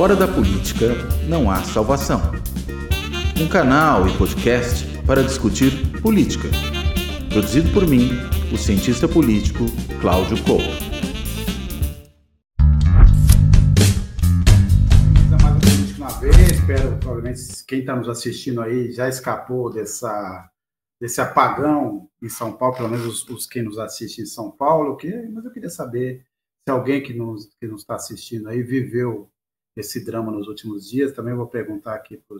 Fora 0.00 0.16
da 0.16 0.26
política 0.26 0.94
não 1.28 1.50
há 1.50 1.62
salvação. 1.62 2.22
Um 3.38 3.46
canal 3.46 4.08
e 4.08 4.16
podcast 4.16 4.86
para 5.06 5.22
discutir 5.22 5.72
política. 6.00 6.48
Produzido 7.28 7.70
por 7.70 7.86
mim, 7.86 8.08
o 8.50 8.56
cientista 8.56 9.06
político 9.06 9.66
Cláudio 10.00 10.42
Couto. 10.42 10.64
mais 15.42 15.98
um 15.98 15.98
na 15.98 16.08
vez. 16.08 16.50
Espero, 16.50 16.96
provavelmente, 16.96 17.62
quem 17.68 17.80
está 17.80 17.94
nos 17.94 18.08
assistindo 18.08 18.62
aí 18.62 18.90
já 18.92 19.06
escapou 19.06 19.70
dessa, 19.70 20.48
desse 20.98 21.20
apagão 21.20 22.08
em 22.22 22.28
São 22.30 22.56
Paulo, 22.56 22.74
pelo 22.74 22.88
menos 22.88 23.04
os, 23.04 23.28
os 23.28 23.46
que 23.46 23.60
nos 23.60 23.78
assistem 23.78 24.24
em 24.24 24.26
São 24.26 24.50
Paulo. 24.50 24.96
Que, 24.96 25.28
mas 25.28 25.44
eu 25.44 25.52
queria 25.52 25.68
saber 25.68 26.24
se 26.66 26.72
alguém 26.72 27.02
que 27.02 27.12
nos 27.12 27.50
está 27.60 27.96
assistindo 27.96 28.48
aí 28.48 28.62
viveu 28.62 29.29
esse 29.76 30.04
drama 30.04 30.32
nos 30.32 30.48
últimos 30.48 30.88
dias. 30.88 31.12
Também 31.12 31.34
vou 31.34 31.46
perguntar 31.46 31.94
aqui 31.94 32.16
para 32.16 32.36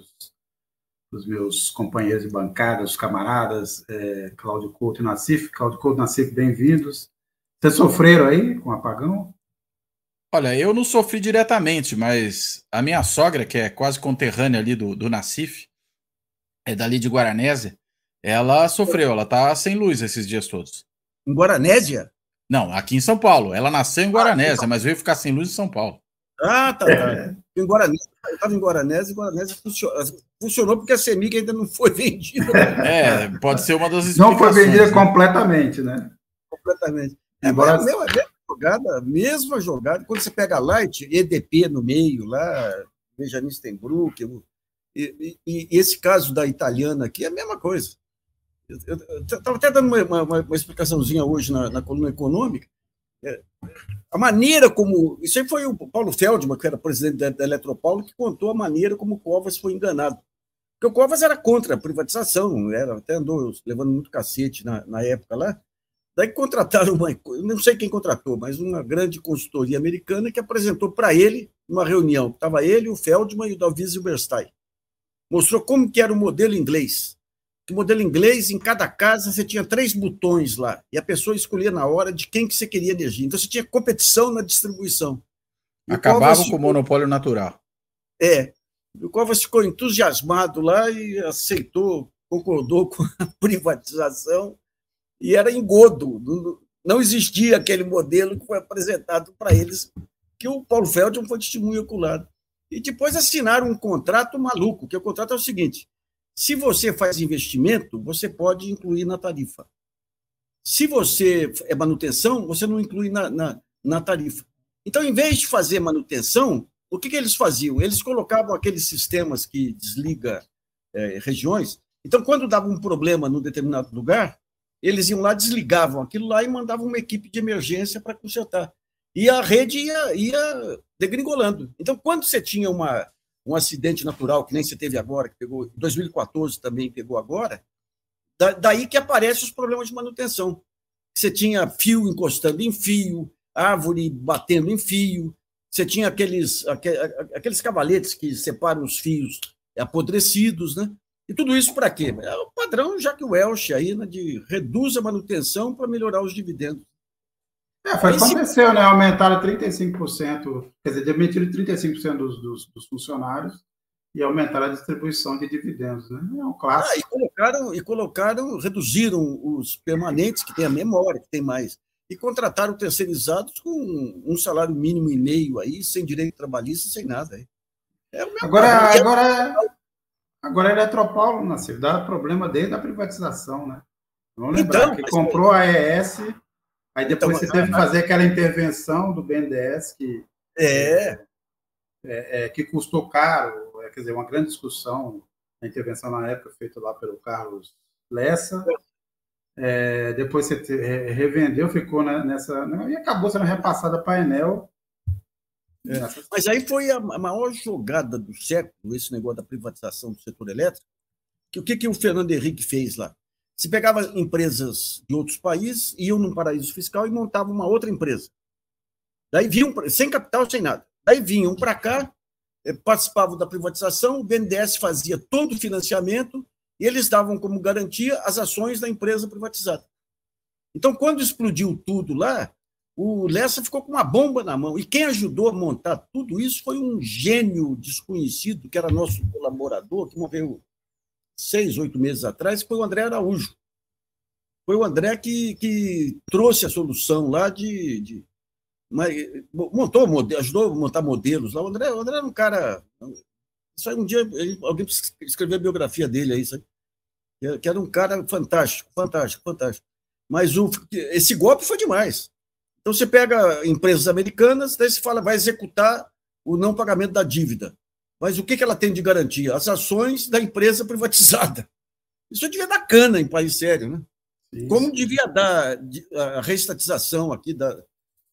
os 1.13 1.27
meus 1.27 1.71
companheiros 1.71 2.23
de 2.25 2.31
bancada, 2.31 2.83
os 2.83 2.97
camaradas, 2.97 3.85
é, 3.89 4.31
Cláudio 4.37 4.71
Couto 4.71 5.01
e 5.01 5.05
Nassif. 5.05 5.51
Cláudio 5.51 5.79
Couto 5.79 5.99
e 5.99 6.01
Nassif, 6.01 6.33
bem-vindos. 6.33 7.09
Vocês 7.61 7.75
sofreram 7.75 8.27
aí 8.27 8.59
com 8.59 8.71
o 8.71 8.73
apagão? 8.73 9.35
Olha, 10.33 10.57
eu 10.57 10.73
não 10.73 10.85
sofri 10.85 11.19
diretamente, 11.19 11.97
mas 11.97 12.65
a 12.71 12.81
minha 12.81 13.03
sogra, 13.03 13.45
que 13.45 13.59
é 13.59 13.69
quase 13.69 13.99
conterrânea 13.99 14.61
ali 14.61 14.77
do, 14.77 14.95
do 14.95 15.11
Nassif, 15.11 15.67
é 16.67 16.75
dali 16.77 16.99
de 16.99 17.09
Guaranésia, 17.09 17.77
ela 18.23 18.69
sofreu, 18.69 19.11
ela 19.11 19.27
tá 19.27 19.55
sem 19.57 19.75
luz 19.75 20.03
esses 20.03 20.29
dias 20.29 20.47
todos. 20.47 20.85
Em 21.27 21.35
Guaranésia? 21.35 22.13
Não, 22.49 22.73
aqui 22.73 22.97
em 22.97 23.01
São 23.01 23.19
Paulo. 23.19 23.55
Ela 23.55 23.71
nasceu 23.71 24.05
em 24.05 24.11
Guaranésia, 24.11 24.67
mas 24.67 24.83
veio 24.83 24.97
ficar 24.97 25.15
sem 25.15 25.33
luz 25.33 25.49
em 25.49 25.53
São 25.53 25.69
Paulo. 25.69 26.01
Ah, 26.43 26.73
tá, 26.73 26.87
tá. 26.87 27.35
Em 27.57 27.65
Guaranésia, 27.65 28.11
eu 28.29 28.35
estava 28.35 28.55
em 28.55 28.59
Guaranésia 28.59 29.13
e 29.13 29.15
Guaranésia 29.15 29.57
funcionou, 29.63 30.05
funcionou 30.41 30.77
porque 30.77 30.93
a 30.93 30.99
Semig 30.99 31.37
ainda 31.37 31.53
não 31.53 31.67
foi 31.67 31.91
vendida. 31.93 32.59
É, 32.59 33.29
pode 33.39 33.63
ser 33.63 33.75
uma 33.75 33.91
das 33.91 34.17
Não 34.17 34.39
foi 34.39 34.53
vendida 34.53 34.91
completamente, 34.91 35.83
né? 35.83 36.11
Completamente. 36.49 37.17
É, 37.43 37.49
Embora... 37.49 37.73
É, 37.73 37.75
a 37.75 37.85
mesma, 37.85 38.07
jogada, 38.49 39.01
mesma 39.03 39.61
jogada. 39.61 40.05
Quando 40.05 40.21
você 40.21 40.31
pega 40.31 40.59
Light, 40.59 41.09
EDP 41.11 41.69
no 41.69 41.83
meio, 41.83 42.25
lá, 42.25 42.73
Benjamin 43.19 43.51
Stenbrook, 43.51 44.23
e, 44.95 45.03
e, 45.21 45.39
e, 45.47 45.79
esse 45.79 45.99
caso 45.99 46.35
da 46.35 46.47
italiana 46.47 47.07
aqui 47.07 47.25
é 47.25 47.29
a 47.29 47.33
mesma 47.33 47.59
coisa. 47.59 47.97
Eu 48.69 48.97
estava 49.23 49.57
até 49.57 49.71
dando 49.71 49.87
uma, 49.87 50.23
uma, 50.23 50.43
uma, 50.43 50.57
explicaçãozinha 50.57 51.25
hoje 51.25 51.53
na, 51.53 51.71
na 51.71 51.83
coluna 51.83 52.09
econômica. 52.09 52.69
É, 53.25 53.43
a 54.11 54.19
maneira 54.19 54.69
como. 54.69 55.19
Isso 55.23 55.39
aí 55.39 55.49
foi 55.49 55.65
o 55.67 55.75
Paulo 55.75 56.13
Feldman, 56.13 56.59
que 56.59 56.67
era 56.67 56.77
presidente 56.77 57.17
da, 57.17 57.31
da 57.31 57.45
Eletropaulo, 57.45 58.05
que 58.05 58.15
contou 58.15 58.51
a 58.51 58.55
maneira 58.55 58.97
como 58.97 59.15
o 59.15 59.21
Covas 59.21 59.57
foi 59.57 59.73
enganado. 59.73 60.19
Porque 60.79 60.91
o 60.91 60.95
Covas 60.95 61.23
era 61.23 61.37
contra 61.37 61.75
a 61.75 61.79
privatização, 61.79 62.73
era, 62.73 62.97
até 62.97 63.15
andou 63.15 63.53
levando 63.67 63.93
muito 63.93 64.11
cacete 64.11 64.65
na, 64.65 64.85
na 64.87 65.03
época 65.05 65.37
lá. 65.37 65.61
Daí 66.17 66.29
contrataram 66.29 66.95
uma. 66.95 67.09
Não 67.43 67.59
sei 67.59 67.77
quem 67.77 67.89
contratou, 67.89 68.37
mas 68.37 68.59
uma 68.59 68.83
grande 68.83 69.21
consultoria 69.21 69.79
americana 69.79 70.33
que 70.33 70.41
apresentou 70.41 70.91
para 70.91 71.15
ele, 71.15 71.51
numa 71.69 71.85
reunião, 71.85 72.31
estava 72.31 72.65
ele, 72.65 72.89
o 72.89 72.97
Feldman 72.97 73.51
e 73.51 73.53
o 73.53 73.59
Davi 73.59 73.87
Zilberstein. 73.87 74.49
Mostrou 75.31 75.61
como 75.61 75.91
que 75.91 76.01
era 76.01 76.13
o 76.13 76.17
modelo 76.17 76.55
inglês 76.55 77.20
que 77.71 77.75
modelo 77.75 78.03
inglês, 78.03 78.51
em 78.51 78.59
cada 78.59 78.89
casa 78.89 79.31
você 79.31 79.45
tinha 79.45 79.65
três 79.65 79.93
botões 79.93 80.57
lá, 80.57 80.83
e 80.93 80.99
a 80.99 81.03
pessoa 81.03 81.37
escolhia 81.37 81.71
na 81.71 81.87
hora 81.87 82.13
de 82.13 82.27
quem 82.27 82.49
que 82.49 82.55
você 82.55 82.67
queria 82.67 82.91
energia. 82.91 83.25
Então 83.25 83.39
você 83.39 83.47
tinha 83.47 83.65
competição 83.65 84.33
na 84.33 84.43
distribuição. 84.43 85.23
Acabava 85.89 86.43
com 86.45 86.57
o 86.57 86.59
monopólio 86.59 87.07
natural. 87.07 87.61
É. 88.21 88.53
O 89.01 89.09
Covas 89.09 89.43
ficou 89.43 89.63
entusiasmado 89.63 90.61
lá 90.61 90.91
e 90.91 91.21
aceitou, 91.21 92.11
concordou 92.29 92.89
com 92.89 93.05
a 93.05 93.27
privatização, 93.39 94.59
e 95.21 95.37
era 95.37 95.53
engodo. 95.53 96.21
Não 96.85 97.01
existia 97.01 97.57
aquele 97.57 97.85
modelo 97.85 98.39
que 98.39 98.47
foi 98.47 98.59
apresentado 98.59 99.33
para 99.39 99.55
eles, 99.55 99.93
que 100.37 100.49
o 100.49 100.65
Paulo 100.65 100.87
Feldman 100.87 101.29
foi 101.29 101.39
testemunho 101.39 101.83
ocular. 101.83 102.29
E 102.69 102.81
depois 102.81 103.15
assinaram 103.15 103.71
um 103.71 103.77
contrato 103.77 104.39
maluco, 104.41 104.89
que 104.89 104.97
o 104.97 105.01
contrato 105.01 105.35
é 105.35 105.37
o 105.37 105.41
seguinte: 105.41 105.89
se 106.41 106.55
você 106.55 106.91
faz 106.91 107.21
investimento, 107.21 108.01
você 108.01 108.27
pode 108.27 108.73
incluir 108.73 109.05
na 109.05 109.19
tarifa. 109.19 109.69
Se 110.65 110.87
você 110.87 111.53
é 111.67 111.75
manutenção, 111.75 112.47
você 112.47 112.67
não 112.67 112.81
inclui 112.81 113.11
na, 113.11 113.29
na, 113.29 113.61
na 113.85 114.01
tarifa. 114.01 114.43
Então, 114.87 115.05
em 115.05 115.13
vez 115.13 115.41
de 115.41 115.47
fazer 115.47 115.81
manutenção, 115.81 116.67
o 116.91 116.99
que, 116.99 117.11
que 117.11 117.17
eles 117.17 117.37
faziam? 117.37 117.83
Eles 117.83 118.03
colocavam 118.03 118.55
aqueles 118.55 118.89
sistemas 118.89 119.45
que 119.45 119.75
desliga 119.75 120.43
é, 120.95 121.19
regiões. 121.23 121.79
Então, 122.07 122.25
quando 122.25 122.49
dava 122.49 122.71
um 122.71 122.81
problema 122.81 123.29
num 123.29 123.43
determinado 123.43 123.95
lugar, 123.95 124.41
eles 124.83 125.11
iam 125.11 125.21
lá, 125.21 125.35
desligavam 125.35 126.01
aquilo 126.01 126.27
lá 126.27 126.43
e 126.43 126.49
mandavam 126.49 126.87
uma 126.87 126.97
equipe 126.97 127.29
de 127.29 127.39
emergência 127.39 128.01
para 128.01 128.15
consertar. 128.15 128.73
E 129.15 129.29
a 129.29 129.43
rede 129.43 129.79
ia, 129.79 130.15
ia 130.15 130.81
degringolando. 130.99 131.71
Então, 131.79 131.99
quando 131.99 132.25
você 132.25 132.41
tinha 132.41 132.71
uma, 132.71 133.07
um 133.45 133.55
acidente 133.55 134.05
natural, 134.05 134.45
que 134.45 134.53
nem 134.53 134.63
você 134.63 134.77
teve 134.77 134.99
agora, 134.99 135.29
que 135.29 135.37
pegou, 135.37 135.71
2014 135.77 136.61
também 136.61 136.91
pegou 136.91 137.19
agora, 137.19 137.65
da, 138.39 138.53
daí 138.53 138.87
que 138.87 138.97
aparecem 138.97 139.45
os 139.45 139.51
problemas 139.51 139.89
de 139.89 139.95
manutenção. 139.95 140.63
Você 141.15 141.31
tinha 141.31 141.69
fio 141.69 142.09
encostando 142.09 142.63
em 142.63 142.73
fio, 142.73 143.31
árvore 143.55 144.09
batendo 144.11 144.71
em 144.71 144.79
fio, 144.79 145.37
você 145.71 145.87
tinha 145.87 146.09
aqueles, 146.09 146.67
aqueles 146.67 147.61
cavaletes 147.61 148.15
que 148.15 148.35
separam 148.35 148.83
os 148.83 148.99
fios 148.99 149.41
apodrecidos, 149.79 150.75
né? 150.75 150.91
E 151.29 151.35
tudo 151.35 151.57
isso 151.57 151.73
para 151.73 151.89
quê? 151.89 152.13
É 152.23 152.35
o 152.37 152.51
padrão 152.51 152.97
Jack 152.97 153.23
Welch 153.23 153.73
aí, 153.73 153.95
né, 153.95 154.05
de 154.05 154.45
reduz 154.49 154.97
a 154.97 155.01
manutenção 155.01 155.73
para 155.73 155.87
melhorar 155.87 156.23
os 156.23 156.35
dividendos. 156.35 156.85
É, 157.87 157.97
foi 157.97 158.15
aconteceu, 158.15 158.69
se... 158.69 158.75
né? 158.75 158.83
Aumentaram 158.83 159.41
35%, 159.41 160.71
quer 160.85 160.91
dizer, 160.91 161.05
demitiram 161.05 161.47
35% 161.47 162.17
dos, 162.17 162.43
dos, 162.43 162.67
dos, 162.67 162.87
funcionários 162.87 163.65
e 164.15 164.23
aumentaram 164.23 164.67
a 164.67 164.71
distribuição 164.71 165.39
de 165.39 165.49
dividendos, 165.49 166.11
né? 166.11 166.21
É 166.39 166.45
um 166.45 166.53
clássico. 166.53 166.95
Ah, 166.95 166.99
e 166.99 167.03
colocaram, 167.03 167.75
e 167.75 167.81
colocaram, 167.81 168.59
reduziram 168.59 169.41
os 169.43 169.77
permanentes, 169.77 170.45
que 170.45 170.55
tem 170.55 170.67
a 170.67 170.71
memória, 170.71 171.21
que 171.21 171.31
tem 171.31 171.41
mais, 171.41 171.79
e 172.11 172.17
contrataram 172.17 172.77
terceirizados 172.77 173.61
com 173.61 174.23
um 174.27 174.37
salário 174.37 174.75
mínimo 174.75 175.11
e 175.11 175.17
meio 175.17 175.59
aí, 175.59 175.83
sem 175.83 176.05
direito 176.05 176.37
trabalhista, 176.37 176.89
sem 176.89 177.07
nada. 177.07 177.37
Aí. 177.37 177.47
É 178.13 178.23
agora, 178.43 178.99
agora, 178.99 179.55
agora 180.43 180.69
é 180.69 180.73
Eletropaulo, 180.73 181.47
Nasceu, 181.47 181.81
dá 181.81 182.05
problema 182.05 182.49
desde 182.49 182.75
a 182.75 182.79
privatização, 182.79 183.67
né? 183.67 183.81
Vamos 184.37 184.57
lembrar 184.57 184.85
então, 184.85 184.97
que 184.97 185.11
comprou 185.11 185.53
a 185.53 185.65
ES 185.65 186.21
Aí 186.95 187.07
depois 187.07 187.37
então, 187.37 187.49
você 187.49 187.53
teve 187.53 187.69
que 187.69 187.79
fazer 187.79 187.99
aquela 187.99 188.25
intervenção 188.25 189.13
do 189.13 189.23
BNDES 189.23 189.93
que, 189.93 190.25
é. 190.59 191.13
é, 191.13 192.45
é, 192.45 192.49
que 192.49 192.65
custou 192.65 193.09
caro, 193.09 193.81
é, 193.83 193.91
quer 193.91 194.01
dizer, 194.01 194.13
uma 194.13 194.27
grande 194.27 194.49
discussão, 194.49 195.23
a 195.63 195.67
intervenção 195.67 196.11
na 196.11 196.29
época 196.31 196.55
feita 196.59 196.81
lá 196.81 196.95
pelo 196.95 197.17
Carlos 197.19 197.77
Lessa. 198.11 198.65
É, 199.57 200.13
depois 200.15 200.47
você 200.47 200.61
te, 200.61 200.75
revendeu, 200.75 201.69
ficou 201.69 202.03
nessa. 202.03 202.67
E 202.89 202.97
acabou 202.97 203.31
sendo 203.31 203.45
repassada 203.45 204.03
para 204.03 204.15
a 204.15 204.25
Enel. 204.25 204.71
É. 205.87 206.01
Mas 206.31 206.47
aí 206.47 206.67
foi 206.67 206.91
a 206.91 207.01
maior 207.01 207.53
jogada 207.53 208.19
do 208.19 208.35
século, 208.35 208.95
esse 208.95 209.13
negócio 209.13 209.37
da 209.37 209.43
privatização 209.43 210.13
do 210.13 210.21
setor 210.21 210.49
elétrico. 210.49 210.87
Que, 211.53 211.61
o 211.61 211.65
que, 211.65 211.77
que 211.77 211.89
o 211.89 211.95
Fernando 211.95 212.31
Henrique 212.31 212.63
fez 212.63 212.97
lá? 212.97 213.15
Se 213.61 213.69
pegava 213.69 214.19
empresas 214.19 215.05
de 215.07 215.15
outros 215.15 215.37
países, 215.37 215.95
iam 215.99 216.19
num 216.19 216.33
paraíso 216.33 216.73
fiscal 216.73 217.07
e 217.07 217.11
montavam 217.11 217.53
uma 217.53 217.67
outra 217.67 217.91
empresa. 217.91 218.31
Daí 219.31 219.49
vinham, 219.49 219.75
sem 219.91 220.09
capital, 220.09 220.49
sem 220.49 220.63
nada. 220.63 220.87
Daí 221.05 221.21
vinham 221.21 221.55
para 221.55 221.75
cá, 221.75 222.11
eh, 222.65 222.73
participavam 222.73 223.37
da 223.37 223.47
privatização, 223.47 224.19
o 224.19 224.25
BNDES 224.25 224.77
fazia 224.77 225.19
todo 225.19 225.53
o 225.53 225.59
financiamento 225.59 226.43
e 226.81 226.87
eles 226.87 227.11
davam 227.11 227.37
como 227.37 227.61
garantia 227.61 228.19
as 228.21 228.39
ações 228.39 228.81
da 228.81 228.89
empresa 228.89 229.29
privatizada. 229.29 229.85
Então, 230.75 230.95
quando 230.95 231.21
explodiu 231.21 231.77
tudo 231.85 232.15
lá, 232.15 232.51
o 232.97 233.27
Lessa 233.29 233.63
ficou 233.63 233.83
com 233.83 233.93
uma 233.93 234.03
bomba 234.03 234.43
na 234.43 234.57
mão. 234.57 234.79
E 234.79 234.87
quem 234.87 235.05
ajudou 235.05 235.51
a 235.51 235.53
montar 235.53 235.99
tudo 236.15 236.41
isso 236.41 236.65
foi 236.65 236.79
um 236.79 236.99
gênio 237.03 237.77
desconhecido, 237.77 238.71
que 238.71 238.79
era 238.79 238.89
nosso 238.89 239.21
colaborador, 239.31 240.09
que 240.09 240.19
morreu 240.19 240.63
seis, 241.49 241.79
oito 241.79 241.99
meses 241.99 242.25
atrás, 242.25 242.63
foi 242.63 242.79
o 242.79 242.83
André 242.83 243.03
Araújo. 243.03 243.55
Foi 244.67 244.77
o 244.77 244.85
André 244.85 245.17
que, 245.17 245.55
que 245.57 246.19
trouxe 246.31 246.67
a 246.67 246.71
solução 246.71 247.29
lá 247.29 247.49
de. 247.49 248.01
de 248.01 248.25
montou, 249.53 250.07
ajudou 250.39 250.73
a 250.73 250.75
montar 250.75 251.03
modelos 251.03 251.55
lá. 251.55 251.63
O 251.63 251.69
André, 251.69 251.91
o 251.91 252.01
André 252.01 252.17
era 252.17 252.27
um 252.27 252.33
cara. 252.33 252.85
Isso 253.79 253.89
aí 253.89 253.97
um 253.97 254.05
dia 254.05 254.29
alguém 254.63 254.87
escreveu 255.23 255.57
a 255.57 255.61
biografia 255.61 256.07
dele 256.07 256.35
aí, 256.35 256.45
sabe? 256.45 256.65
que 257.63 257.69
era 257.69 257.81
um 257.81 257.91
cara 257.91 258.27
fantástico, 258.29 258.91
fantástico, 258.95 259.43
fantástico. 259.43 259.87
Mas 260.29 260.57
o, 260.57 260.71
esse 260.93 261.35
golpe 261.35 261.65
foi 261.65 261.79
demais. 261.79 262.31
Então 262.81 262.93
você 262.93 263.07
pega 263.07 263.67
empresas 263.67 264.09
americanas, 264.09 264.77
daí 264.77 264.91
você 264.91 265.01
fala, 265.01 265.23
vai 265.23 265.35
executar 265.35 266.11
o 266.45 266.57
não 266.57 266.75
pagamento 266.75 267.13
da 267.13 267.23
dívida. 267.23 267.75
Mas 268.21 268.39
o 268.39 268.45
que, 268.45 268.57
que 268.57 268.63
ela 268.63 268.77
tem 268.77 268.93
de 268.93 269.01
garantia? 269.01 269.55
As 269.55 269.67
ações 269.67 270.29
da 270.29 270.39
empresa 270.39 270.85
privatizada. 270.85 271.67
Isso 272.31 272.49
devia 272.49 272.69
dar 272.69 272.87
cana 272.87 273.21
em 273.21 273.27
país 273.27 273.59
sério, 273.59 273.89
né? 273.89 274.03
Isso. 274.53 274.69
Como 274.69 274.93
devia 274.93 275.27
dar 275.27 275.79
a 276.15 276.41
reestatização 276.41 277.33
aqui 277.33 277.55
da, 277.55 277.83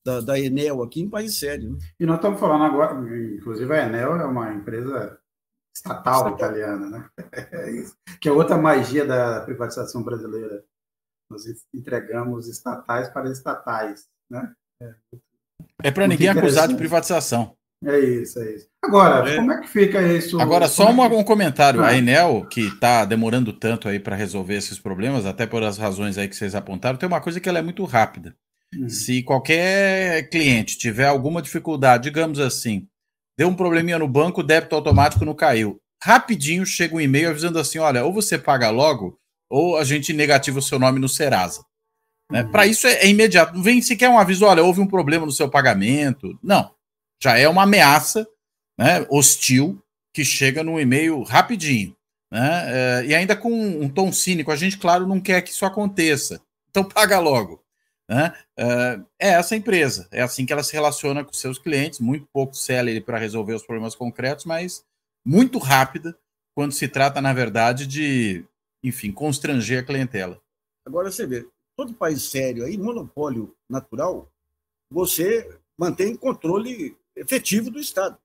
da, 0.06 0.20
da, 0.20 0.40
Enel 0.40 0.82
aqui 0.82 1.02
em 1.02 1.10
país 1.10 1.38
sério. 1.40 1.74
Né? 1.74 1.80
E 2.00 2.06
nós 2.06 2.18
estamos 2.18 2.40
falando 2.40 2.64
agora, 2.64 2.94
inclusive 3.36 3.72
a 3.74 3.86
Enel 3.86 4.16
é 4.16 4.26
uma 4.26 4.54
empresa 4.54 5.20
estatal, 5.76 6.30
estatal. 6.30 6.36
italiana, 6.36 6.90
né? 6.90 7.10
É 7.52 7.72
isso. 7.72 7.96
Que 8.20 8.30
é 8.30 8.32
outra 8.32 8.58
magia 8.58 9.06
da 9.06 9.42
privatização 9.42 10.04
brasileira. 10.04 10.64
Nós 11.30 11.44
entregamos 11.74 12.48
estatais 12.48 13.10
para 13.10 13.30
estatais, 13.32 14.08
né? 14.30 14.54
É, 14.82 14.96
é 15.84 15.92
para 15.92 16.08
ninguém 16.08 16.30
acusar 16.30 16.68
de 16.68 16.76
privatização. 16.76 17.56
É 17.86 18.00
isso, 18.00 18.40
é 18.40 18.56
isso. 18.56 18.68
Agora, 18.84 19.30
é. 19.30 19.36
como 19.36 19.52
é 19.52 19.62
que 19.62 19.68
fica 19.68 20.02
isso? 20.02 20.40
Agora, 20.40 20.68
só 20.68 20.90
uma, 20.90 21.06
um 21.08 21.24
comentário. 21.24 21.82
Ah. 21.82 21.90
A 21.90 21.98
Enel, 21.98 22.46
que 22.50 22.62
está 22.62 23.06
demorando 23.06 23.54
tanto 23.54 23.88
aí 23.88 24.00
para 24.00 24.16
resolver 24.16 24.56
esses 24.56 24.80
problemas, 24.80 25.26
até 25.26 25.46
por 25.46 25.62
as 25.64 25.78
razões 25.78 26.18
aí 26.18 26.28
que 26.28 26.36
vocês 26.36 26.56
apontaram, 26.56 26.98
tem 26.98 27.08
uma 27.08 27.22
coisa 27.22 27.40
que 27.40 27.48
ela 27.48 27.60
é 27.60 27.62
muito 27.62 27.84
rápida. 27.86 28.36
Hum. 28.74 28.90
Se 28.90 29.22
qualquer 29.22 30.28
cliente 30.30 30.78
tiver 30.78 31.06
alguma 31.06 31.42
dificuldade, 31.42 32.06
digamos 32.06 32.40
assim, 32.40 32.88
deu 33.38 33.48
um 33.48 33.56
probleminha 33.56 34.00
no 34.00 34.08
banco, 34.08 34.42
o 34.42 34.44
débito 34.44 34.76
automático 34.76 35.24
não 35.24 35.36
caiu. 35.36 35.80
Rapidinho 36.04 36.66
chega 36.66 36.96
um 36.96 37.02
e-mail 37.02 37.30
avisando 37.30 37.60
assim: 37.60 37.78
olha, 37.78 38.04
ou 38.04 38.12
você 38.12 38.40
paga 38.40 38.70
logo, 38.72 39.20
ou 39.50 39.78
a 39.78 39.84
gente 39.84 40.14
negativa 40.14 40.58
o 40.58 40.64
seu 40.64 40.80
nome 40.80 41.00
no 41.00 41.08
Serasa. 41.08 41.64
Né? 42.32 42.42
Uhum. 42.42 42.52
Para 42.52 42.66
isso 42.66 42.88
é, 42.88 42.94
é, 43.04 43.08
imediato. 43.08 43.54
Não 43.54 43.62
vem 43.62 43.82
sequer 43.82 44.10
um 44.10 44.18
aviso: 44.18 44.46
olha, 44.46 44.64
houve 44.64 44.82
um 44.82 44.88
problema 44.88 45.26
no 45.26 45.32
seu 45.32 45.48
pagamento. 45.48 46.38
Não 46.44 46.76
já 47.22 47.38
é 47.38 47.48
uma 47.48 47.64
ameaça 47.64 48.28
né, 48.78 49.06
hostil 49.10 49.82
que 50.14 50.24
chega 50.24 50.64
no 50.64 50.80
e-mail 50.80 51.22
rapidinho. 51.24 51.96
Né, 52.32 52.64
é, 52.68 53.06
e 53.06 53.16
ainda 53.16 53.36
com 53.36 53.52
um 53.52 53.90
tom 53.90 54.12
cínico. 54.12 54.52
A 54.52 54.56
gente, 54.56 54.78
claro, 54.78 55.08
não 55.08 55.20
quer 55.20 55.42
que 55.42 55.52
isso 55.52 55.66
aconteça. 55.66 56.42
Então 56.70 56.84
paga 56.88 57.20
logo. 57.20 57.64
Né? 58.10 58.34
É, 58.58 59.00
é 59.20 59.30
essa 59.30 59.56
empresa. 59.56 60.08
É 60.12 60.22
assim 60.22 60.46
que 60.46 60.54
ela 60.54 60.64
se 60.64 60.74
relaciona 60.74 61.24
com 61.24 61.34
seus 61.34 61.60
clientes. 61.60 62.00
Muito 62.00 62.28
pouco 62.32 62.56
celery 62.56 63.02
para 63.02 63.18
resolver 63.18 63.54
os 63.54 63.64
problemas 63.64 63.96
concretos, 63.96 64.46
mas 64.46 64.84
muito 65.26 65.58
rápida 65.58 66.18
quando 66.56 66.72
se 66.72 66.88
trata, 66.88 67.22
na 67.22 67.34
verdade, 67.34 67.86
de, 67.86 68.46
enfim, 68.84 69.12
constranger 69.12 69.84
a 69.84 69.86
clientela. 69.86 70.42
Agora 70.86 71.12
você 71.12 71.28
vê, 71.28 71.48
todo 71.78 71.94
país 71.94 72.24
sério 72.24 72.66
aí, 72.66 72.78
monopólio 72.78 73.54
natural, 73.70 74.28
você 74.92 75.48
mantém 75.78 76.16
controle 76.16 76.98
efetivo 77.18 77.70
do 77.70 77.80
Estado. 77.80 78.18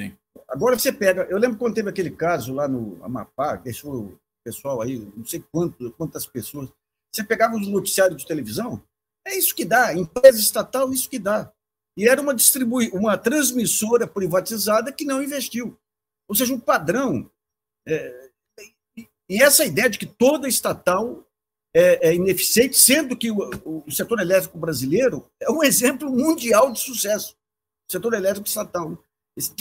Sim. 0.00 0.16
Agora 0.48 0.78
você 0.78 0.92
pega, 0.92 1.24
eu 1.24 1.38
lembro 1.38 1.58
quando 1.58 1.74
teve 1.74 1.88
aquele 1.88 2.10
caso 2.10 2.52
lá 2.52 2.68
no 2.68 3.02
Amapá, 3.04 3.56
deixou 3.56 3.94
o 3.94 4.20
pessoal 4.44 4.80
aí, 4.80 4.98
não 5.16 5.24
sei 5.24 5.44
quanto, 5.52 5.90
quantas 5.92 6.26
pessoas, 6.26 6.68
você 7.14 7.22
pegava 7.22 7.56
os 7.56 7.68
noticiários 7.68 8.20
de 8.20 8.26
televisão, 8.26 8.82
é 9.26 9.36
isso 9.36 9.54
que 9.54 9.64
dá, 9.64 9.94
empresa 9.94 10.38
estatal, 10.38 10.92
isso 10.92 11.08
que 11.08 11.18
dá. 11.18 11.52
E 11.96 12.08
era 12.08 12.20
uma 12.20 12.34
distribui 12.34 12.90
uma 12.92 13.16
transmissora 13.18 14.06
privatizada 14.06 14.92
que 14.92 15.04
não 15.04 15.22
investiu. 15.22 15.78
Ou 16.28 16.34
seja, 16.34 16.54
um 16.54 16.60
padrão. 16.60 17.30
É, 17.86 18.30
e 19.28 19.42
essa 19.42 19.64
ideia 19.64 19.90
de 19.90 19.98
que 19.98 20.06
toda 20.06 20.48
estatal 20.48 21.26
é, 21.74 22.08
é 22.08 22.14
ineficiente, 22.14 22.76
sendo 22.76 23.16
que 23.16 23.30
o, 23.30 23.84
o, 23.86 23.90
setor 23.90 24.20
elétrico 24.20 24.58
brasileiro 24.58 25.26
é 25.40 25.50
um 25.50 25.62
exemplo 25.62 26.10
mundial 26.10 26.72
de 26.72 26.80
sucesso 26.80 27.36
setor 27.92 28.14
elétrico 28.14 28.48
estatal. 28.48 28.98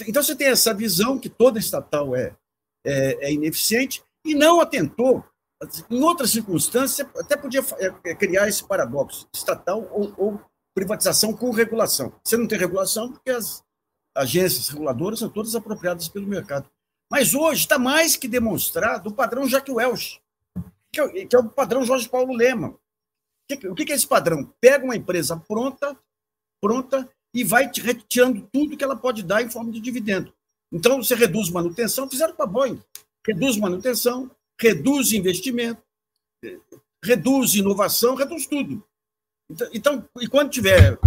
Então, 0.08 0.22
você 0.22 0.36
tem 0.36 0.48
essa 0.48 0.74
visão 0.74 1.18
que 1.18 1.30
toda 1.30 1.60
estatal 1.60 2.16
é, 2.16 2.36
é, 2.86 3.28
é 3.28 3.34
ineficiente 3.34 4.04
e 4.26 4.36
não 4.36 4.60
atentou, 4.60 5.24
em 5.90 6.02
outras 6.02 6.32
circunstâncias, 6.32 7.08
até 7.18 7.38
podia 7.38 7.62
é, 7.78 7.94
é, 8.06 8.16
criar 8.16 8.48
esse 8.48 8.64
paradoxo, 8.64 9.30
estatal 9.34 9.88
ou, 9.92 10.14
ou 10.18 10.42
privatização 10.74 11.34
com 11.34 11.52
regulação. 11.52 12.14
Você 12.24 12.36
não 12.36 12.48
tem 12.48 12.58
regulação 12.58 13.12
porque 13.12 13.30
as 13.30 13.64
agências 14.16 14.70
reguladoras 14.70 15.20
são 15.20 15.30
todas 15.30 15.56
apropriadas 15.56 16.08
pelo 16.08 16.28
mercado. 16.28 16.70
Mas 17.10 17.34
hoje 17.34 17.62
está 17.62 17.78
mais 17.78 18.16
que 18.16 18.28
demonstrado 18.28 19.10
o 19.10 19.14
padrão 19.14 19.48
Jacques 19.48 19.74
Welch, 19.74 20.22
que 20.92 21.00
é, 21.00 21.26
que 21.26 21.36
é 21.36 21.40
o 21.40 21.50
padrão 21.50 21.84
Jorge 21.84 22.10
Paulo 22.10 22.34
Lema. 22.34 22.76
O 23.70 23.76
que 23.76 23.92
é 23.92 23.96
esse 23.96 24.08
padrão? 24.08 24.52
Pega 24.62 24.86
uma 24.86 24.96
empresa 24.96 25.36
pronta, 25.36 25.98
pronta 26.62 27.08
e 27.34 27.44
vai 27.44 27.70
te 27.70 27.82
retirando 27.82 28.48
tudo 28.52 28.76
que 28.76 28.84
ela 28.84 28.96
pode 28.96 29.24
dar 29.24 29.42
em 29.42 29.50
forma 29.50 29.72
de 29.72 29.80
dividendo. 29.80 30.34
Então, 30.72 31.02
você 31.02 31.16
reduz 31.16 31.50
manutenção, 31.50 32.10
fizeram 32.10 32.34
com 32.34 32.44
a 32.44 32.48
Boeing. 32.48 32.82
Reduz 33.26 33.58
manutenção, 33.58 34.32
reduz 34.60 35.12
investimento, 35.12 35.82
reduz 37.04 37.56
inovação, 37.56 38.16
reduz 38.16 38.48
tudo. 38.48 38.84
Então, 39.50 39.70
então 39.74 40.10
e 40.20 40.28
quando 40.28 40.50
tiver 40.50 40.98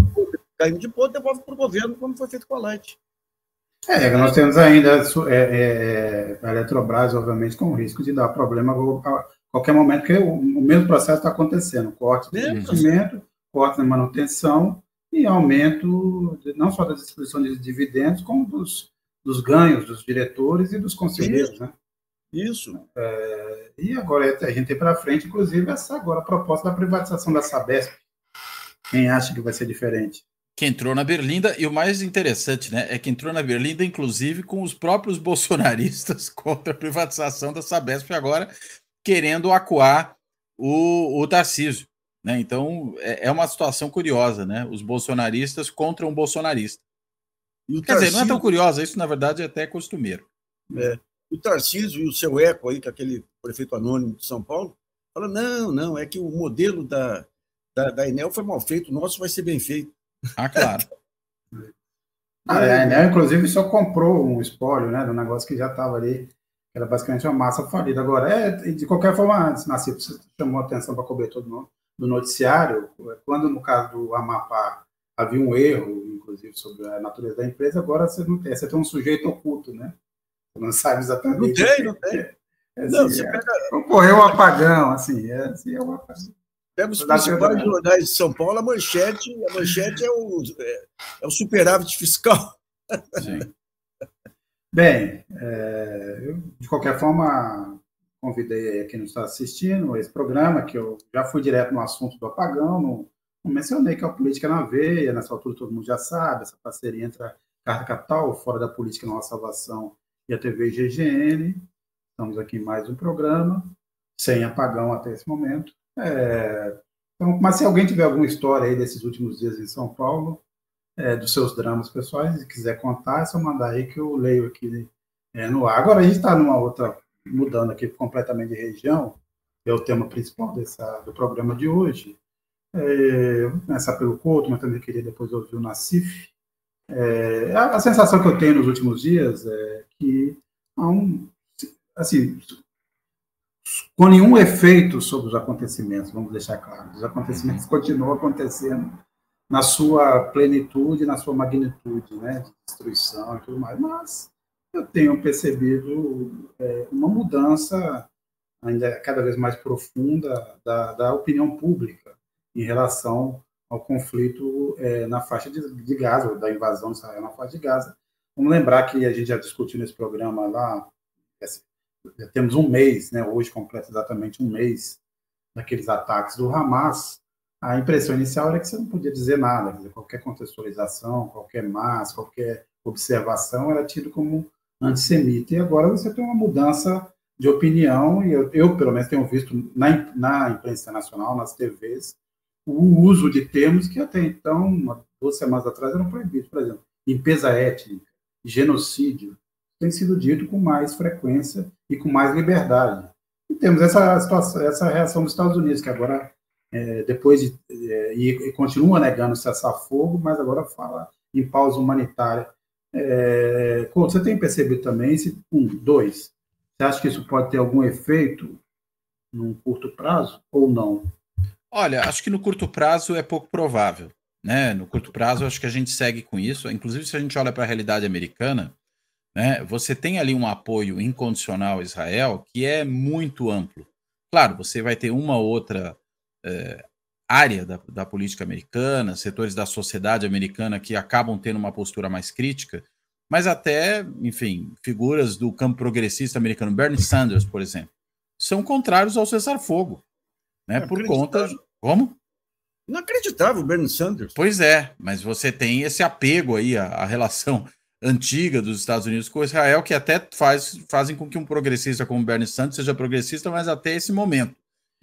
caindo 0.58 0.78
de 0.78 0.88
ponto, 0.88 1.12
devolve 1.12 1.42
para 1.42 1.54
o 1.54 1.56
governo, 1.56 1.94
como 1.96 2.16
foi 2.16 2.28
feito 2.28 2.46
com 2.46 2.54
a 2.54 2.60
Light. 2.60 2.98
É, 3.88 4.10
nós 4.16 4.32
temos 4.32 4.56
ainda 4.56 5.02
é, 5.28 6.38
é, 6.40 6.40
a 6.42 6.50
Eletrobras, 6.52 7.14
obviamente, 7.14 7.56
com 7.56 7.66
o 7.66 7.74
risco 7.74 8.02
de 8.02 8.12
dar 8.12 8.28
problema 8.28 8.72
a 8.72 9.26
qualquer 9.52 9.72
momento, 9.72 10.00
porque 10.00 10.18
o, 10.18 10.32
o 10.32 10.62
mesmo 10.62 10.86
processo 10.86 11.18
está 11.18 11.28
acontecendo. 11.28 11.92
Corte 11.92 12.30
de 12.30 12.48
investimento, 12.48 13.20
corte 13.52 13.78
na 13.78 13.84
manutenção, 13.84 14.82
e 15.14 15.26
aumento 15.26 16.38
não 16.56 16.70
só 16.72 16.84
da 16.84 16.94
distribuição 16.94 17.42
de 17.42 17.56
dividendos, 17.58 18.22
como 18.22 18.44
dos, 18.46 18.90
dos 19.24 19.40
ganhos 19.40 19.86
dos 19.86 20.04
diretores 20.04 20.72
e 20.72 20.78
dos 20.78 20.94
conselheiros. 20.94 21.50
Isso. 21.50 21.62
Né? 21.62 21.72
Isso. 22.32 22.88
É, 22.96 23.70
e 23.78 23.96
agora 23.96 24.36
a 24.42 24.50
gente 24.50 24.66
tem 24.66 24.78
para 24.78 24.96
frente, 24.96 25.26
inclusive, 25.26 25.70
essa 25.70 25.96
agora 25.96 26.20
a 26.20 26.24
proposta 26.24 26.68
da 26.68 26.74
privatização 26.74 27.32
da 27.32 27.40
Sabesp. 27.40 27.92
Quem 28.90 29.08
acha 29.08 29.32
que 29.32 29.40
vai 29.40 29.52
ser 29.52 29.66
diferente? 29.66 30.24
Que 30.56 30.66
entrou 30.66 30.94
na 30.94 31.04
Berlinda, 31.04 31.54
e 31.58 31.66
o 31.66 31.72
mais 31.72 32.02
interessante, 32.02 32.72
né, 32.72 32.86
é 32.90 32.98
que 32.98 33.10
entrou 33.10 33.32
na 33.32 33.42
Berlinda, 33.42 33.84
inclusive, 33.84 34.42
com 34.42 34.62
os 34.62 34.74
próprios 34.74 35.18
bolsonaristas 35.18 36.28
contra 36.30 36.72
a 36.72 36.76
privatização 36.76 37.52
da 37.52 37.62
Sabesp, 37.62 38.12
agora 38.12 38.48
querendo 39.04 39.52
acuar 39.52 40.16
o, 40.58 41.20
o 41.20 41.26
Tarcísio. 41.28 41.86
Né? 42.24 42.40
Então, 42.40 42.94
é, 42.98 43.26
é, 43.26 43.30
uma 43.30 43.46
situação 43.46 43.90
curiosa, 43.90 44.46
né? 44.46 44.66
Os 44.72 44.80
bolsonaristas 44.80 45.68
contra 45.68 46.06
um 46.06 46.14
bolsonarista. 46.14 46.82
Quer 47.68 47.82
Tarcísio... 47.82 48.06
dizer, 48.06 48.16
não 48.16 48.24
é 48.24 48.28
tão 48.28 48.40
curiosa, 48.40 48.82
isso 48.82 48.98
na 48.98 49.06
verdade 49.06 49.42
é 49.42 49.44
até 49.44 49.66
costumeiro. 49.66 50.26
É. 50.74 50.98
O 51.30 51.38
Tarcísio 51.38 52.02
e 52.02 52.08
o 52.08 52.12
seu 52.12 52.40
eco 52.40 52.70
aí, 52.70 52.80
que 52.80 52.88
é 52.88 52.90
aquele 52.90 53.24
prefeito 53.42 53.74
anônimo 53.74 54.14
de 54.14 54.24
São 54.24 54.42
Paulo, 54.42 54.74
fala: 55.12 55.28
não, 55.28 55.70
não, 55.70 55.98
é 55.98 56.06
que 56.06 56.18
o 56.18 56.30
modelo 56.30 56.82
da, 56.82 57.26
da, 57.76 57.90
da 57.90 58.08
Enel 58.08 58.32
foi 58.32 58.42
mal 58.42 58.60
feito, 58.60 58.90
o 58.90 58.94
nosso 58.94 59.18
vai 59.18 59.28
ser 59.28 59.42
bem 59.42 59.60
feito. 59.60 59.92
Ah, 60.36 60.48
claro. 60.48 60.86
ah, 62.48 62.58
a 62.58 62.82
Enel, 62.84 63.10
inclusive, 63.10 63.46
só 63.48 63.68
comprou 63.68 64.24
um 64.24 64.40
espólio, 64.40 64.90
né, 64.90 65.04
do 65.04 65.12
negócio 65.12 65.46
que 65.46 65.56
já 65.56 65.66
estava 65.66 65.96
ali, 65.96 66.28
era 66.74 66.86
basicamente 66.86 67.26
uma 67.26 67.34
massa 67.34 67.66
falida. 67.68 68.00
Agora, 68.00 68.30
é, 68.30 68.50
de 68.72 68.86
qualquer 68.86 69.14
forma, 69.14 69.50
antes, 69.50 69.66
você 69.66 70.18
chamou 70.40 70.60
a 70.60 70.64
atenção 70.64 70.94
para 70.94 71.04
cobrir 71.04 71.28
todo 71.28 71.48
mundo 71.48 71.68
do 71.98 72.06
noticiário, 72.06 72.90
quando 73.24 73.48
no 73.48 73.62
caso 73.62 73.92
do 73.92 74.14
Amapá 74.14 74.84
havia 75.16 75.40
um 75.40 75.54
erro, 75.54 76.16
inclusive, 76.16 76.56
sobre 76.58 76.86
a 76.88 77.00
natureza 77.00 77.36
da 77.36 77.46
empresa, 77.46 77.78
agora 77.78 78.08
você 78.08 78.24
não 78.24 78.42
tem, 78.42 78.54
você 78.54 78.68
tem 78.68 78.78
um 78.78 78.84
sujeito 78.84 79.28
oculto, 79.28 79.72
né? 79.72 79.94
Você 80.56 80.64
não 80.64 80.72
sabe 80.72 81.00
exatamente. 81.00 81.60
Não 81.60 81.66
tem, 81.68 81.84
não 81.84 81.94
tem. 81.94 82.20
É, 82.20 82.36
é 82.76 82.84
assim, 82.84 82.96
não, 82.96 83.08
você 83.08 83.26
é, 83.26 83.30
pega... 83.30 83.52
Ocorreu 83.72 84.16
um 84.16 84.22
apagão, 84.22 84.90
assim, 84.90 85.30
é, 85.30 85.44
assim, 85.46 85.74
é 85.74 85.80
uma 85.80 85.98
Pega 86.76 86.90
os 86.90 87.04
principais 87.04 87.62
jornais 87.62 88.04
de 88.04 88.10
São 88.10 88.32
Paulo, 88.32 88.58
a 88.58 88.62
manchete, 88.62 89.32
a 89.48 89.54
manchete 89.54 90.04
é 90.04 90.10
o, 90.10 90.42
é, 90.58 90.86
é 91.22 91.26
o 91.26 91.30
superávit 91.30 91.96
fiscal. 91.96 92.58
Sim. 93.22 93.54
Bem, 94.74 95.24
é, 95.36 96.34
de 96.58 96.68
qualquer 96.68 96.98
forma, 96.98 97.80
convidei 98.24 98.80
a 98.80 98.86
quem 98.86 99.04
está 99.04 99.24
assistindo 99.24 99.98
esse 99.98 100.10
programa, 100.10 100.62
que 100.62 100.78
eu 100.78 100.96
já 101.12 101.24
fui 101.24 101.42
direto 101.42 101.74
no 101.74 101.80
assunto 101.80 102.18
do 102.18 102.24
apagão, 102.24 102.80
não, 102.80 103.08
não 103.44 103.52
mencionei 103.52 103.96
que 103.96 104.02
é 104.02 104.06
a 104.06 104.12
política 104.12 104.48
na 104.48 104.62
veia, 104.62 105.12
nessa 105.12 105.34
altura 105.34 105.54
todo 105.54 105.70
mundo 105.70 105.84
já 105.84 105.98
sabe, 105.98 106.40
essa 106.40 106.56
parceria 106.62 107.04
entre 107.04 107.22
a 107.22 107.36
Carta 107.66 107.84
Capital, 107.84 108.34
Fora 108.34 108.58
da 108.58 108.66
Política 108.66 109.06
Nossa 109.06 109.28
Salvação 109.28 109.94
e 110.26 110.32
a 110.32 110.38
TV 110.38 110.70
GGN. 110.70 111.54
Estamos 112.12 112.38
aqui 112.38 112.56
em 112.56 112.64
mais 112.64 112.88
um 112.88 112.94
programa, 112.94 113.62
sem 114.18 114.42
apagão 114.42 114.94
até 114.94 115.12
esse 115.12 115.28
momento. 115.28 115.74
É, 115.98 116.80
então, 117.20 117.38
mas 117.38 117.56
se 117.56 117.66
alguém 117.66 117.84
tiver 117.84 118.04
alguma 118.04 118.24
história 118.24 118.68
aí 118.68 118.74
desses 118.74 119.04
últimos 119.04 119.38
dias 119.38 119.58
em 119.58 119.66
São 119.66 119.92
Paulo, 119.92 120.40
é, 120.96 121.14
dos 121.14 121.30
seus 121.30 121.54
dramas 121.54 121.90
pessoais, 121.90 122.40
e 122.40 122.48
quiser 122.48 122.80
contar, 122.80 123.20
é 123.20 123.26
só 123.26 123.38
mandar 123.38 123.72
aí 123.72 123.86
que 123.86 124.00
eu 124.00 124.16
leio 124.16 124.46
aqui 124.46 124.88
é, 125.34 125.46
no 125.46 125.66
ar. 125.66 125.78
Agora, 125.78 126.00
a 126.00 126.02
gente 126.02 126.16
está 126.16 126.34
numa 126.34 126.56
outra 126.56 127.03
mudando 127.26 127.70
aqui 127.70 127.88
completamente 127.88 128.50
de 128.50 128.60
região, 128.60 129.14
é 129.66 129.72
o 129.72 129.80
tema 129.80 130.06
principal 130.08 130.52
dessa, 130.54 131.00
do 131.00 131.12
programa 131.12 131.54
de 131.54 131.66
hoje. 131.68 132.18
É, 132.74 133.46
vou 133.46 133.60
começar 133.60 133.96
pelo 133.96 134.18
Couto, 134.18 134.50
mas 134.50 134.60
também 134.60 134.80
queria 134.80 135.02
depois 135.02 135.32
ouvir 135.32 135.56
o 135.56 135.60
Nassif, 135.60 136.28
É, 136.90 137.54
a, 137.54 137.76
a, 137.76 137.80
sensação 137.80 138.20
que 138.20 138.28
eu 138.28 138.36
tenho 138.36 138.56
nos 138.56 138.66
últimos 138.66 139.00
dias 139.00 139.46
é 139.46 139.84
que 139.98 140.36
há 140.76 140.86
um, 140.86 141.28
assim, 141.96 142.38
com 143.96 144.08
nenhum 144.08 144.36
efeito 144.36 145.00
sobre 145.00 145.28
os 145.28 145.34
acontecimentos, 145.34 146.10
vamos 146.10 146.32
deixar 146.32 146.58
claro, 146.58 146.90
os 146.90 147.02
acontecimentos 147.02 147.64
continuam 147.66 148.12
acontecendo 148.12 148.92
na 149.50 149.62
sua 149.62 150.24
plenitude, 150.30 151.06
na 151.06 151.16
sua 151.16 151.32
magnitude, 151.32 152.14
né, 152.16 152.40
de 152.40 152.52
destruição 152.66 153.36
e 153.36 153.40
tudo 153.40 153.58
mais, 153.58 153.78
mas 153.78 154.33
eu 154.74 154.86
tenho 154.86 155.22
percebido 155.22 156.50
é, 156.58 156.86
uma 156.90 157.08
mudança 157.08 158.08
ainda 158.60 158.98
cada 159.00 159.22
vez 159.22 159.36
mais 159.36 159.54
profunda 159.56 160.58
da, 160.64 160.92
da 160.94 161.14
opinião 161.14 161.56
pública 161.56 162.16
em 162.54 162.62
relação 162.62 163.42
ao 163.70 163.80
conflito 163.80 164.74
é, 164.78 165.06
na 165.06 165.20
faixa 165.20 165.50
de, 165.50 165.74
de 165.74 165.94
Gaza, 165.96 166.34
da 166.36 166.50
invasão 166.50 166.92
de 166.92 166.98
Israel 166.98 167.22
na 167.22 167.30
faixa 167.30 167.56
de 167.56 167.62
Gaza. 167.62 167.96
Vamos 168.36 168.50
lembrar 168.50 168.84
que 168.84 169.04
a 169.04 169.12
gente 169.12 169.26
já 169.26 169.38
discutiu 169.38 169.78
nesse 169.78 169.92
programa 169.92 170.46
lá, 170.48 170.88
já 172.18 172.28
temos 172.28 172.54
um 172.54 172.68
mês, 172.68 173.12
né, 173.12 173.24
hoje 173.24 173.50
completa 173.50 173.90
exatamente 173.90 174.42
um 174.42 174.48
mês 174.48 175.00
daqueles 175.54 175.88
ataques 175.88 176.36
do 176.36 176.54
Hamas. 176.54 177.20
A 177.62 177.78
impressão 177.78 178.14
inicial 178.14 178.48
era 178.48 178.60
que 178.60 178.68
você 178.68 178.76
não 178.76 178.86
podia 178.86 179.12
dizer 179.12 179.38
nada, 179.38 179.72
dizer, 179.72 179.90
qualquer 179.90 180.22
contextualização, 180.22 181.28
qualquer 181.28 181.62
mas, 181.62 182.12
qualquer 182.12 182.66
observação 182.84 183.70
era 183.70 183.86
tido 183.86 184.10
como 184.10 184.50
antissemita. 184.88 185.54
E 185.54 185.58
agora 185.58 185.88
você 185.88 186.12
tem 186.12 186.24
uma 186.24 186.34
mudança 186.34 187.06
de 187.38 187.48
opinião, 187.48 188.24
e 188.24 188.32
eu, 188.32 188.50
eu 188.52 188.76
pelo 188.76 188.92
menos 188.92 189.08
tenho 189.08 189.26
visto 189.26 189.70
na, 189.74 190.14
na 190.14 190.50
imprensa 190.50 190.82
internacional, 190.82 191.36
nas 191.36 191.54
TVs, 191.54 192.16
o 192.66 193.00
uso 193.02 193.30
de 193.30 193.44
termos 193.44 193.88
que 193.88 194.00
até 194.00 194.20
então, 194.20 195.02
duas 195.20 195.36
semanas 195.36 195.66
atrás, 195.66 195.94
eram 195.94 196.08
proibidos. 196.08 196.48
Por 196.48 196.62
exemplo, 196.62 196.82
limpeza 197.06 197.50
étnica, 197.50 198.06
genocídio, 198.44 199.36
tem 199.80 199.90
sido 199.90 200.18
dito 200.18 200.46
com 200.46 200.58
mais 200.58 200.94
frequência 200.94 201.70
e 201.90 201.96
com 201.96 202.10
mais 202.10 202.34
liberdade. 202.34 203.08
E 203.50 203.54
temos 203.54 203.82
essa 203.82 204.18
situação, 204.20 204.62
essa 204.62 204.88
reação 204.88 205.22
dos 205.22 205.32
Estados 205.32 205.56
Unidos, 205.56 205.82
que 205.82 205.90
agora, 205.90 206.30
é, 206.72 207.02
depois 207.02 207.40
de, 207.40 207.58
é, 207.70 208.14
e, 208.14 208.30
e, 208.48 208.52
continua 208.52 208.98
negando 208.98 209.36
cessar-fogo, 209.36 210.18
mas 210.18 210.40
agora 210.40 210.64
fala 210.64 211.08
em 211.34 211.46
pausa 211.46 211.78
humanitária. 211.78 212.48
É, 212.94 213.90
você 213.94 214.22
tem 214.22 214.38
percebido 214.38 214.80
também, 214.80 215.18
se, 215.18 215.36
um, 215.50 215.66
dois, 215.66 216.32
você 216.76 216.84
acha 216.84 217.00
que 217.00 217.08
isso 217.08 217.26
pode 217.26 217.50
ter 217.50 217.58
algum 217.58 217.82
efeito 217.82 218.58
num 219.32 219.52
curto 219.52 219.90
prazo 219.90 220.40
ou 220.52 220.70
não? 220.70 221.12
Olha, 221.72 222.02
acho 222.02 222.22
que 222.22 222.30
no 222.30 222.38
curto 222.38 222.68
prazo 222.68 223.16
é 223.16 223.22
pouco 223.22 223.48
provável. 223.48 224.10
Né? 224.44 224.74
No 224.74 224.86
curto 224.86 225.10
prazo, 225.10 225.44
acho 225.44 225.58
que 225.58 225.66
a 225.66 225.70
gente 225.70 225.90
segue 225.90 226.22
com 226.22 226.38
isso. 226.38 226.70
Inclusive, 226.70 227.04
se 227.04 227.16
a 227.16 227.20
gente 227.20 227.36
olha 227.38 227.52
para 227.52 227.64
a 227.64 227.66
realidade 227.66 228.06
americana, 228.06 228.72
né, 229.36 229.64
você 229.64 229.94
tem 229.94 230.20
ali 230.20 230.34
um 230.34 230.46
apoio 230.46 231.00
incondicional 231.00 231.80
a 231.80 231.82
Israel 231.82 232.44
que 232.52 232.64
é 232.64 232.84
muito 232.84 233.50
amplo. 233.50 233.86
Claro, 234.32 234.56
você 234.56 234.82
vai 234.82 234.94
ter 234.94 235.10
uma 235.10 235.36
outra 235.36 235.96
é, 236.44 236.84
área 237.28 237.64
da, 237.64 237.80
da, 237.88 238.06
política 238.06 238.44
americana, 238.44 239.16
setores 239.16 239.54
da 239.54 239.66
sociedade 239.66 240.26
americana 240.26 240.78
que 240.78 240.94
acabam 240.94 241.38
tendo 241.38 241.56
uma 241.56 241.72
postura 241.72 242.08
mais 242.08 242.30
crítica, 242.30 242.84
mas 243.30 243.46
até, 243.46 244.06
enfim, 244.20 244.72
figuras 244.82 245.36
do 245.36 245.52
campo 245.52 245.78
progressista 245.78 246.38
americano, 246.38 246.72
Bernie 246.72 247.00
Sanders, 247.00 247.44
por 247.44 247.62
exemplo, 247.62 247.90
são 248.38 248.62
contrários 248.62 249.16
ao 249.16 249.24
cessar-fogo 249.24 250.04
né? 250.66 250.76
É 250.76 250.80
por 250.80 251.04
conta. 251.06 251.48
Como? 251.80 252.16
Inacreditável, 252.88 253.62
Bernie 253.62 253.88
Sanders. 253.88 254.32
Pois 254.34 254.60
é, 254.60 254.94
mas 254.98 255.22
você 255.22 255.50
tem 255.50 255.82
esse 255.82 256.02
apego 256.02 256.56
aí 256.56 256.76
à, 256.76 256.86
à, 256.86 257.04
relação 257.04 257.66
antiga 258.02 258.60
dos 258.60 258.80
Estados 258.80 259.06
Unidos 259.06 259.28
com 259.28 259.44
Israel, 259.44 259.82
que 259.82 259.94
até 259.94 260.26
faz, 260.34 260.78
fazem 260.88 261.16
com 261.16 261.28
que 261.28 261.38
um 261.38 261.46
progressista 261.46 262.04
como 262.04 262.24
Bernie 262.24 262.46
Sanders 262.46 262.76
seja 262.76 262.94
progressista, 262.94 263.50
mas 263.50 263.68
até 263.68 263.94
esse 263.94 264.12
momento. 264.12 264.54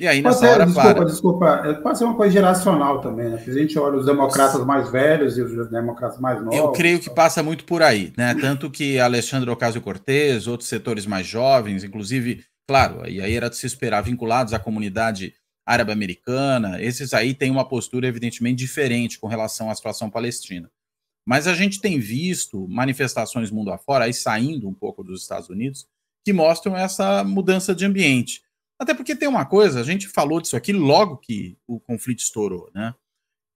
E 0.02 0.08
aí, 0.08 0.20
nessa 0.20 0.50
hora, 0.50 0.66
desculpa, 0.66 0.96
para. 0.96 1.06
Desculpa, 1.06 1.62
é, 1.64 1.74
pode 1.76 1.96
ser 2.00 2.06
uma 2.06 2.16
coisa 2.16 2.34
geracional 2.34 3.02
também, 3.02 3.30
né? 3.30 3.44
A 3.46 3.52
gente 3.52 3.78
olha 3.78 4.00
os 4.00 4.06
democratas 4.08 4.66
mais 4.66 4.92
velhos 4.92 5.38
e 5.38 5.44
os 5.44 5.70
democratas 5.70 6.20
mais 6.20 6.40
novos. 6.40 6.58
Eu 6.58 6.72
creio 6.72 7.00
que 7.00 7.08
passa 7.08 7.44
muito 7.44 7.66
por 7.66 7.84
aí, 7.84 8.12
né? 8.18 8.34
Tanto 8.34 8.72
que 8.72 9.00
Alexandre 9.00 9.48
Ocasio-Cortez, 9.52 10.48
outros 10.48 10.68
setores 10.68 11.06
mais 11.06 11.28
jovens, 11.28 11.84
inclusive, 11.84 12.44
claro, 12.68 13.08
e 13.08 13.22
aí 13.22 13.36
era 13.36 13.48
de 13.48 13.56
se 13.56 13.68
esperar, 13.68 14.02
vinculados 14.02 14.54
à 14.54 14.60
comunidade 14.60 15.36
árabe-americana, 15.68 16.82
esses 16.82 17.14
aí 17.14 17.36
têm 17.36 17.52
uma 17.52 17.70
postura 17.70 18.08
evidentemente 18.08 18.58
diferente 18.58 19.20
com 19.20 19.28
relação 19.28 19.70
à 19.70 19.76
situação 19.76 20.10
palestina. 20.10 20.68
Mas 21.24 21.46
a 21.46 21.54
gente 21.54 21.80
tem 21.80 22.00
visto 22.00 22.68
manifestações 22.68 23.52
mundo 23.52 23.72
afora, 23.72 24.06
aí 24.06 24.14
saindo 24.16 24.68
um 24.68 24.74
pouco 24.74 25.04
dos 25.04 25.22
Estados 25.22 25.48
Unidos, 25.48 25.86
que 26.26 26.34
mostram 26.34 26.76
essa 26.76 27.24
mudança 27.24 27.76
de 27.76 27.86
ambiente. 27.86 28.42
Até 28.82 28.96
porque 28.96 29.16
tem 29.16 29.30
uma 29.30 29.46
coisa, 29.46 29.80
a 29.80 29.84
gente 29.84 30.08
falou 30.08 30.42
disso 30.42 30.58
aqui 30.58 30.74
logo 30.74 31.18
que 31.18 31.56
o 31.68 31.80
conflito 31.80 32.22
estourou, 32.22 32.68
né? 32.74 32.96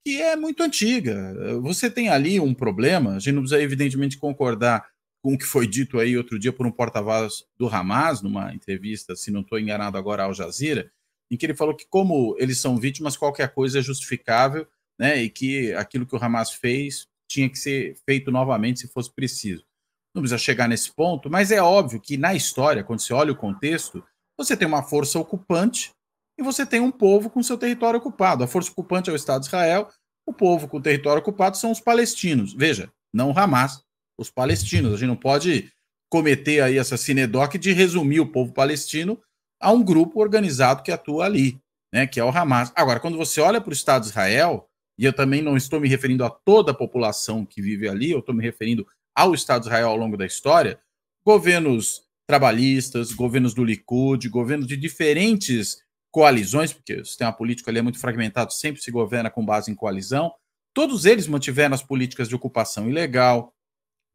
Que 0.06 0.22
é 0.22 0.36
muito 0.36 0.62
antiga. 0.62 1.34
Você 1.62 1.90
tem 1.90 2.10
ali 2.10 2.40
um 2.40 2.54
problema, 2.54 3.16
a 3.16 3.20
gente 3.20 3.34
não 3.34 3.42
precisa 3.42 3.60
evidentemente 3.60 4.20
concordar 4.20 4.88
com 5.24 5.34
o 5.34 5.38
que 5.38 5.44
foi 5.44 5.66
dito 5.66 5.98
aí 5.98 6.16
outro 6.16 6.38
dia 6.38 6.54
por 6.54 6.68
um 6.68 6.72
porta-voz 6.72 7.44
do 7.58 7.68
Hamas, 7.68 8.22
numa 8.22 8.54
entrevista, 8.54 9.16
se 9.16 9.32
não 9.32 9.42
estou 9.42 9.58
enganado 9.58 9.98
agora, 9.98 10.26
ao 10.26 10.34
Jazeera, 10.34 10.92
em 11.32 11.36
que 11.36 11.44
ele 11.44 11.56
falou 11.56 11.76
que, 11.76 11.88
como 11.90 12.36
eles 12.38 12.60
são 12.60 12.78
vítimas, 12.78 13.18
qualquer 13.18 13.52
coisa 13.52 13.80
é 13.80 13.82
justificável, 13.82 14.68
né? 15.00 15.24
E 15.24 15.28
que 15.28 15.74
aquilo 15.74 16.06
que 16.06 16.16
o 16.16 16.24
Hamas 16.24 16.52
fez 16.52 17.08
tinha 17.28 17.50
que 17.50 17.58
ser 17.58 17.98
feito 18.06 18.30
novamente 18.30 18.82
se 18.82 18.88
fosse 18.90 19.12
preciso. 19.12 19.66
Não 20.14 20.22
precisa 20.22 20.38
chegar 20.38 20.70
nesse 20.70 20.94
ponto, 20.94 21.32
mas 21.32 21.52
é 21.52 21.60
óbvio 21.60 22.00
que 22.00 22.16
na 22.16 22.36
história, 22.36 22.84
quando 22.84 23.00
você 23.00 23.12
olha 23.12 23.32
o 23.32 23.36
contexto, 23.36 24.06
você 24.38 24.56
tem 24.56 24.68
uma 24.68 24.84
força 24.84 25.20
ocupante 25.20 25.92
e 26.38 26.44
você 26.44 26.66
tem 26.66 26.80
um 26.80 26.92
povo 26.92 27.30
com 27.30 27.42
seu 27.42 27.58
território 27.58 28.00
ocupado. 28.00 28.44
A 28.44 28.48
força 28.48 28.72
ocupante 28.72 29.10
é 29.10 29.14
o 29.14 29.16
Estado 29.16 29.42
de 29.42 29.48
Israel, 29.48 29.90
o 30.26 30.34
povo 30.34 30.68
com 30.68 30.78
o 30.78 30.82
território 30.82 31.22
ocupado 31.22 31.58
são 31.58 31.72
os 31.72 31.80
palestinos. 31.80 32.54
Veja, 32.54 32.92
não 33.14 33.32
o 33.32 33.40
Hamas, 33.40 33.84
os 34.18 34.30
palestinos. 34.30 34.94
A 34.94 34.98
gente 34.98 35.08
não 35.08 35.16
pode 35.16 35.72
cometer 36.10 36.62
aí 36.62 36.78
essa 36.78 36.98
sinedoque 36.98 37.58
de 37.58 37.72
resumir 37.72 38.20
o 38.20 38.32
povo 38.32 38.54
palestino 38.54 39.20
a 39.62 39.72
um 39.72 39.84
grupo 39.84 40.20
organizado 40.20 40.84
que 40.84 40.92
atua 40.92 41.26
ali, 41.26 41.60
né, 41.94 42.06
que 42.06 42.20
é 42.20 42.24
o 42.24 42.30
Hamas. 42.30 42.72
Agora, 42.76 43.00
quando 43.00 43.18
você 43.18 43.40
olha 43.40 43.62
para 43.62 43.70
o 43.70 43.74
Estado 43.74 44.04
de 44.04 44.10
Israel, 44.10 44.68
e 44.98 45.06
eu 45.06 45.14
também 45.14 45.42
não 45.42 45.58
estou 45.58 45.80
me 45.80 45.88
referindo 45.88 46.24
a 46.24 46.30
toda 46.30 46.72
a 46.72 46.76
população 46.76 47.46
que 47.46 47.62
vive 47.62 47.88
ali, 47.88 48.12
eu 48.12 48.20
estou 48.20 48.34
me 48.34 48.44
referindo 48.44 48.88
ao 49.16 49.34
Estado 49.34 49.64
de 49.64 49.68
Israel 49.68 49.90
ao 49.90 49.98
longo 49.98 50.18
da 50.18 50.26
história, 50.26 50.80
governos 51.26 52.05
trabalhistas, 52.28 53.14
governos 53.14 53.54
do 53.54 53.64
Likud, 53.64 54.28
governos 54.30 54.68
de 54.68 54.76
diferentes 54.76 55.78
coalizões, 56.12 56.72
porque 56.74 56.96
o 56.96 57.06
sistema 57.06 57.34
político 57.34 57.70
ali 57.70 57.80
é 57.80 57.82
muito 57.82 58.00
fragmentado, 58.00 58.54
sempre 58.54 58.82
se 58.82 58.90
governa 58.90 59.30
com 59.30 59.46
base 59.46 59.70
em 59.70 59.76
coalizão, 59.76 60.34
todos 60.74 61.06
eles 61.06 61.28
mantiveram 61.28 61.76
as 61.76 61.84
políticas 61.84 62.28
de 62.28 62.36
ocupação 62.36 62.90
ilegal, 62.90 63.54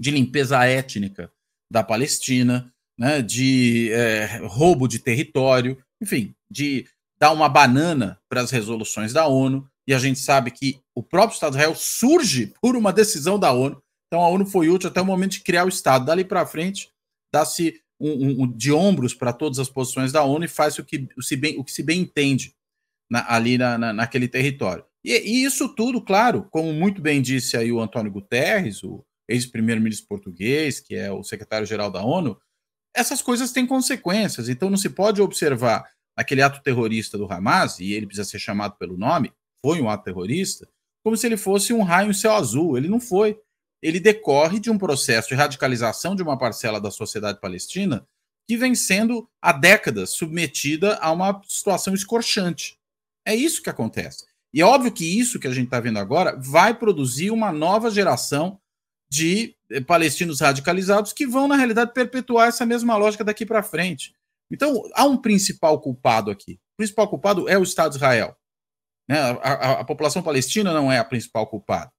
de 0.01 0.11
limpeza 0.11 0.65
étnica 0.65 1.31
da 1.71 1.83
Palestina, 1.83 2.73
né, 2.99 3.23
de 3.23 3.91
é, 3.93 4.41
roubo 4.45 4.89
de 4.89 4.99
território, 4.99 5.83
enfim, 6.03 6.35
de 6.51 6.87
dar 7.21 7.33
uma 7.33 7.49
banana 7.49 8.19
para 8.29 8.41
as 8.41 8.51
resoluções 8.51 9.13
da 9.13 9.27
ONU. 9.27 9.69
E 9.87 9.95
a 9.95 9.99
gente 9.99 10.19
sabe 10.19 10.51
que 10.51 10.81
o 10.95 11.03
próprio 11.03 11.35
Estado 11.35 11.53
de 11.53 11.59
Israel 11.59 11.75
surge 11.75 12.55
por 12.61 12.77
uma 12.77 12.93
decisão 12.93 13.39
da 13.39 13.53
ONU. 13.53 13.83
Então 14.07 14.23
a 14.23 14.29
ONU 14.29 14.47
foi 14.47 14.69
útil 14.69 14.89
até 14.89 15.01
o 15.01 15.05
momento 15.05 15.33
de 15.33 15.41
criar 15.41 15.65
o 15.65 15.69
Estado. 15.69 16.05
Dali 16.05 16.25
para 16.25 16.47
frente, 16.47 16.91
dá-se 17.33 17.81
um, 18.01 18.45
um, 18.45 18.53
de 18.53 18.73
ombros 18.73 19.13
para 19.13 19.33
todas 19.33 19.59
as 19.59 19.69
posições 19.69 20.11
da 20.11 20.25
ONU 20.25 20.45
e 20.45 20.49
faz 20.49 20.79
o 20.79 20.85
que 20.85 21.07
se 21.21 21.37
bem, 21.37 21.59
o 21.59 21.65
que 21.65 21.71
se 21.71 21.83
bem 21.83 22.01
entende 22.01 22.55
na, 23.11 23.33
ali 23.33 23.59
na, 23.59 23.77
na, 23.77 23.93
naquele 23.93 24.27
território. 24.27 24.85
E, 25.05 25.13
e, 25.13 25.45
isso 25.45 25.69
tudo, 25.75 26.01
claro, 26.01 26.47
como 26.51 26.73
muito 26.73 27.01
bem 27.01 27.21
disse 27.21 27.57
aí 27.57 27.71
o 27.71 27.81
Antônio 27.81 28.11
Guterres, 28.11 28.83
o 28.83 29.05
ex-primeiro-ministro 29.29 30.09
português, 30.09 30.81
que 30.81 30.95
é 30.95 31.13
o 31.13 31.23
secretário-geral 31.23 31.91
da 31.91 32.03
ONU, 32.03 32.39
essas 32.95 33.23
coisas 33.23 33.53
têm 33.53 33.67
consequências. 33.67 34.49
Então 34.49 34.71
não 34.71 34.77
se 34.77 34.91
pode 34.91 35.21
observar 35.21 35.85
aquele 36.17 36.43
ato 36.43 36.63
terrorista 36.63 37.17
do 37.17 37.31
Hamas, 37.31 37.79
e 37.79 37.93
ele 37.93 38.07
precisa 38.07 38.29
ser 38.29 38.39
chamado 38.39 38.77
pelo 38.77 38.97
nome, 38.97 39.33
foi 39.63 39.81
um 39.81 39.89
ato 39.89 40.05
terrorista, 40.05 40.69
como 41.03 41.17
se 41.17 41.27
ele 41.27 41.37
fosse 41.37 41.73
um 41.73 41.83
raio 41.83 42.11
em 42.11 42.15
céu 42.15 42.35
azul. 42.35 42.77
Ele 42.77 42.89
não 42.89 43.01
foi. 43.01 43.39
Ele 43.83 43.99
decorre 43.99 44.61
de 44.61 44.71
um 44.71 44.79
processo 44.79 45.29
de 45.29 45.35
radicalização 45.35 46.15
de 46.15 46.23
uma 46.23 46.37
parcela 46.37 46.81
da 46.81 46.91
sociedade 46.91 47.41
palestina 47.41 48.07
que 48.47 48.57
vem 48.57 48.75
sendo 48.75 49.29
há 49.41 49.53
décadas 49.53 50.11
submetida 50.11 50.97
a 50.97 51.13
uma 51.13 51.41
situação 51.47 51.95
escorchante. 51.95 52.79
É 53.25 53.35
isso 53.35 53.63
que 53.63 53.71
acontece. 53.71 54.25
E 54.53 54.61
é 54.61 54.65
óbvio 54.65 54.93
que 54.93 55.05
isso 55.05 55.39
que 55.39 55.47
a 55.47 55.53
gente 55.53 55.67
está 55.67 55.79
vendo 55.79 55.99
agora 55.99 56.37
vai 56.37 56.75
produzir 56.75 57.31
uma 57.31 57.53
nova 57.53 57.91
geração 57.91 58.61
de 59.11 59.57
eh, 59.71 59.81
palestinos 59.81 60.41
radicalizados 60.41 61.13
que 61.13 61.27
vão, 61.27 61.49
na 61.49 61.57
realidade, 61.57 61.93
perpetuar 61.93 62.49
essa 62.49 62.67
mesma 62.67 62.97
lógica 62.97 63.25
daqui 63.25 63.47
para 63.47 63.63
frente. 63.63 64.15
Então, 64.51 64.83
há 64.95 65.05
um 65.05 65.17
principal 65.17 65.81
culpado 65.81 66.31
aqui. 66.31 66.55
O 66.75 66.77
principal 66.77 67.09
culpado 67.09 67.49
é 67.49 67.57
o 67.57 67.63
Estado 67.63 67.91
de 67.91 67.97
Israel. 67.97 68.37
Né? 69.09 69.19
A, 69.19 69.31
a, 69.31 69.81
a, 69.81 69.85
população 69.85 70.23
palestina 70.23 70.73
não 70.73 70.91
é 70.91 70.99
a 70.99 71.05
principal 71.05 71.47
culpada. 71.47 71.93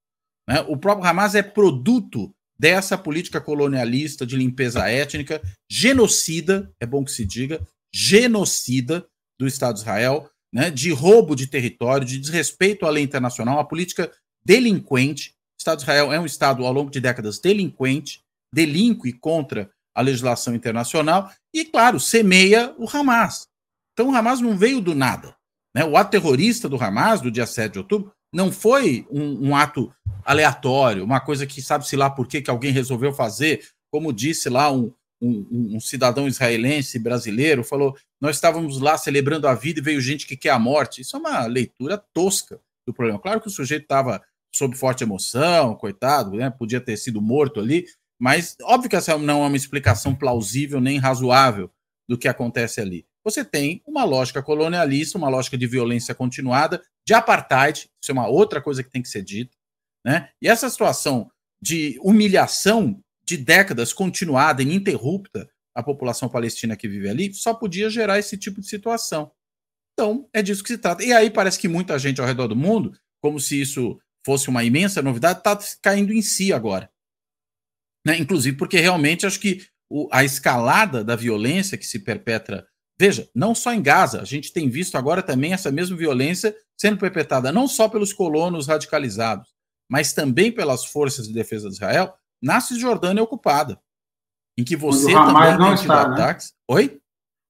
Né? 0.47 0.61
O 0.67 0.77
próprio 0.77 1.07
Hamas 1.07 1.35
é 1.35 1.43
produto 1.43 2.33
dessa 2.57 2.97
política 2.97 3.41
colonialista 3.41 4.25
de 4.25 4.35
limpeza 4.35 4.87
étnica, 4.87 5.41
genocida, 5.69 6.71
é 6.79 6.85
bom 6.85 7.03
que 7.03 7.11
se 7.11 7.25
diga, 7.25 7.59
genocida 7.91 9.05
do 9.39 9.47
Estado 9.47 9.75
de 9.75 9.81
Israel, 9.81 10.29
né, 10.53 10.69
de 10.69 10.91
roubo 10.91 11.35
de 11.35 11.47
território, 11.47 12.05
de 12.05 12.19
desrespeito 12.19 12.85
à 12.85 12.89
lei 12.89 13.03
internacional, 13.03 13.55
uma 13.55 13.67
política 13.67 14.11
delinquente. 14.45 15.31
O 15.31 15.59
Estado 15.59 15.77
de 15.77 15.83
Israel 15.83 16.13
é 16.13 16.19
um 16.19 16.25
Estado, 16.25 16.65
ao 16.65 16.71
longo 16.73 16.91
de 16.91 16.99
décadas, 16.99 17.39
delinquente, 17.39 18.21
delinque 18.53 19.13
contra 19.13 19.71
a 19.95 20.01
legislação 20.01 20.53
internacional 20.53 21.31
e, 21.53 21.65
claro, 21.65 21.99
semeia 21.99 22.75
o 22.77 22.87
Hamas. 22.87 23.47
Então, 23.93 24.09
o 24.09 24.15
Hamas 24.15 24.39
não 24.39 24.57
veio 24.57 24.81
do 24.81 24.93
nada. 24.93 25.35
Né? 25.75 25.83
O 25.85 25.97
ato 25.97 26.11
terrorista 26.11 26.69
do 26.69 26.81
Hamas, 26.81 27.21
do 27.21 27.31
dia 27.31 27.45
7 27.45 27.73
de 27.73 27.79
outubro, 27.79 28.13
não 28.33 28.51
foi 28.51 29.05
um, 29.11 29.49
um 29.49 29.55
ato 29.55 29.93
aleatório, 30.23 31.03
uma 31.03 31.19
coisa 31.19 31.45
que 31.45 31.61
sabe-se 31.61 31.95
lá 31.95 32.09
por 32.09 32.27
que 32.27 32.43
alguém 32.49 32.71
resolveu 32.71 33.11
fazer, 33.13 33.67
como 33.91 34.13
disse 34.13 34.49
lá 34.49 34.71
um, 34.71 34.93
um, 35.21 35.75
um, 35.75 35.79
cidadão 35.79 36.27
israelense 36.27 36.97
brasileiro, 36.97 37.63
falou: 37.63 37.95
Nós 38.19 38.37
estávamos 38.37 38.79
lá 38.79 38.97
celebrando 38.97 39.47
a 39.47 39.53
vida 39.53 39.79
e 39.79 39.83
veio 39.83 40.01
gente 40.01 40.25
que 40.25 40.37
quer 40.37 40.51
a 40.51 40.59
morte. 40.59 41.01
Isso 41.01 41.15
é 41.15 41.19
uma 41.19 41.45
leitura 41.45 41.97
tosca 42.13 42.59
do 42.87 42.93
problema. 42.93 43.19
Claro 43.19 43.41
que 43.41 43.47
o 43.47 43.51
sujeito 43.51 43.83
estava 43.83 44.21
sob 44.53 44.75
forte 44.75 45.03
emoção, 45.03 45.75
coitado, 45.75 46.37
né? 46.37 46.49
podia 46.49 46.81
ter 46.81 46.97
sido 46.97 47.21
morto 47.21 47.59
ali, 47.59 47.85
mas 48.19 48.57
óbvio 48.63 48.89
que 48.89 48.95
essa 48.95 49.17
não 49.17 49.43
é 49.43 49.47
uma 49.47 49.57
explicação 49.57 50.13
plausível 50.13 50.81
nem 50.81 50.97
razoável 50.97 51.71
do 52.07 52.17
que 52.17 52.27
acontece 52.27 52.81
ali. 52.81 53.05
Você 53.23 53.45
tem 53.45 53.81
uma 53.85 54.03
lógica 54.03 54.41
colonialista, 54.41 55.17
uma 55.17 55.29
lógica 55.29 55.57
de 55.57 55.67
violência 55.67 56.13
continuada, 56.13 56.81
de 57.05 57.13
apartheid, 57.13 57.89
isso 58.01 58.11
é 58.11 58.13
uma 58.13 58.27
outra 58.27 58.61
coisa 58.61 58.83
que 58.83 58.89
tem 58.89 59.01
que 59.01 59.09
ser 59.09 59.23
dita, 59.23 59.55
né? 60.05 60.29
E 60.41 60.47
essa 60.47 60.69
situação 60.69 61.29
de 61.61 61.99
humilhação 62.01 63.01
de 63.23 63.37
décadas 63.37 63.93
continuada, 63.93 64.61
ininterrupta, 64.61 65.49
a 65.73 65.81
população 65.81 66.27
palestina 66.27 66.75
que 66.75 66.87
vive 66.87 67.09
ali, 67.09 67.33
só 67.33 67.53
podia 67.53 67.89
gerar 67.89 68.19
esse 68.19 68.37
tipo 68.37 68.59
de 68.59 68.67
situação. 68.67 69.31
Então, 69.93 70.27
é 70.33 70.41
disso 70.41 70.63
que 70.63 70.73
se 70.73 70.77
trata. 70.77 71.03
E 71.03 71.13
aí 71.13 71.29
parece 71.29 71.59
que 71.59 71.67
muita 71.67 71.97
gente 71.99 72.19
ao 72.19 72.27
redor 72.27 72.47
do 72.47 72.55
mundo, 72.55 72.97
como 73.21 73.39
se 73.39 73.61
isso 73.61 73.99
fosse 74.25 74.49
uma 74.49 74.63
imensa 74.63 75.01
novidade, 75.01 75.39
está 75.39 75.57
caindo 75.81 76.13
em 76.13 76.21
si 76.21 76.51
agora. 76.51 76.91
Né? 78.05 78.17
Inclusive 78.17 78.57
porque 78.57 78.79
realmente 78.79 79.25
acho 79.25 79.39
que 79.39 79.65
o, 79.89 80.07
a 80.11 80.23
escalada 80.23 81.03
da 81.03 81.15
violência 81.15 81.77
que 81.77 81.85
se 81.85 81.99
perpetra, 81.99 82.67
veja, 83.01 83.27
não 83.33 83.55
só 83.55 83.73
em 83.73 83.81
Gaza, 83.81 84.21
a 84.21 84.25
gente 84.25 84.53
tem 84.53 84.69
visto 84.69 84.95
agora 84.95 85.23
também 85.23 85.53
essa 85.53 85.71
mesma 85.71 85.97
violência 85.97 86.55
sendo 86.79 86.99
perpetrada 86.99 87.51
não 87.51 87.67
só 87.67 87.89
pelos 87.89 88.13
colonos 88.13 88.67
radicalizados, 88.67 89.49
mas 89.89 90.13
também 90.13 90.51
pelas 90.51 90.85
forças 90.85 91.27
de 91.27 91.33
defesa 91.33 91.67
de 91.67 91.73
Israel, 91.73 92.13
na 92.39 92.61
Cisjordânia 92.61 93.23
ocupada, 93.23 93.81
em 94.55 94.63
que 94.63 94.75
você 94.75 95.11
também 95.11 95.57
tem 95.57 95.75
tido 95.77 95.81
está, 95.81 96.07
né? 96.07 96.13
ataques. 96.13 96.45
Né? 96.49 96.75
Oi? 96.75 97.01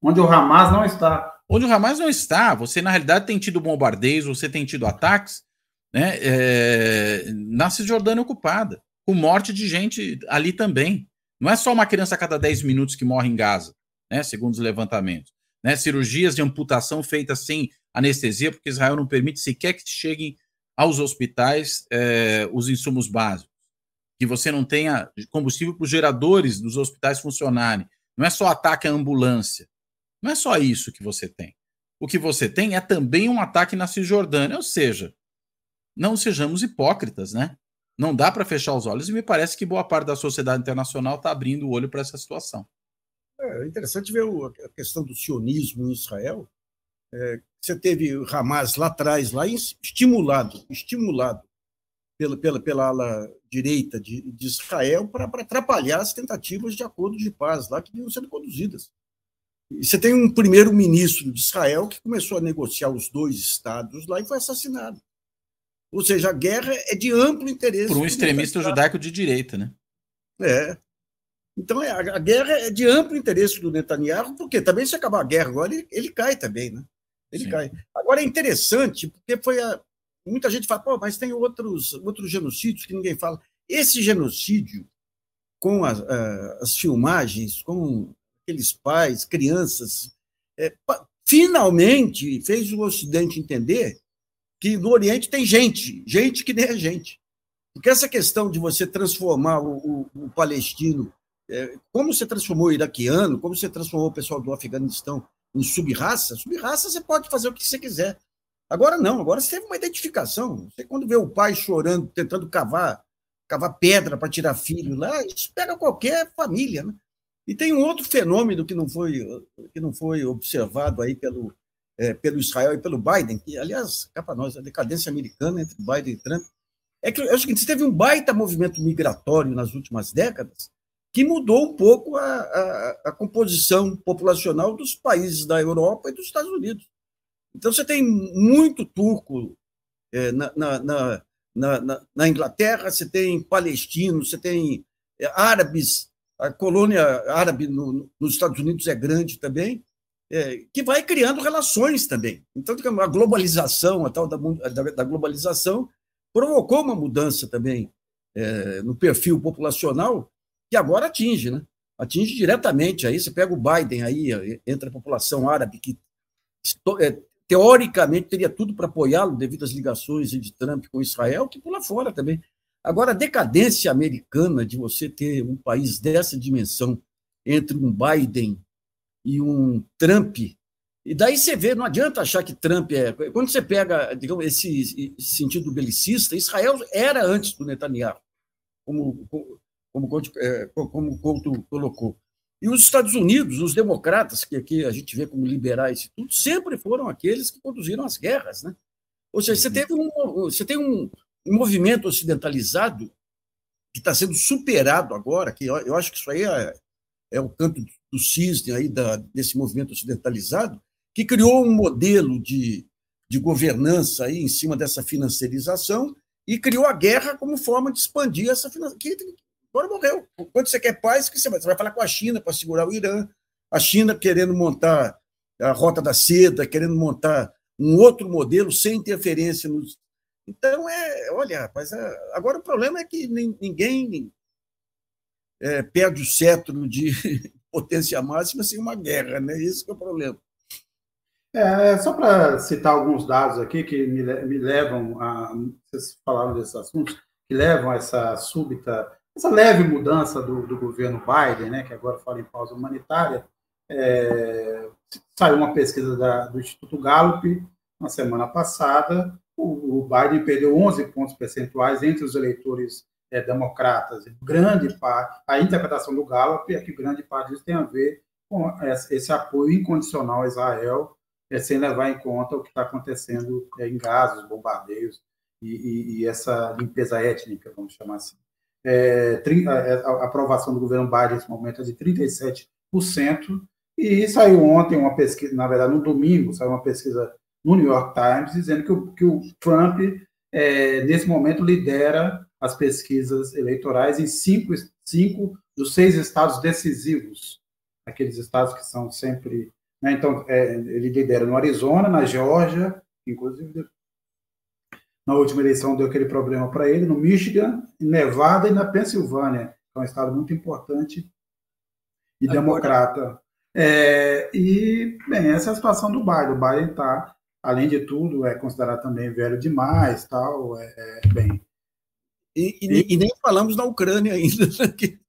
Onde 0.01 0.21
o 0.21 0.25
Hamas 0.25 0.71
não 0.71 0.85
está. 0.85 1.33
Onde 1.49 1.65
o 1.65 1.73
Hamas 1.73 1.99
não 1.99 2.07
está, 2.07 2.55
você 2.55 2.81
na 2.81 2.89
realidade 2.89 3.25
tem 3.25 3.37
tido 3.37 3.59
bombardeios, 3.59 4.25
você 4.25 4.47
tem 4.47 4.63
tido 4.63 4.87
ataques 4.87 5.43
né, 5.93 6.17
é, 6.21 7.25
na 7.33 7.69
Cisjordânia 7.69 8.21
ocupada, 8.21 8.81
com 9.05 9.13
morte 9.13 9.51
de 9.51 9.67
gente 9.67 10.17
ali 10.29 10.53
também. 10.53 11.09
Não 11.41 11.51
é 11.51 11.57
só 11.57 11.73
uma 11.73 11.85
criança 11.85 12.15
a 12.15 12.17
cada 12.17 12.39
10 12.39 12.63
minutos 12.63 12.95
que 12.95 13.03
morre 13.03 13.27
em 13.27 13.35
Gaza, 13.35 13.75
né, 14.09 14.23
segundo 14.23 14.53
os 14.53 14.59
levantamentos. 14.59 15.33
Né, 15.63 15.75
cirurgias 15.75 16.35
de 16.35 16.41
amputação 16.41 17.03
feitas 17.03 17.45
sem 17.45 17.69
anestesia, 17.93 18.51
porque 18.51 18.69
Israel 18.69 18.95
não 18.95 19.07
permite 19.07 19.39
sequer 19.39 19.73
que 19.73 19.83
cheguem 19.85 20.35
aos 20.75 20.97
hospitais 20.97 21.85
é, 21.91 22.49
os 22.51 22.67
insumos 22.67 23.07
básicos 23.07 23.51
que 24.21 24.25
você 24.27 24.51
não 24.51 24.63
tenha 24.63 25.11
combustível 25.31 25.75
para 25.75 25.83
os 25.83 25.89
geradores 25.89 26.61
dos 26.61 26.77
hospitais 26.77 27.19
funcionarem. 27.19 27.89
Não 28.15 28.23
é 28.23 28.29
só 28.29 28.49
ataque 28.49 28.87
à 28.87 28.91
ambulância. 28.91 29.67
Não 30.21 30.29
é 30.29 30.35
só 30.35 30.57
isso 30.57 30.91
que 30.91 31.03
você 31.03 31.27
tem. 31.27 31.55
O 31.99 32.05
que 32.05 32.19
você 32.19 32.47
tem 32.47 32.75
é 32.75 32.81
também 32.81 33.27
um 33.27 33.41
ataque 33.41 33.75
na 33.75 33.87
Cisjordânia. 33.87 34.57
Ou 34.57 34.61
seja, 34.61 35.11
não 35.97 36.15
sejamos 36.15 36.61
hipócritas, 36.61 37.33
né? 37.33 37.57
Não 37.97 38.15
dá 38.15 38.31
para 38.31 38.45
fechar 38.45 38.75
os 38.75 38.85
olhos 38.85 39.09
e 39.09 39.11
me 39.11 39.23
parece 39.23 39.57
que 39.57 39.65
boa 39.65 39.83
parte 39.83 40.05
da 40.05 40.15
sociedade 40.15 40.61
internacional 40.61 41.15
está 41.15 41.31
abrindo 41.31 41.67
o 41.67 41.71
olho 41.71 41.89
para 41.89 42.01
essa 42.01 42.15
situação. 42.15 42.67
É 43.51 43.67
interessante 43.67 44.11
ver 44.11 44.23
a 44.23 44.69
questão 44.69 45.03
do 45.03 45.15
sionismo 45.15 45.87
em 45.87 45.93
Israel. 45.93 46.49
É, 47.13 47.41
você 47.61 47.77
teve 47.77 48.15
o 48.15 48.25
Hamas 48.25 48.75
lá 48.75 48.87
atrás, 48.87 49.31
lá 49.31 49.45
estimulado, 49.47 50.65
estimulado 50.69 51.41
pela, 52.17 52.37
pela, 52.37 52.59
pela 52.59 52.87
ala 52.87 53.31
direita 53.49 53.99
de, 53.99 54.21
de 54.21 54.47
Israel 54.47 55.07
para 55.07 55.25
atrapalhar 55.25 55.99
as 55.99 56.13
tentativas 56.13 56.75
de 56.75 56.83
acordo 56.83 57.17
de 57.17 57.29
paz 57.29 57.69
lá 57.69 57.81
que 57.81 57.91
vinham 57.91 58.09
sendo 58.09 58.29
conduzidas. 58.29 58.91
E 59.71 59.85
você 59.85 59.97
tem 59.97 60.13
um 60.13 60.33
primeiro-ministro 60.33 61.31
de 61.31 61.39
Israel 61.39 61.87
que 61.87 62.01
começou 62.01 62.37
a 62.37 62.41
negociar 62.41 62.89
os 62.89 63.09
dois 63.09 63.35
estados 63.35 64.05
lá 64.07 64.19
e 64.19 64.25
foi 64.25 64.37
assassinado. 64.37 65.01
Ou 65.91 66.03
seja, 66.03 66.29
a 66.29 66.33
guerra 66.33 66.73
é 66.87 66.95
de 66.95 67.11
amplo 67.11 67.49
interesse. 67.49 67.87
Por 67.87 67.97
um 67.97 68.05
extremista 68.05 68.61
judaico 68.61 68.97
de 68.97 69.11
direita, 69.11 69.57
né? 69.57 69.73
É. 70.39 70.77
Então, 71.57 71.81
é, 71.83 71.91
a, 71.91 72.19
guerra 72.19 72.53
é 72.53 72.69
de 72.69 72.87
amplo 72.87 73.15
interesse 73.15 73.59
do 73.59 73.71
Netanyahu, 73.71 74.35
porque 74.35 74.61
também 74.61 74.85
se 74.85 74.95
acabar 74.95 75.21
a 75.21 75.25
guerra 75.25 75.49
agora, 75.49 75.73
ele, 75.73 75.87
ele 75.91 76.11
cai 76.11 76.35
também, 76.35 76.71
né? 76.71 76.83
Ele 77.31 77.45
Sim. 77.45 77.49
cai. 77.49 77.71
Agora 77.95 78.21
é 78.21 78.23
interessante, 78.23 79.07
porque 79.07 79.37
foi 79.41 79.61
a, 79.61 79.81
muita 80.25 80.49
gente 80.49 80.67
fala, 80.67 80.81
Pô, 80.81 80.97
mas 80.97 81.17
tem 81.17 81.33
outros, 81.33 81.93
outros 81.93 82.29
genocídios 82.29 82.85
que 82.85 82.93
ninguém 82.93 83.17
fala. 83.17 83.41
Esse 83.67 84.01
genocídio, 84.01 84.87
com 85.59 85.83
a, 85.83 85.91
a, 85.91 86.57
as 86.61 86.75
filmagens, 86.75 87.61
com 87.61 88.13
aqueles 88.43 88.73
pais, 88.73 89.25
crianças, 89.25 90.15
é, 90.57 90.73
finalmente 91.27 92.41
fez 92.41 92.71
o 92.71 92.81
Ocidente 92.81 93.39
entender 93.39 93.99
que 94.59 94.77
no 94.77 94.89
Oriente 94.89 95.29
tem 95.29 95.45
gente, 95.45 96.03
gente 96.05 96.43
que 96.43 96.53
nem 96.53 96.65
a 96.65 96.75
gente. 96.75 97.19
Porque 97.73 97.89
essa 97.89 98.07
questão 98.07 98.51
de 98.51 98.59
você 98.59 98.85
transformar 98.85 99.59
o, 99.59 99.77
o, 99.77 100.25
o 100.25 100.29
palestino, 100.29 101.11
como 101.91 102.13
você 102.13 102.25
transformou 102.25 102.67
o 102.67 102.71
iraquiano, 102.71 103.39
como 103.39 103.55
você 103.55 103.69
transformou 103.69 104.09
o 104.09 104.13
pessoal 104.13 104.41
do 104.41 104.53
Afeganistão 104.53 105.27
em 105.53 105.63
sub-raça, 105.63 106.35
sub-raça 106.35 106.89
você 106.89 107.01
pode 107.01 107.29
fazer 107.29 107.49
o 107.49 107.53
que 107.53 107.67
você 107.67 107.77
quiser. 107.77 108.17
Agora 108.69 108.97
não, 108.97 109.19
agora 109.19 109.41
você 109.41 109.57
teve 109.57 109.65
uma 109.65 109.75
identificação. 109.75 110.69
Você 110.69 110.85
quando 110.85 111.07
vê 111.07 111.17
o 111.17 111.29
pai 111.29 111.53
chorando, 111.53 112.07
tentando 112.07 112.49
cavar, 112.49 113.03
cavar 113.47 113.77
pedra 113.77 114.17
para 114.17 114.29
tirar 114.29 114.55
filho 114.55 114.95
lá, 114.95 115.25
isso 115.25 115.51
pega 115.53 115.77
qualquer 115.77 116.31
família, 116.33 116.83
né? 116.83 116.95
E 117.45 117.53
tem 117.53 117.73
um 117.73 117.81
outro 117.81 118.05
fenômeno 118.05 118.65
que 118.65 118.73
não 118.73 118.87
foi 118.87 119.45
que 119.73 119.81
não 119.81 119.91
foi 119.91 120.23
observado 120.23 121.01
aí 121.01 121.15
pelo 121.15 121.53
é, 121.97 122.13
pelo 122.13 122.39
Israel 122.39 122.73
e 122.73 122.77
pelo 122.77 122.97
Biden, 122.97 123.37
que 123.39 123.57
aliás, 123.57 124.09
cá 124.13 124.23
para 124.23 124.35
nós 124.35 124.55
a 124.55 124.61
decadência 124.61 125.09
americana 125.09 125.61
entre 125.61 125.75
Biden 125.77 126.13
e 126.13 126.17
Trump 126.17 126.43
é 127.03 127.11
que 127.11 127.21
é 127.21 127.33
o 127.33 127.37
seguinte, 127.37 127.59
você 127.59 127.65
teve 127.65 127.83
um 127.83 127.91
baita 127.91 128.33
movimento 128.33 128.81
migratório 128.81 129.51
nas 129.51 129.73
últimas 129.73 130.13
décadas 130.13 130.69
que 131.13 131.25
mudou 131.25 131.71
um 131.71 131.75
pouco 131.75 132.15
a, 132.15 132.23
a, 132.23 133.01
a 133.05 133.11
composição 133.11 133.95
populacional 133.97 134.75
dos 134.75 134.95
países 134.95 135.45
da 135.45 135.59
Europa 135.59 136.09
e 136.09 136.13
dos 136.13 136.25
Estados 136.25 136.49
Unidos. 136.49 136.87
Então, 137.55 137.71
você 137.71 137.83
tem 137.83 138.01
muito 138.01 138.85
turco 138.85 139.57
é, 140.13 140.31
na, 140.31 140.53
na, 140.55 141.23
na, 141.53 142.05
na, 142.15 142.29
Inglaterra, 142.29 142.89
você 142.89 143.09
tem 143.09 143.43
palestinos, 143.43 144.29
você 144.29 144.37
tem 144.37 144.85
é, 145.19 145.27
árabes, 145.35 146.09
a 146.39 146.51
colônia 146.51 147.03
árabe 147.29 147.67
no, 147.67 148.09
nos 148.19 148.33
Estados 148.33 148.59
Unidos 148.59 148.87
é 148.87 148.95
grande 148.95 149.37
também, 149.37 149.83
é, 150.31 150.65
que 150.73 150.81
vai 150.81 151.03
criando 151.03 151.41
relações 151.41 152.07
também. 152.07 152.45
Então, 152.55 152.73
a 153.01 153.07
globalização, 153.07 154.05
a 154.05 154.09
tal 154.09 154.27
da, 154.27 154.37
da, 154.37 154.83
da 154.83 155.03
globalização, 155.03 155.89
provocou 156.33 156.81
uma 156.81 156.95
mudança 156.95 157.47
também 157.49 157.91
é, 158.33 158.81
no 158.81 158.95
perfil 158.95 159.41
populacional 159.41 160.30
que 160.71 160.77
agora 160.77 161.07
atinge, 161.07 161.51
né? 161.51 161.61
Atinge 161.99 162.33
diretamente 162.33 163.05
aí. 163.05 163.19
Você 163.19 163.29
pega 163.29 163.53
o 163.53 163.57
Biden 163.57 164.03
aí, 164.03 164.61
entra 164.65 164.89
a 164.89 164.91
população 164.91 165.49
árabe 165.49 165.79
que 165.79 165.99
é, 167.01 167.19
teoricamente 167.47 168.29
teria 168.29 168.49
tudo 168.49 168.73
para 168.73 168.87
apoiá-lo 168.87 169.35
devido 169.35 169.65
às 169.65 169.71
ligações 169.71 170.31
de 170.31 170.53
Trump 170.53 170.85
com 170.89 171.01
Israel, 171.01 171.49
que 171.49 171.59
pula 171.59 171.81
fora 171.81 172.13
também. 172.13 172.41
Agora, 172.81 173.11
a 173.11 173.15
decadência 173.15 173.91
americana 173.91 174.65
de 174.65 174.77
você 174.77 175.09
ter 175.09 175.43
um 175.43 175.57
país 175.57 175.99
dessa 175.99 176.39
dimensão 176.39 176.99
entre 177.45 177.75
um 177.75 177.91
Biden 177.91 178.59
e 179.25 179.41
um 179.41 179.83
Trump, 179.97 180.37
e 181.03 181.15
daí 181.15 181.37
você 181.37 181.55
vê, 181.55 181.75
não 181.75 181.85
adianta 181.85 182.21
achar 182.21 182.43
que 182.43 182.55
Trump 182.55 182.91
é. 182.91 183.11
Quando 183.31 183.49
você 183.49 183.61
pega, 183.61 184.13
digamos, 184.13 184.45
esse, 184.45 185.13
esse 185.17 185.35
sentido 185.35 185.71
belicista, 185.71 186.35
Israel 186.35 186.79
era 186.93 187.25
antes 187.25 187.53
do 187.53 187.65
Netanyahu, 187.65 188.19
como, 188.85 189.27
como, 189.27 189.59
como, 189.93 190.09
é, 190.37 190.65
como 190.67 191.11
o 191.11 191.19
Couto 191.19 191.63
colocou. 191.69 192.17
E 192.61 192.69
os 192.69 192.81
Estados 192.81 193.15
Unidos, 193.15 193.59
os 193.59 193.73
democratas, 193.73 194.45
que 194.45 194.55
aqui 194.55 194.85
a 194.85 194.91
gente 194.91 195.15
vê 195.15 195.25
como 195.25 195.45
liberais 195.45 196.05
e 196.05 196.11
tudo, 196.15 196.31
sempre 196.31 196.77
foram 196.77 197.07
aqueles 197.07 197.49
que 197.49 197.59
conduziram 197.59 198.05
as 198.05 198.17
guerras. 198.17 198.61
Né? 198.61 198.75
Ou 199.33 199.41
seja, 199.41 199.59
você, 199.59 199.67
uhum. 199.67 199.73
teve 199.73 199.93
um, 199.93 200.09
você 200.43 200.65
tem 200.65 200.77
um, 200.77 201.09
um 201.47 201.55
movimento 201.55 202.07
ocidentalizado 202.07 203.11
que 203.93 203.99
está 203.99 204.13
sendo 204.13 204.33
superado 204.35 205.15
agora, 205.15 205.51
que 205.51 205.65
eu, 205.65 205.75
eu, 205.79 205.95
acho 205.95 206.11
que 206.11 206.17
isso 206.17 206.29
aí 206.29 206.43
é, 206.43 206.73
é 207.33 207.41
o 207.41 207.49
canto 207.49 207.81
do 208.11 208.19
cisne 208.19 208.71
aí 208.73 208.87
da, 208.87 209.17
desse 209.17 209.57
movimento 209.57 209.91
ocidentalizado, 209.91 210.81
que 211.13 211.25
criou 211.25 211.65
um 211.65 211.73
modelo 211.73 212.41
de, 212.41 212.87
de 213.29 213.39
governança 213.39 214.25
aí 214.25 214.37
em 214.37 214.47
cima 214.47 214.77
dessa 214.77 215.03
financiarização 215.03 216.15
e 216.47 216.59
criou 216.59 216.85
a 216.85 216.93
guerra 216.93 217.37
como 217.37 217.57
forma 217.57 217.91
de 217.91 217.99
expandir 217.99 218.49
essa 218.49 218.69
financiarização. 218.69 219.35
Agora 219.73 219.87
morreu. 219.87 220.27
Quando 220.51 220.67
você 220.67 220.79
quer 220.79 220.99
paz, 220.99 221.29
que 221.29 221.39
você 221.39 221.49
vai? 221.49 221.59
Você 221.59 221.67
vai 221.67 221.77
falar 221.77 221.91
com 221.91 222.01
a 222.01 222.07
China 222.07 222.41
para 222.41 222.53
segurar 222.53 222.87
o 222.87 222.93
Irã, 222.93 223.27
a 223.71 223.79
China 223.79 224.15
querendo 224.15 224.53
montar 224.53 225.17
a 225.61 225.71
Rota 225.71 226.01
da 226.01 226.13
Seda, 226.13 226.67
querendo 226.67 226.95
montar 226.95 227.53
um 227.79 227.97
outro 227.97 228.29
modelo 228.29 228.71
sem 228.71 228.97
interferência 228.97 229.69
nos. 229.69 229.97
Então, 230.47 230.89
é, 230.89 231.31
olha, 231.31 231.61
rapaz, 231.61 231.91
é, 231.93 232.19
agora 232.33 232.57
o 232.57 232.63
problema 232.63 232.99
é 232.99 233.05
que 233.05 233.27
ninguém 233.27 234.31
é, 235.61 235.83
perde 235.83 236.21
o 236.21 236.25
cetro 236.25 236.87
de 236.87 237.11
potência 237.71 238.21
máxima 238.21 238.63
sem 238.63 238.79
uma 238.79 238.95
guerra, 238.95 239.39
né? 239.39 239.57
Isso 239.57 239.85
que 239.85 239.91
é 239.91 239.93
o 239.93 239.97
problema. 239.97 240.37
É, 241.53 241.97
só 241.97 242.13
para 242.13 242.59
citar 242.59 242.93
alguns 242.93 243.27
dados 243.27 243.59
aqui 243.59 243.83
que 243.83 244.07
me, 244.07 244.23
me 244.23 244.57
levam 244.57 245.21
a. 245.21 245.53
Vocês 245.85 246.17
falaram 246.25 246.53
desses 246.53 246.75
assuntos, 246.75 247.13
que 247.47 247.55
levam 247.55 247.91
a 247.91 247.95
essa 247.95 248.37
súbita, 248.37 249.11
essa 249.35 249.49
leve 249.49 249.83
mudança 249.83 250.41
do, 250.41 250.65
do 250.67 250.77
governo 250.77 251.21
Biden, 251.21 251.69
né, 251.69 251.83
que 251.83 251.93
agora 251.93 252.19
fala 252.19 252.39
em 252.39 252.43
pausa 252.43 252.73
humanitária. 252.73 253.45
É, 253.89 254.89
saiu 255.37 255.57
uma 255.57 255.73
pesquisa 255.73 256.17
da, 256.17 256.47
do 256.47 256.59
Instituto 256.59 256.97
Gallup 256.97 257.65
na 257.99 258.09
semana 258.09 258.47
passada. 258.47 259.37
O, 259.55 259.99
o, 259.99 260.09
Biden 260.09 260.45
perdeu 260.45 260.77
11 260.77 261.07
pontos 261.07 261.35
percentuais 261.35 262.01
entre 262.03 262.23
os 262.23 262.35
eleitores 262.35 263.05
é, 263.29 263.41
democratas. 263.41 264.25
Grande 264.41 264.97
parte, 264.97 265.41
a 265.47 265.59
interpretação 265.59 266.15
do 266.15 266.25
Gallup 266.25 266.73
é 266.73 266.81
que 266.81 266.93
grande 266.93 267.23
parte 267.23 267.51
disso 267.51 267.63
tem 267.63 267.75
a 267.75 267.83
ver 267.83 268.23
com 268.49 268.69
esse 269.09 269.31
apoio 269.31 269.71
incondicional 269.71 270.41
a 270.41 270.47
Israel 270.47 271.15
é, 271.49 271.59
sem 271.59 271.77
levar 271.77 272.09
em 272.09 272.17
conta 272.17 272.55
o 272.55 272.61
que 272.61 272.69
está 272.69 272.81
acontecendo 272.81 273.67
é, 273.77 273.87
em 273.87 273.97
Gaza, 273.97 274.41
os 274.41 274.47
bombardeios 274.47 275.21
e, 275.61 275.69
e, 275.69 276.19
e, 276.19 276.25
essa 276.25 276.75
limpeza 276.79 277.21
étnica, 277.21 277.71
vamos 277.75 277.93
chamar 277.93 278.15
assim. 278.15 278.37
É, 278.85 279.41
a, 279.67 280.25
aprovação 280.25 280.73
do 280.73 280.79
governo 280.79 281.09
Biden 281.09 281.35
nesse 281.35 281.49
momento 281.49 281.81
é 281.81 281.85
de 281.85 281.93
37%, 281.93 282.67
e 283.97 284.27
saiu 284.27 284.63
ontem 284.63 284.97
uma 284.97 285.15
pesquisa, 285.15 285.55
na 285.55 285.67
verdade, 285.67 285.93
no 285.93 286.01
domingo, 286.01 286.53
saiu 286.53 286.71
uma 286.71 286.81
pesquisa 286.81 287.31
no 287.63 287.75
New 287.75 287.87
York 287.87 288.19
Times 288.19 288.53
dizendo 288.53 288.83
que 288.83 288.91
o, 288.91 289.13
que 289.13 289.25
o 289.25 289.41
Trump, 289.59 289.99
é, 290.51 291.03
nesse 291.03 291.27
momento, 291.27 291.63
lidera 291.63 292.45
as 292.59 292.75
pesquisas 292.75 293.53
eleitorais 293.53 294.19
em 294.19 294.25
cinco, 294.25 294.73
cinco 295.07 295.57
dos 295.77 295.93
seis 295.93 296.15
estados 296.15 296.59
decisivos, 296.61 297.59
aqueles 298.07 298.37
estados 298.37 298.73
que 298.73 298.83
são 298.83 299.11
sempre 299.11 299.71
né? 300.01 300.13
Então, 300.13 300.43
é, 300.47 300.73
ele 300.73 301.09
lidera 301.09 301.45
no 301.45 301.55
Arizona, 301.55 302.09
na 302.09 302.25
Geórgia, 302.25 303.01
inclusive 303.27 303.85
na 305.25 305.35
última 305.35 305.61
eleição 305.61 305.95
deu 305.95 306.07
aquele 306.07 306.25
problema 306.25 306.69
para 306.71 306.89
ele, 306.89 307.05
no 307.05 307.15
Michigan, 307.15 307.83
em 307.99 308.05
Nevada 308.05 308.67
e 308.67 308.73
na 308.73 308.85
Pensilvânia, 308.85 309.67
que 309.67 309.97
é 309.97 309.99
um 309.99 310.03
estado 310.03 310.33
muito 310.33 310.53
importante 310.53 311.29
e 312.41 312.49
Agora. 312.49 312.59
democrata. 312.59 313.41
É, 313.75 314.49
e, 314.53 315.17
bem, 315.29 315.51
essa 315.51 315.69
é 315.69 315.73
a 315.73 315.75
situação 315.75 316.11
do 316.11 316.19
Biden. 316.19 316.51
O 316.51 316.59
Biden 316.59 316.89
está, 316.89 317.35
além 317.63 317.87
de 317.87 318.01
tudo, 318.01 318.45
é 318.45 318.55
considerado 318.55 319.01
também 319.01 319.31
velho 319.31 319.59
demais, 319.59 320.25
tal, 320.25 320.79
é, 320.79 320.93
é 320.97 321.27
bem... 321.33 321.61
E, 322.53 322.77
e, 322.81 323.13
e, 323.13 323.17
nem 323.17 323.29
falamos 323.41 323.77
da 323.77 323.85
Ucrânia 323.85 324.33
ainda, 324.35 324.65
né, 324.65 324.87
que 324.89 325.21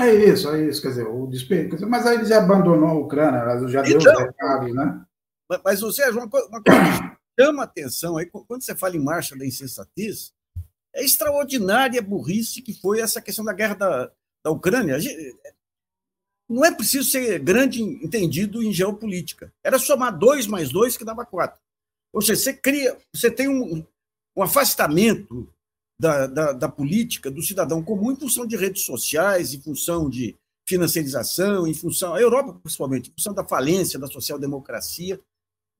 é 0.00 0.14
isso, 0.14 0.50
é 0.50 0.66
isso, 0.66 0.82
quer 0.82 0.88
dizer, 0.88 1.06
o 1.06 1.26
despejo. 1.26 1.88
Mas 1.88 2.06
aí 2.06 2.16
ele 2.16 2.26
já 2.26 2.38
abandonou 2.38 2.88
a 2.88 2.94
Ucrânia, 2.94 3.68
já 3.68 3.82
deu 3.82 3.98
então, 3.98 4.12
os 4.12 4.20
recados, 4.20 4.74
né? 4.74 5.04
Mas, 5.64 5.82
ou 5.82 5.90
seja, 5.90 6.12
uma, 6.12 6.26
uma 6.26 6.62
coisa 6.62 7.17
chama 7.38 7.62
atenção 7.62 8.16
aí, 8.16 8.26
quando 8.26 8.62
você 8.62 8.74
fala 8.74 8.96
em 8.96 9.02
marcha 9.02 9.36
da 9.36 9.46
insensatez, 9.46 10.32
é 10.94 11.04
extraordinária 11.04 12.02
burrice 12.02 12.62
que 12.62 12.74
foi 12.74 13.00
essa 13.00 13.20
questão 13.20 13.44
da 13.44 13.52
guerra 13.52 13.74
da, 13.74 14.12
da 14.44 14.50
Ucrânia. 14.50 14.98
Não 16.48 16.64
é 16.64 16.74
preciso 16.74 17.08
ser 17.08 17.38
grande 17.38 17.82
entendido 17.82 18.62
em 18.62 18.72
geopolítica. 18.72 19.52
Era 19.62 19.78
somar 19.78 20.16
dois 20.16 20.46
mais 20.46 20.70
dois 20.70 20.96
que 20.96 21.04
dava 21.04 21.24
quatro. 21.24 21.60
Ou 22.12 22.22
seja, 22.22 22.40
você 22.40 22.54
cria, 22.54 22.98
você 23.14 23.30
tem 23.30 23.48
um, 23.48 23.86
um 24.36 24.42
afastamento 24.42 25.52
da, 26.00 26.26
da, 26.26 26.52
da, 26.52 26.68
política 26.68 27.30
do 27.30 27.42
cidadão 27.42 27.82
comum 27.82 28.12
em 28.12 28.16
função 28.16 28.46
de 28.46 28.56
redes 28.56 28.82
sociais, 28.82 29.52
em 29.52 29.60
função 29.60 30.08
de 30.08 30.36
financiarização, 30.66 31.66
em 31.66 31.74
função, 31.74 32.14
a 32.14 32.20
Europa 32.20 32.54
principalmente, 32.54 33.10
em 33.10 33.12
função 33.12 33.34
da 33.34 33.44
falência 33.44 33.98
da 33.98 34.06
social-democracia, 34.06 35.20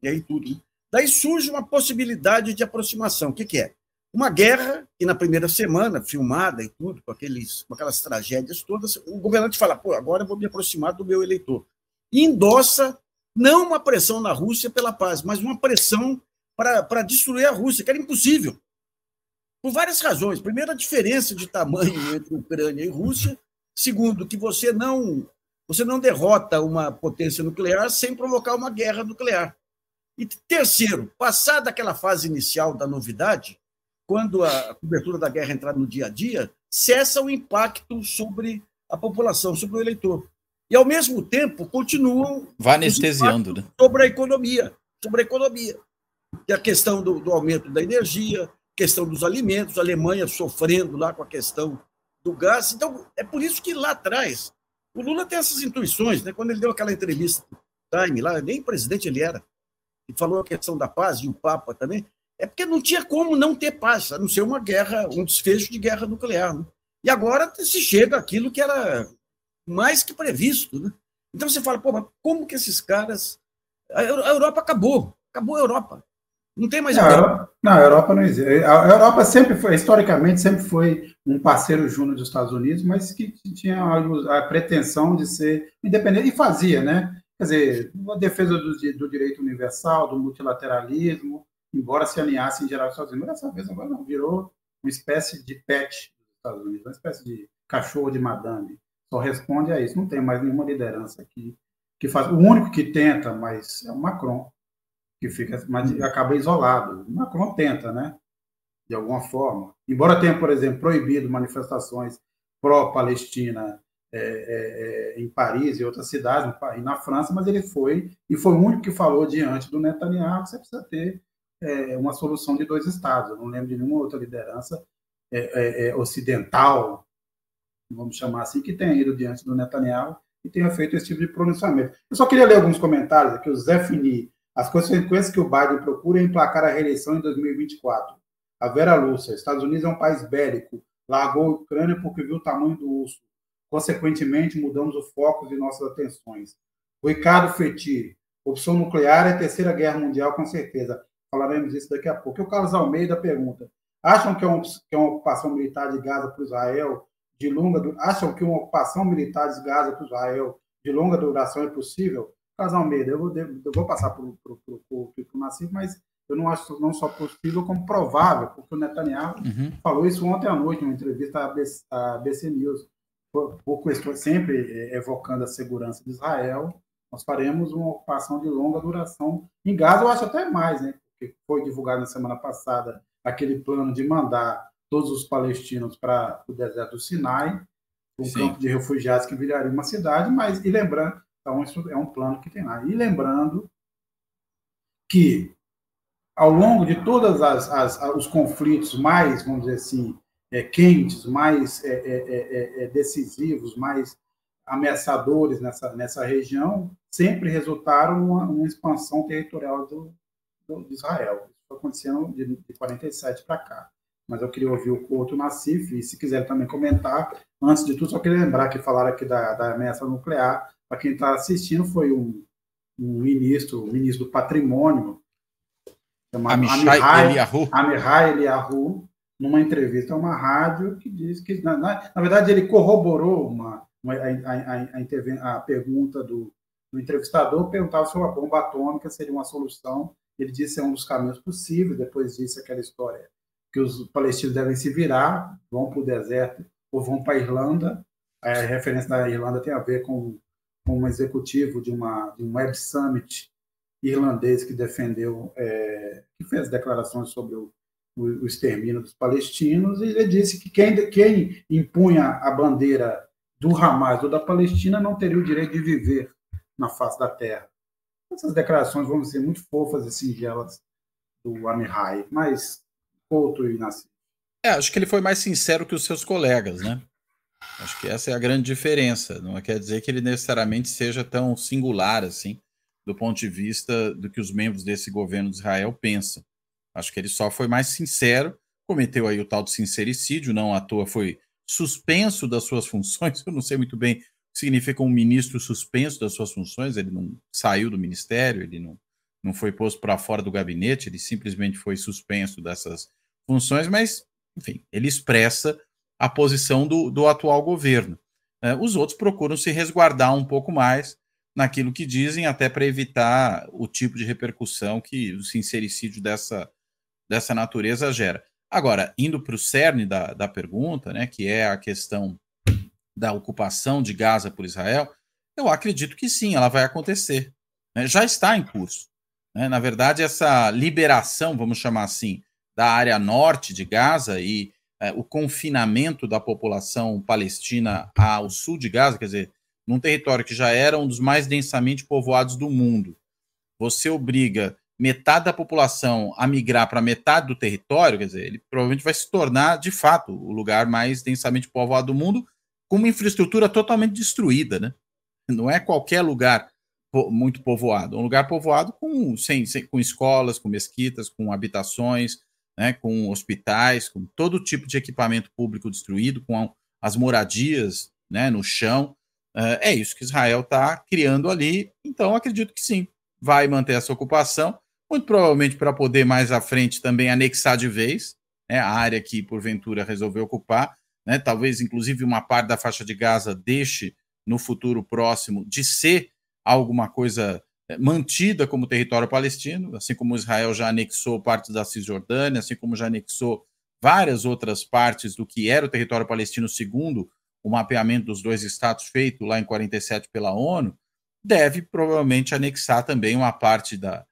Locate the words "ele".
56.51-56.61, 59.09-59.23, 117.47-117.62, 232.51-232.66, 240.38-240.51, 260.07-260.27, 274.99-275.07, 280.11-280.21, 287.21-287.29, 296.97-297.11, 298.63-298.81, 301.09-301.19, 304.91-305.07, 348.47-348.63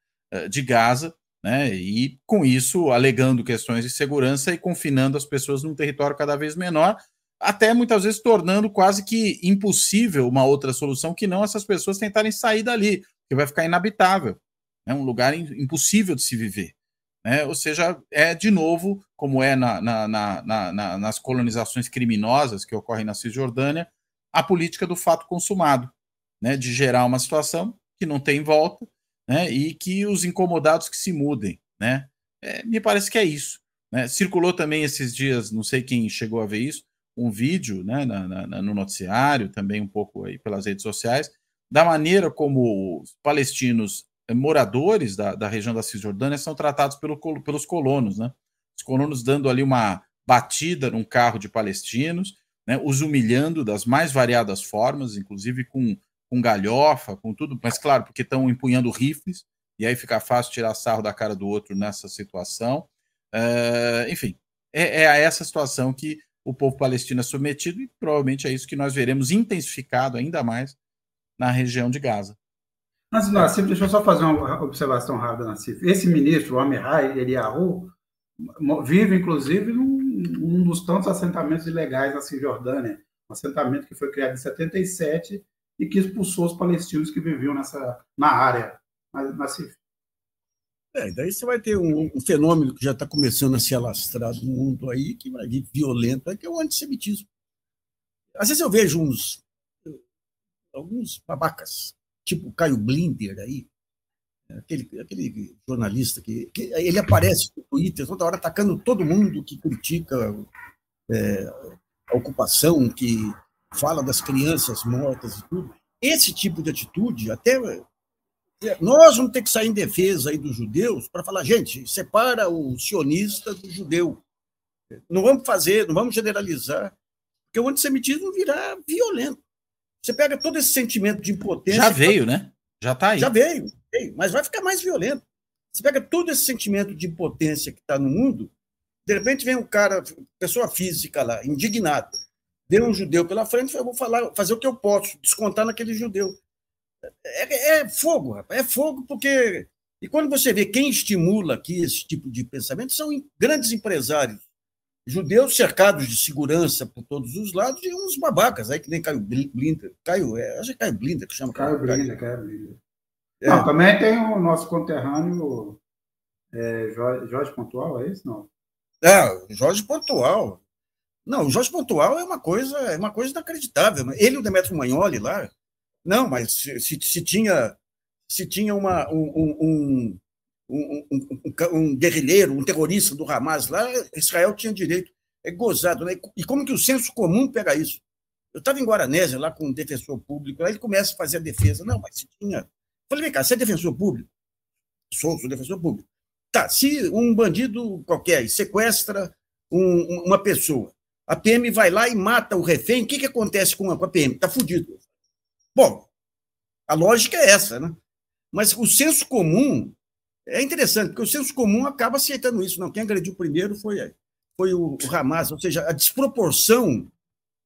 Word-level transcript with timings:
de 0.50 0.62
Gaza, 0.62 1.14
né, 1.44 1.72
e 1.72 2.18
com 2.26 2.44
isso 2.44 2.90
alegando 2.90 3.44
questões 3.44 3.84
de 3.84 3.90
segurança 3.90 4.52
e 4.52 4.58
confinando 4.58 5.16
as 5.16 5.24
pessoas 5.24 5.62
num 5.62 5.74
território 5.74 6.16
cada 6.16 6.34
vez 6.34 6.56
menor, 6.56 6.96
até 7.40 7.72
muitas 7.72 8.04
vezes 8.04 8.20
tornando 8.20 8.68
quase 8.68 9.04
que 9.04 9.38
impossível 9.42 10.26
uma 10.26 10.44
outra 10.44 10.72
solução 10.72 11.14
que 11.14 11.26
não 11.26 11.44
essas 11.44 11.64
pessoas 11.64 11.98
tentarem 11.98 12.32
sair 12.32 12.62
dali, 12.62 13.02
que 13.28 13.36
vai 13.36 13.46
ficar 13.46 13.64
inabitável, 13.64 14.36
é 14.88 14.92
né, 14.92 14.98
um 14.98 15.04
lugar 15.04 15.34
impossível 15.34 16.14
de 16.14 16.22
se 16.22 16.36
viver. 16.36 16.74
Né? 17.24 17.44
Ou 17.44 17.54
seja, 17.54 18.00
é 18.10 18.34
de 18.34 18.50
novo, 18.50 19.04
como 19.16 19.42
é 19.42 19.54
na, 19.54 19.80
na, 19.80 20.08
na, 20.08 20.98
nas 20.98 21.18
colonizações 21.18 21.88
criminosas 21.88 22.64
que 22.64 22.74
ocorrem 22.74 23.04
na 23.04 23.14
Cisjordânia, 23.14 23.88
a 24.32 24.42
política 24.42 24.86
do 24.86 24.96
fato 24.96 25.26
consumado, 25.26 25.90
né? 26.40 26.56
de 26.56 26.72
gerar 26.72 27.04
uma 27.04 27.18
situação 27.18 27.76
que 27.98 28.06
não 28.06 28.20
tem 28.20 28.42
volta 28.42 28.86
né? 29.28 29.50
e 29.50 29.74
que 29.74 30.06
os 30.06 30.24
incomodados 30.24 30.88
que 30.88 30.96
se 30.96 31.12
mudem. 31.12 31.60
Né? 31.80 32.08
É, 32.42 32.64
me 32.64 32.80
parece 32.80 33.10
que 33.10 33.18
é 33.18 33.24
isso. 33.24 33.60
Né? 33.92 34.08
Circulou 34.08 34.52
também 34.52 34.82
esses 34.82 35.14
dias, 35.14 35.50
não 35.50 35.62
sei 35.62 35.82
quem 35.82 36.08
chegou 36.08 36.40
a 36.40 36.46
ver 36.46 36.58
isso, 36.58 36.84
um 37.16 37.30
vídeo 37.30 37.82
né, 37.82 38.04
na, 38.04 38.46
na, 38.46 38.62
no 38.62 38.74
noticiário, 38.74 39.48
também 39.48 39.80
um 39.80 39.88
pouco 39.88 40.26
aí 40.26 40.38
pelas 40.38 40.66
redes 40.66 40.82
sociais, 40.82 41.30
da 41.70 41.84
maneira 41.84 42.30
como 42.30 43.00
os 43.00 43.16
palestinos 43.22 44.04
eh, 44.28 44.34
moradores 44.34 45.16
da, 45.16 45.34
da 45.34 45.48
região 45.48 45.74
da 45.74 45.82
Cisjordânia 45.82 46.38
são 46.38 46.54
tratados 46.54 46.96
pelo, 46.98 47.18
pelos 47.42 47.64
colonos, 47.64 48.18
né? 48.18 48.32
Os 48.78 48.84
colonos 48.84 49.22
dando 49.22 49.48
ali 49.48 49.62
uma 49.62 50.02
batida 50.26 50.90
num 50.90 51.04
carro 51.04 51.38
de 51.38 51.48
palestinos, 51.48 52.36
né, 52.66 52.80
os 52.84 53.00
humilhando 53.00 53.64
das 53.64 53.86
mais 53.86 54.12
variadas 54.12 54.62
formas, 54.62 55.16
inclusive 55.16 55.64
com, 55.64 55.96
com 56.28 56.40
galhofa, 56.40 57.16
com 57.16 57.34
tudo, 57.34 57.58
mas 57.62 57.78
claro, 57.78 58.04
porque 58.04 58.22
estão 58.22 58.48
empunhando 58.50 58.90
rifles, 58.90 59.44
e 59.78 59.86
aí 59.86 59.94
fica 59.94 60.18
fácil 60.20 60.52
tirar 60.52 60.74
sarro 60.74 61.02
da 61.02 61.12
cara 61.12 61.34
do 61.34 61.46
outro 61.46 61.76
nessa 61.76 62.08
situação. 62.08 62.88
Uh, 63.34 64.10
enfim, 64.10 64.36
é, 64.72 65.02
é, 65.02 65.08
a 65.08 65.16
essa 65.16 65.44
situação 65.44 65.92
que 65.92 66.18
o 66.44 66.54
povo 66.54 66.76
palestino 66.76 67.20
é 67.20 67.24
submetido, 67.24 67.80
e 67.80 67.90
provavelmente 67.98 68.46
é 68.46 68.52
isso 68.52 68.66
que 68.66 68.76
nós 68.76 68.94
veremos 68.94 69.30
intensificado 69.30 70.16
ainda 70.16 70.42
mais 70.42 70.76
na 71.38 71.50
região 71.50 71.90
de 71.90 71.98
Gaza. 71.98 72.36
Mas, 73.12 73.30
Nassif, 73.30 73.66
deixa 73.66 73.84
eu 73.84 73.88
só 73.88 74.02
fazer 74.02 74.24
uma 74.24 74.62
observação 74.62 75.16
rápida, 75.16 75.46
Nassif. 75.46 75.84
Esse 75.86 76.08
ministro, 76.08 76.56
o 76.56 76.58
Amirai 76.58 77.18
Eliyahu, 77.18 77.90
vive, 78.84 79.16
inclusive, 79.16 79.72
num, 79.72 79.98
num 79.98 80.62
dos 80.64 80.84
tantos 80.84 81.08
assentamentos 81.08 81.66
ilegais 81.66 82.14
na 82.14 82.20
Cisjordânia, 82.20 83.00
um 83.28 83.32
assentamento 83.32 83.86
que 83.86 83.94
foi 83.94 84.10
criado 84.10 84.34
em 84.34 84.36
77 84.36 85.44
e 85.78 85.86
que 85.86 85.98
expulsou 85.98 86.46
os 86.46 86.56
palestinos 86.56 87.10
que 87.10 87.20
viviam 87.20 87.54
nessa, 87.54 88.04
na 88.16 88.28
área. 88.28 88.78
Nassif. 89.12 89.74
É, 90.94 91.10
daí 91.12 91.30
você 91.30 91.44
vai 91.44 91.60
ter 91.60 91.76
um, 91.76 92.10
um 92.14 92.20
fenômeno 92.20 92.74
que 92.74 92.84
já 92.84 92.92
está 92.92 93.06
começando 93.06 93.54
a 93.54 93.58
se 93.58 93.74
alastrar 93.74 94.34
no 94.34 94.50
mundo 94.50 94.90
aí, 94.90 95.14
que 95.14 95.30
vai 95.30 95.46
vir 95.46 95.66
violento, 95.72 96.36
que 96.36 96.46
é 96.46 96.50
o 96.50 96.60
antissemitismo. 96.60 97.28
Às 98.34 98.48
vezes 98.48 98.60
eu 98.60 98.70
vejo 98.70 99.00
uns 99.00 99.44
alguns 100.74 101.22
babacas, 101.26 101.94
tipo 102.24 102.52
Caio 102.52 102.76
Blinder 102.76 103.38
aí, 103.38 103.66
aquele, 104.50 105.00
aquele 105.00 105.56
jornalista 105.66 106.20
que, 106.20 106.50
que, 106.52 106.64
ele 106.74 106.98
aparece 106.98 107.50
no 107.56 107.62
Twitter 107.64 108.06
toda 108.06 108.24
hora 108.24 108.36
atacando 108.36 108.78
todo 108.78 109.04
mundo 109.04 109.42
que 109.42 109.58
critica 109.58 110.16
é, 111.10 111.46
a 112.08 112.16
ocupação, 112.16 112.88
que 112.90 113.18
fala 113.74 114.02
das 114.02 114.20
crianças 114.20 114.84
mortas 114.84 115.38
e 115.38 115.48
tudo. 115.48 115.74
Esse 116.00 116.32
tipo 116.32 116.62
de 116.62 116.70
atitude, 116.70 117.30
até 117.30 117.58
nós 118.80 119.16
vamos 119.16 119.32
ter 119.32 119.42
que 119.42 119.50
sair 119.50 119.68
em 119.68 119.72
defesa 119.72 120.30
aí 120.30 120.38
dos 120.38 120.56
judeus 120.56 121.08
para 121.08 121.24
falar, 121.24 121.44
gente, 121.44 121.86
separa 121.86 122.48
o 122.48 122.78
sionista 122.78 123.54
do 123.54 123.70
judeu. 123.70 124.22
Não 125.10 125.22
vamos 125.22 125.44
fazer, 125.44 125.86
não 125.86 125.94
vamos 125.94 126.14
generalizar, 126.14 126.96
porque 127.46 127.60
o 127.60 127.68
antissemitismo 127.68 128.32
virá 128.32 128.76
violento. 128.86 129.42
Você 130.02 130.14
pega 130.14 130.38
todo 130.38 130.58
esse 130.58 130.72
sentimento 130.72 131.20
de 131.20 131.32
impotência. 131.32 131.82
Já 131.82 131.90
veio, 131.90 132.24
tá... 132.24 132.32
né? 132.32 132.52
Já 132.82 132.92
está 132.92 133.10
aí. 133.10 133.18
Já 133.18 133.28
veio, 133.28 133.72
veio, 133.92 134.14
mas 134.16 134.32
vai 134.32 134.44
ficar 134.44 134.62
mais 134.62 134.80
violento. 134.80 135.22
Você 135.72 135.82
pega 135.82 136.00
todo 136.00 136.30
esse 136.30 136.44
sentimento 136.44 136.94
de 136.94 137.06
impotência 137.06 137.72
que 137.72 137.80
está 137.80 137.98
no 137.98 138.08
mundo, 138.08 138.50
de 139.06 139.14
repente 139.14 139.44
vem 139.44 139.56
um 139.56 139.66
cara, 139.66 140.02
pessoa 140.38 140.68
física 140.68 141.22
lá, 141.22 141.44
indignado, 141.44 142.16
vê 142.68 142.82
um 142.82 142.92
judeu 142.92 143.26
pela 143.26 143.46
frente, 143.46 143.74
eu 143.74 143.84
vou 143.84 143.94
falar, 143.94 144.32
fazer 144.34 144.52
o 144.52 144.58
que 144.58 144.66
eu 144.66 144.74
posso, 144.74 145.18
descontar 145.20 145.64
naquele 145.64 145.94
judeu. 145.94 146.28
É, 147.24 147.80
é 147.80 147.88
fogo, 147.88 148.32
rapaz, 148.32 148.60
é 148.60 148.64
fogo, 148.64 149.04
porque. 149.06 149.68
E 150.00 150.08
quando 150.08 150.28
você 150.28 150.52
vê 150.52 150.66
quem 150.66 150.90
estimula 150.90 151.54
aqui 151.54 151.80
esse 151.82 152.06
tipo 152.06 152.30
de 152.30 152.44
pensamento, 152.44 152.92
são 152.92 153.08
grandes 153.38 153.72
empresários 153.72 154.40
judeus 155.06 155.56
cercados 155.56 156.08
de 156.08 156.16
segurança 156.16 156.84
por 156.84 157.04
todos 157.04 157.36
os 157.36 157.52
lados 157.52 157.82
e 157.82 157.94
uns 157.94 158.18
babacas, 158.18 158.70
aí 158.70 158.80
que 158.80 158.90
nem 158.90 159.00
Caio 159.00 159.20
Blinder. 159.20 159.94
Caio, 160.02 160.36
é, 160.36 160.58
acho 160.58 160.70
que 160.70 160.74
é 160.74 160.78
Caio 160.78 160.98
Blinder 160.98 161.28
que 161.28 161.34
chama. 161.34 161.52
Caio 161.52 161.78
Blinder, 161.78 162.18
Caio 162.18 162.42
Blinder. 162.42 162.76
É. 163.40 163.48
Não, 163.48 163.64
também 163.64 163.98
tem 163.98 164.18
o 164.18 164.38
nosso 164.40 164.68
conterrâneo 164.68 165.80
é, 166.52 166.90
Jorge, 166.90 167.30
Jorge 167.30 167.52
Pontual, 167.54 168.00
é 168.00 168.08
isso? 168.08 168.26
Não. 168.26 168.48
É, 169.02 169.54
Jorge 169.54 169.82
Pontual. 169.84 170.60
Não, 171.26 171.46
o 171.46 171.50
Jorge 171.50 171.70
Pontual 171.70 172.18
é 172.18 172.24
uma 172.24 172.38
coisa, 172.38 172.78
é 172.78 172.96
uma 172.96 173.12
coisa 173.12 173.32
inacreditável. 173.32 174.12
Ele 174.12 174.36
e 174.36 174.38
o 174.38 174.42
Demetrio 174.42 174.76
Magnoli 174.76 175.18
lá, 175.18 175.50
não, 176.04 176.28
mas 176.28 176.52
se, 176.52 176.78
se, 176.78 176.98
se 177.02 177.22
tinha 177.22 177.76
se 178.30 178.46
tinha 178.46 178.74
uma, 178.74 179.08
um, 179.12 179.32
um, 179.60 180.18
um, 180.68 181.06
um, 181.72 181.96
guerrilheiro, 181.96 182.52
um 182.52 182.64
terrorista 182.64 183.14
do 183.14 183.30
Hamas 183.30 183.68
lá, 183.68 183.86
Israel 184.14 184.54
tinha 184.54 184.72
direito. 184.72 185.12
É 185.44 185.50
gozado, 185.50 186.04
né? 186.04 186.14
E 186.36 186.44
como 186.44 186.64
que 186.64 186.72
o 186.72 186.78
senso 186.78 187.12
comum 187.14 187.50
pega 187.50 187.74
isso? 187.74 188.00
Eu 188.52 188.58
estava 188.58 188.80
em 188.80 188.84
Guaranésia, 188.84 189.38
lá 189.38 189.52
com 189.52 189.68
um 189.68 189.72
defensor 189.72 190.18
público, 190.18 190.62
aí 190.64 190.72
ele 190.72 190.78
começa 190.78 191.12
a 191.12 191.16
fazer 191.16 191.36
a 191.36 191.40
defesa. 191.40 191.84
Não, 191.84 192.00
mas 192.00 192.16
se 192.16 192.26
tinha. 192.40 192.68
Falei, 193.08 193.24
vem 193.24 193.32
cá, 193.32 193.44
você 193.44 193.54
é 193.54 193.56
defensor 193.56 193.94
público? 193.96 194.28
Sou, 195.12 195.38
sou 195.38 195.48
defensor 195.48 195.80
público. 195.80 196.08
Tá, 196.50 196.68
se 196.68 197.08
um 197.10 197.34
bandido 197.34 198.02
qualquer 198.04 198.48
sequestra 198.48 199.32
um, 199.70 200.24
uma 200.24 200.42
pessoa, 200.42 200.92
a 201.26 201.34
PM 201.34 201.70
vai 201.70 201.90
lá 201.90 202.08
e 202.08 202.14
mata 202.14 202.56
o 202.56 202.62
refém, 202.62 203.02
o 203.02 203.06
que, 203.06 203.18
que 203.18 203.26
acontece 203.26 203.76
com 203.76 203.90
a, 203.90 203.98
com 203.98 204.04
a 204.04 204.08
PM? 204.08 204.34
Está 204.34 204.48
fudido. 204.48 204.98
Bom, 205.74 206.08
a 206.86 206.94
lógica 206.94 207.36
é 207.36 207.50
essa, 207.50 207.80
né? 207.80 207.94
Mas 208.52 208.76
o 208.76 208.86
senso 208.86 209.26
comum 209.26 209.92
é 210.46 210.62
interessante, 210.62 211.08
porque 211.08 211.22
o 211.22 211.26
senso 211.26 211.52
comum 211.52 211.86
acaba 211.86 212.16
aceitando 212.16 212.62
isso. 212.62 212.78
Não, 212.78 212.90
quem 212.90 213.02
agrediu 213.02 213.34
primeiro 213.34 213.74
foi, 213.74 214.14
foi 214.56 214.72
o, 214.72 214.96
o 215.02 215.14
Hamas, 215.14 215.50
ou 215.50 215.58
seja, 215.58 215.86
a 215.88 215.92
desproporção 215.92 217.10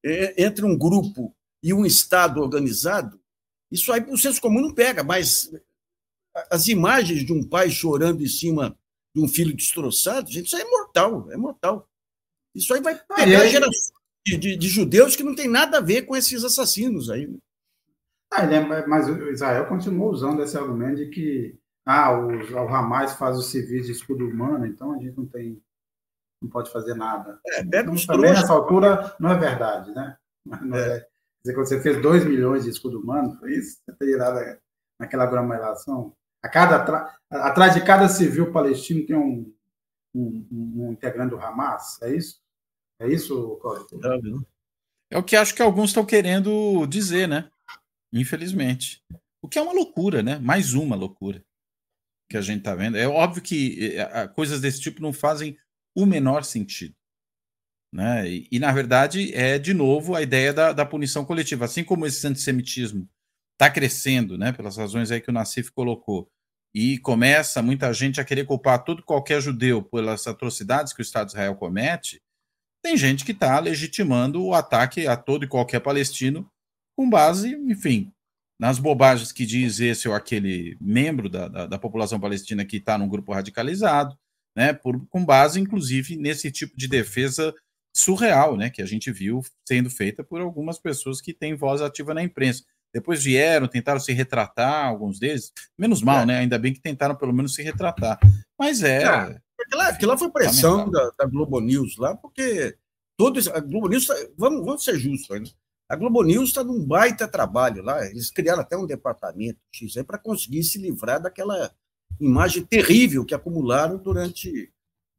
é, 0.03 0.43
entre 0.43 0.65
um 0.65 0.77
grupo 0.77 1.33
e 1.63 1.73
um 1.73 1.85
Estado 1.85 2.41
organizado, 2.41 3.21
isso 3.71 3.91
aí 3.93 4.03
o 4.09 4.17
senso 4.17 4.41
comum 4.41 4.59
não 4.59 4.73
pega, 4.73 5.03
mas 5.03 5.51
as 6.49 6.67
imagens 6.67 7.25
de 7.25 7.31
um 7.31 7.47
pai 7.47 7.69
chorando 7.69 8.21
em 8.21 8.27
cima 8.27 8.77
de 9.15 9.21
um 9.21 9.27
filho 9.27 9.55
destroçado, 9.55 10.31
gente, 10.31 10.47
isso 10.47 10.57
é 10.57 10.65
mortal, 10.65 11.31
é 11.31 11.37
mortal. 11.37 11.87
Isso 12.53 12.73
aí 12.73 12.81
vai 12.81 12.95
pegar 12.95 13.41
ah, 13.41 13.47
gerações 13.47 13.91
de, 14.25 14.37
de, 14.37 14.55
de, 14.55 14.67
judeus 14.67 15.15
que 15.15 15.23
não 15.23 15.35
tem 15.35 15.47
nada 15.47 15.77
a 15.77 15.81
ver 15.81 16.03
com 16.03 16.15
esses 16.15 16.43
assassinos 16.43 17.09
aí. 17.09 17.27
Né? 17.27 17.37
Ah, 18.31 18.45
é, 18.45 18.87
mas 18.87 19.07
Israel 19.07 19.67
continua 19.67 20.09
usando 20.09 20.41
esse 20.41 20.57
argumento 20.57 20.97
de 20.97 21.09
que 21.09 21.59
ah, 21.85 22.11
o, 22.11 22.27
o 22.27 22.75
Hamas 22.75 23.13
faz 23.13 23.37
os 23.37 23.49
civis 23.49 23.87
de 23.87 23.91
escudo 23.91 24.27
humano, 24.27 24.65
então 24.65 24.93
a 24.93 24.97
gente 24.97 25.17
não 25.17 25.25
tem, 25.25 25.61
não 26.41 26.49
pode 26.49 26.71
fazer 26.71 26.93
nada. 26.93 27.39
É, 27.47 27.63
pega 27.63 27.89
uns 27.89 28.05
Também 28.05 28.31
nessa 28.31 28.53
altura 28.53 29.15
não 29.19 29.31
é 29.31 29.37
verdade, 29.37 29.91
né? 29.91 30.17
Não 30.45 30.77
é. 30.77 30.97
é. 30.97 31.07
Dizer, 31.43 31.55
quando 31.55 31.67
você 31.67 31.81
fez 31.81 32.01
2 32.01 32.25
milhões 32.25 32.63
de 32.63 32.69
escudo 32.69 32.99
humano, 32.99 33.35
foi 33.39 33.53
isso? 33.53 33.79
Você 33.83 33.95
teria 33.97 34.17
dado 34.17 34.59
naquela 34.99 35.23
aglomeração? 35.23 36.15
A 36.43 36.49
cada, 36.49 37.15
atrás 37.29 37.73
de 37.73 37.83
cada 37.83 38.07
civil 38.07 38.51
palestino 38.51 39.05
tem 39.05 39.15
um, 39.15 39.53
um, 40.13 40.47
um, 40.51 40.91
integrante 40.91 41.31
do 41.31 41.39
Hamas, 41.39 41.99
é 42.01 42.15
isso? 42.15 42.40
É 43.01 43.07
isso, 43.11 43.57
Cláudio? 43.59 44.45
É 45.09 45.17
o 45.17 45.23
que 45.23 45.35
acho 45.35 45.55
que 45.55 45.61
alguns 45.61 45.89
estão 45.89 46.05
querendo 46.05 46.85
dizer, 46.85 47.27
né? 47.27 47.49
Infelizmente. 48.13 49.03
O 49.41 49.49
que 49.49 49.57
é 49.57 49.61
uma 49.61 49.73
loucura, 49.73 50.21
né? 50.21 50.37
Mais 50.37 50.75
uma 50.75 50.95
loucura 50.95 51.43
que 52.29 52.37
a 52.37 52.41
gente 52.41 52.59
está 52.59 52.75
vendo. 52.75 52.95
É 52.97 53.07
óbvio 53.07 53.41
que 53.41 53.97
é, 53.97 54.27
coisas 54.27 54.61
desse 54.61 54.79
tipo 54.79 55.01
não 55.01 55.11
fazem 55.11 55.57
o 55.95 56.05
menor 56.05 56.43
sentido. 56.43 56.95
Né? 57.91 58.29
E, 58.29 58.47
e, 58.51 58.59
na 58.59 58.71
verdade, 58.71 59.33
é 59.33 59.57
de 59.57 59.73
novo 59.73 60.15
a 60.15 60.21
ideia 60.21 60.53
da, 60.53 60.71
da 60.71 60.85
punição 60.85 61.25
coletiva. 61.25 61.65
Assim 61.65 61.83
como 61.83 62.05
esse 62.05 62.25
antissemitismo 62.25 63.09
está 63.53 63.69
crescendo, 63.69 64.37
né, 64.37 64.51
pelas 64.51 64.77
razões 64.77 65.11
aí 65.11 65.19
que 65.19 65.29
o 65.29 65.33
Nassif 65.33 65.71
colocou, 65.71 66.29
e 66.73 66.99
começa 66.99 67.61
muita 67.61 67.91
gente 67.93 68.21
a 68.21 68.23
querer 68.23 68.45
culpar 68.45 68.83
todo 68.83 69.03
qualquer 69.03 69.41
judeu 69.41 69.83
pelas 69.83 70.25
atrocidades 70.25 70.93
que 70.93 71.01
o 71.01 71.03
Estado 71.03 71.27
de 71.27 71.33
Israel 71.33 71.55
comete, 71.55 72.21
tem 72.83 72.97
gente 72.97 73.23
que 73.23 73.31
está 73.31 73.59
legitimando 73.59 74.43
o 74.43 74.53
ataque 74.53 75.07
a 75.07 75.15
todo 75.15 75.45
e 75.45 75.47
qualquer 75.47 75.79
palestino 75.79 76.49
com 76.97 77.09
base, 77.09 77.55
enfim, 77.55 78.11
nas 78.59 78.77
bobagens 78.77 79.31
que 79.31 79.45
diz 79.45 79.79
esse 79.79 80.07
ou 80.07 80.13
aquele 80.13 80.77
membro 80.79 81.29
da, 81.29 81.47
da, 81.47 81.65
da 81.65 81.79
população 81.79 82.19
palestina 82.19 82.65
que 82.65 82.77
está 82.77 82.97
num 82.97 83.07
grupo 83.07 83.33
radicalizado, 83.33 84.17
né, 84.55 84.73
por, 84.73 85.03
com 85.07 85.25
base, 85.25 85.59
inclusive, 85.59 86.15
nesse 86.15 86.51
tipo 86.51 86.75
de 86.77 86.87
defesa 86.87 87.53
surreal, 87.95 88.57
né, 88.57 88.69
que 88.69 88.81
a 88.81 88.85
gente 88.85 89.11
viu 89.11 89.41
sendo 89.67 89.89
feita 89.89 90.23
por 90.23 90.41
algumas 90.41 90.77
pessoas 90.79 91.21
que 91.21 91.33
têm 91.33 91.55
voz 91.55 91.81
ativa 91.81 92.13
na 92.13 92.23
imprensa. 92.23 92.63
Depois 92.93 93.23
vieram, 93.23 93.67
tentaram 93.67 93.99
se 93.99 94.11
retratar, 94.11 94.85
alguns 94.85 95.17
deles, 95.17 95.51
menos 95.77 96.01
mal, 96.01 96.21
é. 96.21 96.25
né, 96.25 96.37
ainda 96.39 96.59
bem 96.59 96.73
que 96.73 96.81
tentaram 96.81 97.15
pelo 97.15 97.33
menos 97.33 97.55
se 97.55 97.63
retratar. 97.63 98.19
Mas 98.59 98.83
é... 98.83 99.03
é 99.03 99.39
aquilo, 99.61 99.81
aquilo 99.81 100.17
foi 100.17 100.31
pressão 100.31 100.89
da, 100.89 101.11
da, 101.17 101.25
Globo 101.25 101.59
News 101.59 101.97
lá, 101.97 102.15
porque 102.15 102.77
todos, 103.17 103.47
a 103.47 103.59
Globo 103.59 103.87
News, 103.87 104.07
tá, 104.07 104.15
vamos, 104.37 104.65
vamos 104.65 104.83
ser 104.83 104.97
justos, 104.97 105.39
né? 105.39 105.47
A 105.89 105.95
Globo 105.95 106.23
News 106.23 106.49
está 106.49 106.63
num 106.63 106.85
baita 106.85 107.27
trabalho 107.27 107.83
lá. 107.83 108.05
Eles 108.07 108.31
criaram 108.31 108.61
até 108.61 108.77
um 108.77 108.85
departamento 108.85 109.59
X 109.73 109.93
para 110.07 110.17
conseguir 110.17 110.63
se 110.63 110.77
livrar 110.77 111.21
daquela 111.21 111.69
imagem 112.17 112.63
terrível 112.63 113.25
que 113.25 113.35
acumularam 113.35 113.97
durante, 113.97 114.71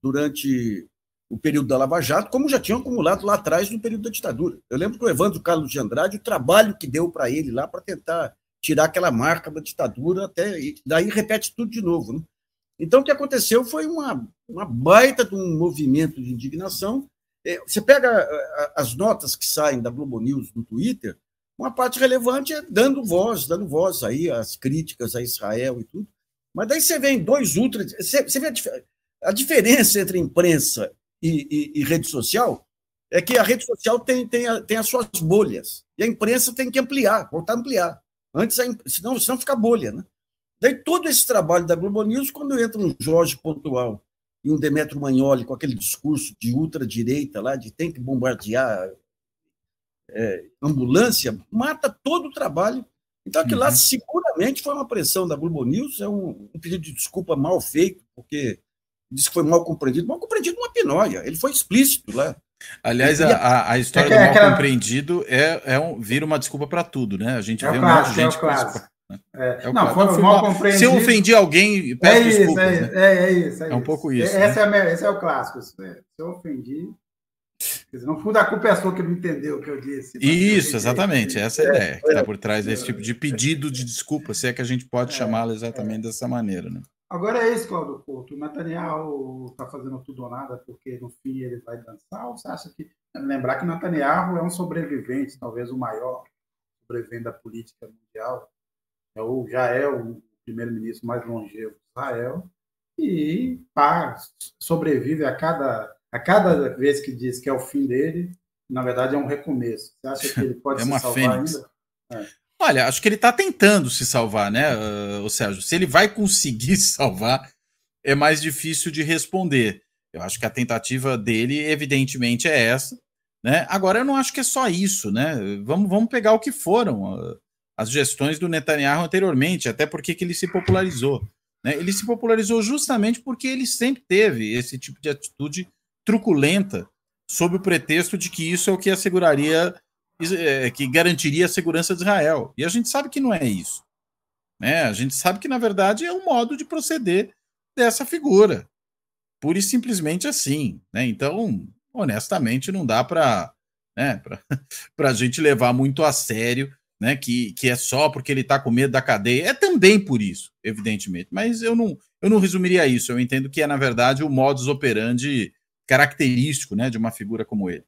durante 0.03 0.89
o 1.29 1.37
período 1.37 1.69
da 1.69 1.77
Lava 1.77 2.01
Jato, 2.01 2.31
como 2.31 2.49
já 2.49 2.59
tinham 2.59 2.81
acumulado 2.81 3.27
lá 3.27 3.35
atrás 3.35 3.71
no 3.71 3.81
período 3.81 4.05
da 4.05 4.11
ditadura. 4.11 4.59
Eu 4.71 4.79
lembro 4.79 4.99
que 4.99 5.05
o 5.05 5.09
Evandro 5.11 5.43
Carlos 5.43 5.71
de 5.71 5.79
Andrade, 5.79 6.17
o 6.17 6.23
trabalho 6.23 6.77
que 6.77 6.87
deu 6.87 7.11
para 7.11 7.31
ele 7.31 7.51
lá 7.51 7.69
para 7.69 7.83
tentar 7.83 8.35
tirar 8.63 8.85
aquela 8.85 9.11
marca 9.11 9.51
da 9.51 9.61
ditadura, 9.61 10.25
até 10.25 10.59
daí 10.87 11.11
repete 11.11 11.55
tudo 11.55 11.71
de 11.71 11.83
novo. 11.83 12.15
Né? 12.15 12.23
Então, 12.79 13.01
o 13.01 13.05
que 13.05 13.11
aconteceu 13.11 13.65
foi 13.65 13.87
uma, 13.87 14.27
uma 14.49 14.65
baita 14.65 15.25
de 15.25 15.35
um 15.35 15.59
movimento 15.59 16.23
de 16.23 16.33
indignação. 16.33 17.07
É, 17.45 17.59
você 17.61 17.81
pega 17.81 18.29
as 18.77 18.95
notas 18.95 19.37
que 19.37 19.47
saem 19.47 19.81
da 19.81 19.91
Globo 19.91 20.21
News 20.21 20.53
no 20.55 20.65
Twitter, 20.65 21.17
uma 21.59 21.71
parte 21.71 21.99
relevante 21.99 22.53
é 22.53 22.63
dando 22.63 23.05
voz, 23.05 23.47
dando 23.47 23.69
voz 23.69 24.03
aí 24.03 24.31
às 24.31 24.57
críticas 24.57 25.15
a 25.15 25.23
Israel 25.23 25.81
e 25.81 25.85
tudo. 25.85 26.09
Mas 26.55 26.69
daí 26.69 26.81
você 26.81 26.99
vê 26.99 27.11
em 27.11 27.23
dois 27.23 27.57
ultra. 27.57 27.87
Você, 27.87 28.23
você 28.23 28.41
vê 28.41 28.49
a, 28.49 29.29
a, 29.29 29.33
diferença 29.33 30.01
entre 30.01 30.19
imprensa 30.19 30.93
e, 31.23 31.47
e, 31.51 31.81
e, 31.81 31.85
rede 31.85 32.09
social 32.09 32.67
é 33.11 33.23
que 33.23 33.39
a 33.39 33.43
rede 33.43 33.65
social 33.65 34.01
tem, 34.01 34.27
tem, 34.27 34.49
a, 34.49 34.61
tem 34.61 34.77
as 34.77 34.89
suas 34.89 35.07
bolhas. 35.21 35.85
E 35.97 36.03
a 36.03 36.07
imprensa 36.07 36.55
tem 36.55 36.71
que 36.71 36.79
ampliar, 36.79 37.31
voltar 37.31 37.53
a 37.53 37.57
ampliar. 37.57 38.03
Antes, 38.35 38.59
a, 38.59 38.65
senão, 38.87 39.21
senão 39.21 39.39
fica 39.39 39.55
bolha. 39.55 39.93
Né? 39.93 40.05
Daí 40.63 40.77
todo 40.77 41.09
esse 41.09 41.27
trabalho 41.27 41.67
da 41.67 41.75
Globo 41.75 42.05
News, 42.05 42.31
quando 42.31 42.57
entra 42.57 42.81
um 42.81 42.95
Jorge 43.01 43.37
Pontual 43.37 44.01
e 44.45 44.51
um 44.53 44.57
Demetrio 44.57 45.01
Magnoli 45.01 45.45
com 45.45 45.55
aquele 45.55 45.75
discurso 45.75 46.37
de 46.41 46.55
ultradireita 46.55 47.41
lá, 47.41 47.57
de 47.57 47.73
tem 47.73 47.91
que 47.91 47.99
bombardear 47.99 48.89
é, 50.09 50.45
ambulância, 50.63 51.37
mata 51.51 51.91
todo 52.05 52.29
o 52.29 52.33
trabalho. 52.33 52.87
Então, 53.27 53.43
aquilo 53.43 53.57
uhum. 53.57 53.67
lá 53.67 53.73
seguramente 53.73 54.63
foi 54.63 54.73
uma 54.73 54.87
pressão 54.87 55.27
da 55.27 55.35
Globo 55.35 55.65
News, 55.65 56.01
é 56.01 56.09
um, 56.09 56.49
um 56.55 56.61
pedido 56.61 56.85
de 56.85 56.93
desculpa 56.93 57.35
mal 57.35 57.61
feito, 57.61 58.05
porque 58.15 58.61
disse 59.11 59.27
que 59.27 59.35
foi 59.35 59.43
mal 59.43 59.65
compreendido. 59.65 60.07
Mal 60.07 60.21
compreendido 60.21 60.59
uma 60.59 60.73
pinóia, 60.73 61.27
ele 61.27 61.37
foi 61.37 61.51
explícito 61.51 62.17
lá. 62.17 62.37
Aliás, 62.85 63.21
a, 63.21 63.69
a 63.69 63.79
história 63.81 64.07
é 64.07 64.11
que, 64.11 64.15
do 64.15 64.21
mal 64.21 64.31
aquela... 64.31 64.51
compreendido 64.53 65.25
é, 65.27 65.61
é 65.65 65.81
um, 65.81 65.99
vira 66.01 66.25
uma 66.25 66.39
desculpa 66.39 66.69
para 66.69 66.85
tudo, 66.85 67.19
né? 67.19 67.35
A 67.35 67.41
gente 67.41 67.65
é 67.65 67.73
vê 67.73 67.79
um 67.81 67.83
monte 67.83 68.11
de 68.11 68.15
gente. 68.15 68.37
É, 68.37 68.92
é, 69.35 69.59
é 69.65 69.73
não, 69.73 69.95
foi 69.95 70.23
mal 70.23 70.41
compreendido. 70.41 70.79
Se 70.79 70.85
eu 70.85 70.97
ofendi 70.97 71.35
alguém, 71.35 71.97
peço 71.97 72.17
é 72.17 72.21
isso, 72.21 72.39
desculpas. 72.39 72.65
É, 72.65 72.81
né? 72.81 72.91
é, 72.95 73.25
é, 73.25 73.33
isso, 73.33 73.65
é, 73.65 73.75
um 73.75 73.83
pouco 73.83 74.13
isso. 74.13 74.37
Esse, 74.37 74.67
né? 74.67 74.91
é, 74.91 74.93
esse 74.93 75.05
é 75.05 75.11
o 75.11 75.19
clássico. 75.19 75.61
Se 75.63 75.77
eu 76.19 76.31
ofendi, 76.31 76.89
no 77.93 78.19
fundo, 78.21 78.39
a 78.39 78.45
culpa 78.45 78.69
é 78.69 78.77
sua 78.77 78.95
que 78.95 79.03
não 79.03 79.13
entendeu 79.13 79.59
o 79.59 79.61
que 79.61 79.71
eu 79.71 79.81
disse. 79.81 80.19
Isso, 80.19 80.77
exatamente. 80.77 81.39
Essa 81.39 81.63
é 81.63 81.67
a 81.67 81.69
ideia 81.69 82.01
que 82.01 82.09
está 82.09 82.25
por 82.25 82.37
trás 82.37 82.65
desse 82.65 82.85
tipo 82.85 83.01
de 83.01 83.15
pedido 83.15 83.71
de 83.71 83.85
desculpa, 83.85 84.35
se 84.35 84.49
é 84.49 84.53
que 84.53 84.63
a 84.63 84.65
gente 84.65 84.87
pode 84.87 85.13
chamá-lo 85.13 85.53
exatamente 85.53 86.03
dessa 86.03 86.27
maneira. 86.27 86.71
Né? 86.71 86.81
Agora 87.09 87.47
é 87.47 87.53
isso, 87.53 87.69
Claudio 87.69 87.99
Porto. 88.01 88.35
O 88.35 88.39
Netanyahu 88.39 89.47
está 89.51 89.67
fazendo 89.67 90.03
tudo 90.03 90.25
ou 90.25 90.31
nada 90.31 90.57
porque 90.57 90.99
no 90.99 91.11
fim 91.11 91.41
ele 91.41 91.59
vai 91.61 91.77
dançar? 91.77 92.27
Ou 92.27 92.37
você 92.37 92.49
acha 92.49 92.71
que. 92.71 92.91
Lembrar 93.15 93.57
que 93.57 93.67
Netanyahu 93.67 94.39
é 94.39 94.43
um 94.43 94.49
sobrevivente, 94.49 95.39
talvez 95.39 95.71
o 95.71 95.77
maior 95.77 96.25
sobrevivente 96.81 97.25
da 97.25 97.33
política 97.33 97.87
mundial. 97.87 98.51
É 99.17 99.23
ou 99.23 99.49
já 99.49 99.67
é 99.67 99.87
o 99.87 100.23
primeiro-ministro 100.45 101.07
mais 101.07 101.27
longevo 101.27 101.71
de 101.71 101.77
Israel. 101.91 102.51
E 102.99 103.61
pá, 103.75 104.17
sobrevive 104.61 105.25
a 105.25 105.35
cada, 105.35 105.95
a 106.11 106.19
cada 106.19 106.69
vez 106.77 107.01
que 107.01 107.13
diz 107.13 107.39
que 107.39 107.49
é 107.49 107.53
o 107.53 107.61
fim 107.61 107.87
dele, 107.87 108.33
na 108.71 108.83
verdade 108.83 109.15
é 109.15 109.19
um 109.19 109.27
recomeço. 109.27 109.95
Você 110.01 110.09
acha 110.09 110.35
que 110.35 110.41
ele 110.41 110.55
pode 110.55 110.83
é 110.83 110.85
se 110.85 110.91
salvar 110.91 111.15
fênix. 111.15 111.57
ainda? 111.57 111.71
É. 112.13 112.43
Olha, 112.61 112.87
acho 112.87 113.03
que 113.03 113.09
ele 113.09 113.17
está 113.17 113.33
tentando 113.33 113.91
se 113.91 114.07
salvar, 114.07 114.51
né, 114.51 114.77
uh, 114.77 115.25
o 115.25 115.31
Sérgio? 115.31 115.61
Se 115.61 115.75
ele 115.75 115.87
vai 115.87 116.09
conseguir 116.09 116.77
se 116.77 116.93
salvar, 116.95 117.51
é 118.05 118.15
mais 118.15 118.41
difícil 118.41 118.93
de 118.93 119.03
responder. 119.03 119.83
Eu 120.13 120.23
acho 120.23 120.39
que 120.39 120.47
a 120.47 120.51
tentativa 120.51 121.17
dele, 121.17 121.59
evidentemente, 121.59 122.47
é 122.47 122.67
essa. 122.67 122.99
Né? 123.45 123.67
Agora, 123.69 124.01
eu 124.01 124.05
não 124.05 124.15
acho 124.15 124.33
que 124.33 124.41
é 124.41 124.45
só 124.45 124.69
isso, 124.69 125.11
né? 125.11 125.35
Vamos, 125.65 125.89
vamos 125.89 126.09
pegar 126.09 126.33
o 126.33 126.39
que 126.39 126.53
foram 126.53 127.15
uh, 127.15 127.41
as 127.83 127.91
gestões 127.91 128.39
do 128.39 128.49
Netanyahu 128.49 129.05
anteriormente, 129.05 129.69
até 129.69 129.85
porque 129.85 130.15
que 130.15 130.25
ele 130.25 130.35
se 130.35 130.51
popularizou. 130.51 131.29
Né? 131.65 131.77
Ele 131.77 131.93
se 131.93 132.07
popularizou 132.07 132.63
justamente 132.63 133.21
porque 133.21 133.47
ele 133.47 133.67
sempre 133.67 134.03
teve 134.07 134.55
esse 134.55 134.79
tipo 134.79 135.01
de 135.01 135.09
atitude 135.09 135.69
truculenta, 136.05 136.89
sob 137.31 137.57
o 137.57 137.61
pretexto 137.61 138.19
de 138.19 138.31
que 138.31 138.51
isso 138.51 138.69
é 138.69 138.73
o 138.73 138.79
que 138.79 138.91
asseguraria 138.91 139.75
é, 140.21 140.71
que 140.71 140.87
garantiria 140.87 141.47
a 141.47 141.49
segurança 141.49 141.95
de 141.95 142.03
Israel. 142.03 142.53
E 142.57 142.65
a 142.65 142.69
gente 142.69 142.89
sabe 142.89 143.09
que 143.09 143.21
não 143.21 143.33
é 143.33 143.45
isso. 143.45 143.83
Né? 144.61 144.83
A 144.83 144.93
gente 144.93 145.15
sabe 145.15 145.39
que, 145.39 145.49
na 145.49 145.59
verdade, 145.59 146.05
é 146.05 146.13
um 146.13 146.25
modo 146.25 146.57
de 146.57 146.65
proceder 146.65 147.35
dessa 147.77 148.07
figura. 148.07 148.69
Pura 149.41 149.59
e 149.59 149.63
simplesmente 149.63 150.29
assim. 150.29 150.81
Né? 150.93 151.07
Então, 151.07 151.67
honestamente, 151.93 152.71
não 152.71 152.87
dá 152.87 153.03
para 153.03 153.53
né, 153.97 154.23
a 154.99 155.13
gente 155.15 155.41
levar 155.41 155.73
muito 155.73 156.05
a 156.05 156.13
sério 156.13 156.73
né, 157.03 157.17
que, 157.17 157.53
que 157.55 157.69
é 157.69 157.75
só 157.75 158.09
porque 158.09 158.31
ele 158.31 158.43
está 158.43 158.61
com 158.61 158.71
medo 158.71 158.93
da 158.93 159.03
cadeia. 159.03 159.49
É 159.49 159.53
também 159.53 159.99
por 159.99 160.23
isso, 160.23 160.53
evidentemente. 160.63 161.29
Mas 161.33 161.61
eu 161.61 161.75
não, 161.75 161.99
eu 162.21 162.31
não 162.31 162.39
resumiria 162.39 162.87
isso. 162.87 163.11
Eu 163.11 163.19
entendo 163.19 163.51
que 163.51 163.61
é, 163.61 163.67
na 163.67 163.77
verdade, 163.77 164.23
o 164.23 164.31
modus 164.31 164.69
operandi 164.69 165.53
característico 165.85 166.77
né, 166.77 166.89
de 166.89 166.97
uma 166.97 167.11
figura 167.11 167.45
como 167.45 167.69
ele. 167.69 167.85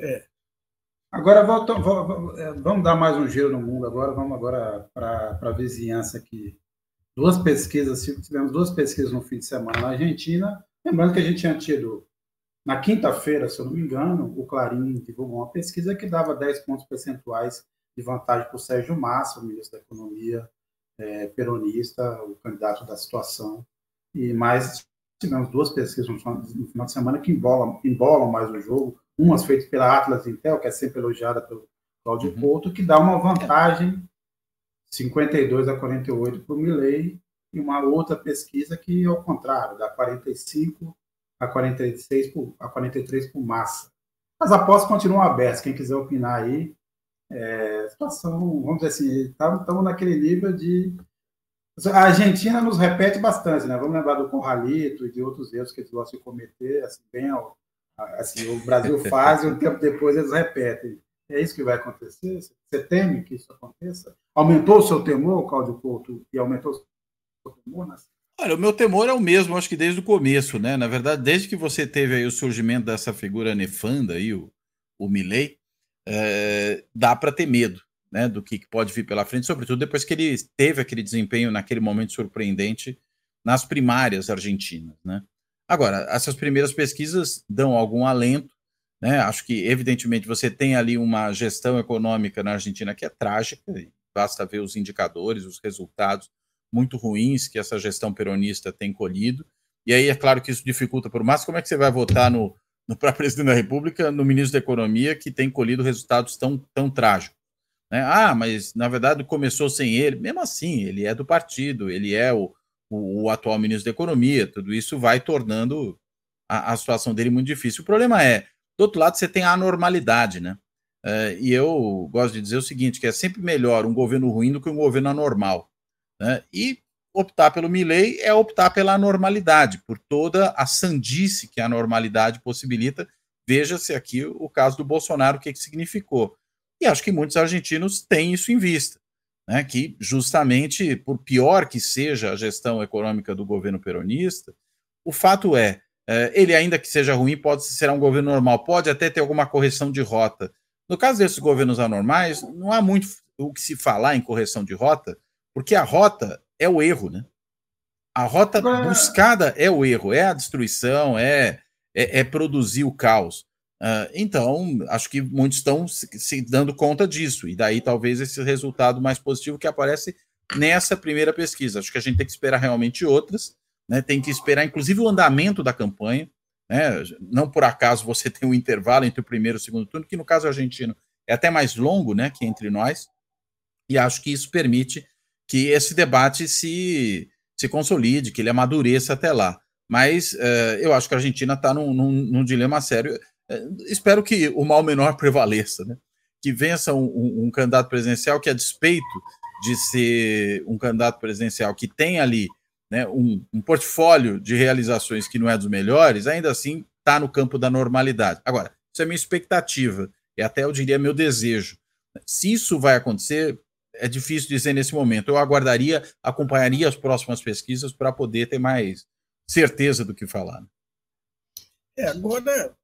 É, 0.00 0.26
Agora 1.12 1.44
volta, 1.44 1.74
é, 2.42 2.52
vamos 2.54 2.82
dar 2.82 2.96
mais 2.96 3.16
um 3.16 3.28
giro 3.28 3.50
no 3.50 3.62
mundo 3.62 3.86
agora, 3.86 4.12
vamos 4.12 4.36
agora 4.36 4.90
para 4.92 5.38
a 5.40 5.52
vizinhança 5.52 6.18
aqui. 6.18 6.58
Duas 7.16 7.38
pesquisas, 7.38 8.02
tivemos 8.02 8.50
duas 8.50 8.70
pesquisas 8.70 9.12
no 9.12 9.22
fim 9.22 9.38
de 9.38 9.44
semana 9.44 9.80
na 9.80 9.88
Argentina. 9.90 10.62
Lembrando 10.84 11.12
que 11.12 11.20
a 11.20 11.22
gente 11.22 11.38
tinha 11.38 11.56
tido, 11.56 12.04
na 12.64 12.80
quinta-feira, 12.80 13.48
se 13.48 13.58
eu 13.58 13.64
não 13.64 13.72
me 13.72 13.80
engano, 13.80 14.34
o 14.36 14.46
Clarim 14.46 14.94
divulgou 15.00 15.36
uma 15.36 15.50
pesquisa 15.50 15.94
que 15.94 16.06
dava 16.06 16.34
10 16.34 16.60
pontos 16.60 16.84
percentuais 16.84 17.64
de 17.96 18.02
vantagem 18.02 18.46
para 18.46 18.56
o 18.56 18.60
Sérgio 18.60 18.98
Massa, 18.98 19.40
o 19.40 19.44
ministro 19.44 19.78
da 19.78 19.84
Economia, 19.84 20.48
é, 20.98 21.26
peronista, 21.28 22.22
o 22.22 22.36
candidato 22.36 22.84
da 22.84 22.96
situação. 22.96 23.64
E 24.14 24.32
mais 24.32 24.86
tivemos 25.20 25.48
duas 25.50 25.70
pesquisas 25.70 26.08
no 26.08 26.18
final 26.68 26.86
de 26.86 26.92
semana 26.92 27.18
que 27.18 27.32
embolam, 27.32 27.80
embolam 27.84 28.30
mais 28.30 28.50
o 28.50 28.60
jogo 28.60 29.00
umas 29.18 29.44
feitas 29.44 29.68
pela 29.68 29.98
Atlas 29.98 30.26
Intel, 30.26 30.60
que 30.60 30.68
é 30.68 30.70
sempre 30.70 31.00
elogiada 31.00 31.40
pelo 31.40 31.68
Claudio 32.04 32.30
uhum. 32.30 32.40
Couto, 32.40 32.72
que 32.72 32.82
dá 32.82 32.98
uma 32.98 33.18
vantagem 33.18 34.02
52 34.90 35.68
a 35.68 35.76
48 35.76 36.40
para 36.44 36.54
o 36.54 36.58
Milley, 36.58 37.20
e 37.52 37.58
uma 37.58 37.80
outra 37.82 38.14
pesquisa 38.14 38.76
que 38.76 39.04
é 39.04 39.10
o 39.10 39.22
contrário, 39.22 39.76
dá 39.76 39.88
45 39.88 40.96
a 41.40 41.46
46 41.46 42.32
por, 42.32 42.54
a 42.58 42.68
43 42.68 43.32
por 43.32 43.40
massa. 43.40 43.90
As 44.40 44.52
apostas 44.52 44.88
continuam 44.88 45.22
abertas, 45.22 45.60
quem 45.60 45.74
quiser 45.74 45.96
opinar 45.96 46.42
aí, 46.42 46.74
é, 47.30 47.88
situação, 47.88 48.62
vamos 48.62 48.76
dizer 48.76 48.88
assim, 48.88 49.30
estamos 49.30 49.84
naquele 49.84 50.16
nível 50.18 50.52
de 50.52 50.96
a 51.86 52.04
Argentina 52.06 52.60
nos 52.60 52.76
repete 52.76 53.20
bastante, 53.20 53.66
né? 53.66 53.76
Vamos 53.76 53.94
lembrar 53.94 54.14
do 54.14 54.28
Conralito 54.28 55.06
e 55.06 55.12
de 55.12 55.22
outros 55.22 55.54
erros 55.54 55.70
que 55.70 55.80
eles 55.80 55.90
gostam 55.92 56.18
de 56.18 56.24
cometer, 56.24 56.82
assim, 56.84 57.02
bem 57.12 57.30
Assim, 57.96 58.48
o 58.48 58.64
Brasil 58.64 58.98
faz 59.08 59.44
e 59.44 59.46
um 59.46 59.58
tempo 59.58 59.78
depois 59.78 60.16
eles 60.16 60.32
repetem. 60.32 61.00
É 61.30 61.40
isso 61.40 61.54
que 61.54 61.62
vai 61.62 61.76
acontecer? 61.76 62.40
Você 62.40 62.84
teme 62.84 63.22
que 63.22 63.34
isso 63.34 63.52
aconteça? 63.52 64.16
Aumentou 64.34 64.78
o 64.78 64.82
seu 64.82 65.04
temor, 65.04 65.48
Cláudio 65.48 65.78
Couto, 65.80 66.26
e 66.32 66.38
aumentou 66.38 66.72
o 66.72 66.74
seu 66.74 67.62
temor? 67.64 67.86
Né? 67.86 67.96
Olha, 68.40 68.54
o 68.54 68.58
meu 68.58 68.72
temor 68.72 69.08
é 69.08 69.12
o 69.12 69.18
mesmo, 69.18 69.56
acho 69.56 69.68
que 69.68 69.76
desde 69.76 69.98
o 69.98 70.02
começo, 70.02 70.60
né? 70.60 70.76
Na 70.76 70.86
verdade, 70.86 71.22
desde 71.22 71.48
que 71.48 71.56
você 71.56 71.84
teve 71.84 72.14
aí 72.14 72.24
o 72.24 72.30
surgimento 72.30 72.86
dessa 72.86 73.12
figura 73.12 73.52
nefanda 73.52 74.14
aí, 74.14 74.32
o, 74.32 74.52
o 74.96 75.08
Milley, 75.08 75.58
é, 76.06 76.84
dá 76.94 77.16
para 77.16 77.32
ter 77.32 77.46
medo, 77.46 77.82
né? 78.12 78.28
Do 78.28 78.40
que 78.40 78.64
pode 78.70 78.92
vir 78.92 79.04
pela 79.04 79.24
frente, 79.24 79.44
sobretudo 79.44 79.80
depois 79.80 80.04
que 80.04 80.14
ele 80.14 80.36
teve 80.56 80.80
aquele 80.80 81.02
desempenho 81.02 81.50
naquele 81.50 81.80
momento 81.80 82.12
surpreendente 82.12 82.96
nas 83.44 83.64
primárias 83.64 84.30
argentinas, 84.30 84.96
né? 85.04 85.20
Agora, 85.66 86.06
essas 86.08 86.36
primeiras 86.36 86.72
pesquisas 86.72 87.44
dão 87.48 87.72
algum 87.72 88.06
alento, 88.06 88.54
né? 89.02 89.18
Acho 89.18 89.44
que, 89.44 89.66
evidentemente, 89.66 90.28
você 90.28 90.48
tem 90.48 90.76
ali 90.76 90.96
uma 90.96 91.32
gestão 91.32 91.76
econômica 91.76 92.44
na 92.44 92.52
Argentina 92.52 92.94
que 92.94 93.04
é 93.04 93.08
trágica, 93.08 93.62
basta 94.14 94.46
ver 94.46 94.60
os 94.60 94.76
indicadores, 94.76 95.44
os 95.44 95.58
resultados 95.58 96.30
muito 96.72 96.96
ruins 96.96 97.48
que 97.48 97.58
essa 97.58 97.78
gestão 97.78 98.12
peronista 98.12 98.72
tem 98.72 98.92
colhido. 98.92 99.46
E 99.86 99.92
aí 99.92 100.08
é 100.08 100.14
claro 100.14 100.40
que 100.42 100.50
isso 100.50 100.64
dificulta 100.64 101.08
por 101.08 101.24
mais. 101.24 101.44
Como 101.44 101.56
é 101.58 101.62
que 101.62 101.68
você 101.68 101.76
vai 101.76 101.90
votar 101.90 102.30
no, 102.30 102.54
no 102.88 102.96
para 102.96 103.12
presidente 103.14 103.46
da 103.46 103.54
República, 103.54 104.10
no 104.10 104.24
ministro 104.24 104.52
da 104.52 104.58
Economia, 104.58 105.14
que 105.14 105.30
tem 105.30 105.50
colhido 105.50 105.82
resultados 105.82 106.36
tão, 106.36 106.58
tão 106.74 106.90
trágicos? 106.90 107.38
Né? 107.90 108.02
Ah, 108.02 108.34
mas 108.34 108.74
na 108.74 108.88
verdade 108.88 109.24
começou 109.24 109.68
sem 109.70 109.94
ele. 109.96 110.16
Mesmo 110.16 110.40
assim, 110.40 110.84
ele 110.84 111.06
é 111.06 111.14
do 111.14 111.24
partido, 111.24 111.90
ele 111.90 112.14
é 112.14 112.32
o, 112.32 112.54
o, 112.90 113.22
o, 113.22 113.30
atual 113.30 113.58
ministro 113.58 113.86
da 113.86 113.90
Economia, 113.90 114.46
tudo 114.46 114.74
isso 114.74 114.98
vai 114.98 115.20
tornando 115.20 115.98
a, 116.50 116.72
a, 116.72 116.76
situação 116.76 117.14
dele 117.14 117.30
muito 117.30 117.46
difícil. 117.46 117.82
O 117.82 117.86
problema 117.86 118.22
é, 118.22 118.46
do 118.78 118.82
outro 118.82 119.00
lado, 119.00 119.16
você 119.16 119.28
tem 119.28 119.42
a 119.42 119.52
anormalidade, 119.52 120.40
né? 120.40 120.58
É, 121.04 121.38
e 121.40 121.52
eu 121.52 122.08
gosto 122.10 122.34
de 122.34 122.42
dizer 122.42 122.56
o 122.56 122.62
seguinte: 122.62 123.00
que 123.00 123.06
é 123.06 123.12
sempre 123.12 123.40
melhor 123.40 123.86
um 123.86 123.94
governo 123.94 124.28
ruim 124.30 124.52
do 124.52 124.60
que 124.60 124.68
um 124.68 124.76
governo 124.76 125.08
anormal. 125.08 125.70
Né? 126.20 126.42
E 126.52 126.78
optar 127.14 127.50
pelo 127.50 127.68
Milley 127.68 128.20
é 128.20 128.32
optar 128.32 128.70
pela 128.70 128.96
normalidade, 128.98 129.82
por 129.86 129.98
toda 129.98 130.50
a 130.50 130.66
sandice 130.66 131.48
que 131.48 131.60
a 131.60 131.68
normalidade 131.68 132.40
possibilita. 132.40 133.08
Veja-se 133.48 133.94
aqui 133.94 134.24
o 134.24 134.48
caso 134.48 134.76
do 134.76 134.84
Bolsonaro, 134.84 135.38
o 135.38 135.40
que, 135.40 135.52
que 135.52 135.58
significou. 135.58 136.36
E 136.80 136.86
acho 136.86 137.02
que 137.02 137.10
muitos 137.10 137.36
argentinos 137.36 138.02
têm 138.02 138.32
isso 138.32 138.52
em 138.52 138.58
vista, 138.58 139.00
né? 139.48 139.64
que 139.64 139.96
justamente, 139.98 140.94
por 140.94 141.18
pior 141.18 141.68
que 141.68 141.80
seja 141.80 142.32
a 142.32 142.36
gestão 142.36 142.82
econômica 142.82 143.34
do 143.34 143.44
governo 143.44 143.80
peronista, 143.80 144.54
o 145.04 145.10
fato 145.10 145.56
é, 145.56 145.80
é 146.06 146.30
ele 146.34 146.54
ainda 146.54 146.78
que 146.78 146.86
seja 146.86 147.14
ruim, 147.14 147.36
pode 147.36 147.64
ser 147.64 147.90
um 147.90 147.98
governo 147.98 148.30
normal, 148.30 148.62
pode 148.64 148.90
até 148.90 149.10
ter 149.10 149.20
alguma 149.20 149.46
correção 149.46 149.90
de 149.90 150.02
rota. 150.02 150.52
No 150.88 150.96
caso 150.96 151.18
desses 151.18 151.38
governos 151.38 151.80
anormais, 151.80 152.42
não 152.42 152.72
há 152.72 152.80
muito 152.80 153.08
o 153.36 153.52
que 153.52 153.60
se 153.60 153.76
falar 153.76 154.14
em 154.14 154.20
correção 154.20 154.62
de 154.62 154.74
rota, 154.74 155.18
porque 155.58 155.74
a 155.74 155.82
rota 155.82 156.40
é 156.56 156.68
o 156.68 156.80
erro, 156.80 157.10
né? 157.10 157.24
A 158.16 158.22
rota 158.26 158.62
buscada 158.62 159.52
é 159.56 159.68
o 159.68 159.84
erro, 159.84 160.12
é 160.12 160.22
a 160.22 160.32
destruição, 160.32 161.18
é, 161.18 161.60
é, 161.92 162.20
é 162.20 162.22
produzir 162.22 162.84
o 162.84 162.92
caos. 162.92 163.40
Uh, 163.82 164.06
então, 164.14 164.78
acho 164.88 165.10
que 165.10 165.20
muitos 165.20 165.58
estão 165.58 165.88
se, 165.88 166.06
se, 166.16 166.42
dando 166.42 166.72
conta 166.72 167.08
disso, 167.08 167.48
e 167.48 167.56
daí 167.56 167.80
talvez 167.80 168.20
esse 168.20 168.40
resultado 168.40 169.00
mais 169.00 169.18
positivo 169.18 169.58
que 169.58 169.66
aparece 169.66 170.14
nessa 170.54 170.96
primeira 170.96 171.32
pesquisa. 171.32 171.80
Acho 171.80 171.90
que 171.90 171.98
a 171.98 172.00
gente 172.00 172.18
tem 172.18 172.26
que 172.26 172.30
esperar 172.30 172.58
realmente 172.58 173.04
outras, 173.04 173.56
né? 173.90 174.00
tem 174.00 174.22
que 174.22 174.30
esperar, 174.30 174.64
inclusive, 174.64 175.00
o 175.00 175.08
andamento 175.08 175.60
da 175.60 175.72
campanha. 175.72 176.30
Né? 176.70 177.02
Não 177.20 177.50
por 177.50 177.64
acaso 177.64 178.06
você 178.06 178.30
tem 178.30 178.48
um 178.48 178.54
intervalo 178.54 179.04
entre 179.04 179.20
o 179.20 179.24
primeiro 179.24 179.58
e 179.58 179.60
o 179.60 179.64
segundo 179.64 179.86
turno, 179.86 180.06
que 180.06 180.16
no 180.16 180.24
caso 180.24 180.46
argentino 180.46 180.96
é 181.26 181.34
até 181.34 181.50
mais 181.50 181.74
longo 181.74 182.14
né, 182.14 182.30
que 182.30 182.46
entre 182.46 182.70
nós, 182.70 183.08
e 183.90 183.98
acho 183.98 184.22
que 184.22 184.30
isso 184.30 184.48
permite 184.52 185.04
que 185.48 185.68
esse 185.68 185.94
debate 185.94 186.46
se, 186.46 187.28
se 187.56 187.68
consolide, 187.68 188.30
que 188.30 188.42
ele 188.42 188.50
amadureça 188.50 189.14
até 189.14 189.32
lá. 189.32 189.58
Mas 189.88 190.34
uh, 190.34 190.78
eu 190.80 190.92
acho 190.92 191.08
que 191.08 191.14
a 191.14 191.16
Argentina 191.16 191.54
está 191.54 191.72
num, 191.72 191.94
num, 191.94 192.12
num, 192.12 192.44
dilema 192.44 192.80
sério. 192.80 193.18
Uh, 193.50 193.76
espero 193.86 194.22
que 194.22 194.48
o 194.50 194.64
mal 194.64 194.82
menor 194.82 195.16
prevaleça, 195.18 195.84
né? 195.84 195.96
que 196.42 196.52
vença 196.52 196.94
um, 196.94 197.04
um, 197.04 197.44
um, 197.46 197.50
candidato 197.50 197.88
presidencial 197.88 198.38
que, 198.38 198.50
a 198.50 198.52
despeito 198.52 199.04
de 199.62 199.74
ser 199.74 200.62
um 200.66 200.78
candidato 200.78 201.18
presidencial 201.18 201.74
que 201.74 201.88
tem 201.88 202.20
ali 202.20 202.46
né, 202.90 203.08
um, 203.08 203.44
um 203.52 203.60
portfólio 203.60 204.38
de 204.38 204.54
realizações 204.54 205.26
que 205.26 205.38
não 205.38 205.50
é 205.50 205.58
dos 205.58 205.66
melhores, 205.66 206.26
ainda 206.26 206.50
assim 206.50 206.84
está 206.98 207.18
no 207.18 207.28
campo 207.28 207.58
da 207.58 207.68
normalidade. 207.68 208.40
Agora, 208.44 208.72
isso 208.92 209.02
é 209.02 209.04
minha 209.04 209.16
expectativa, 209.16 210.10
e 210.36 210.42
até 210.42 210.62
eu 210.62 210.70
diria 210.70 210.98
meu 210.98 211.12
desejo. 211.12 211.76
Se 212.26 212.52
isso 212.52 212.78
vai 212.78 212.94
acontecer, 212.96 213.58
é 213.98 214.08
difícil 214.08 214.48
dizer 214.48 214.72
nesse 214.72 214.94
momento. 214.94 215.28
Eu 215.28 215.36
aguardaria, 215.36 216.02
acompanharia 216.22 216.88
as 216.88 216.96
próximas 216.96 217.42
pesquisas 217.42 217.92
para 217.92 218.12
poder 218.12 218.48
ter 218.48 218.58
mais 218.58 219.06
certeza 219.48 220.04
do 220.04 220.14
que 220.14 220.26
falar. 220.26 220.64
É, 221.96 222.08
agora, 222.08 222.76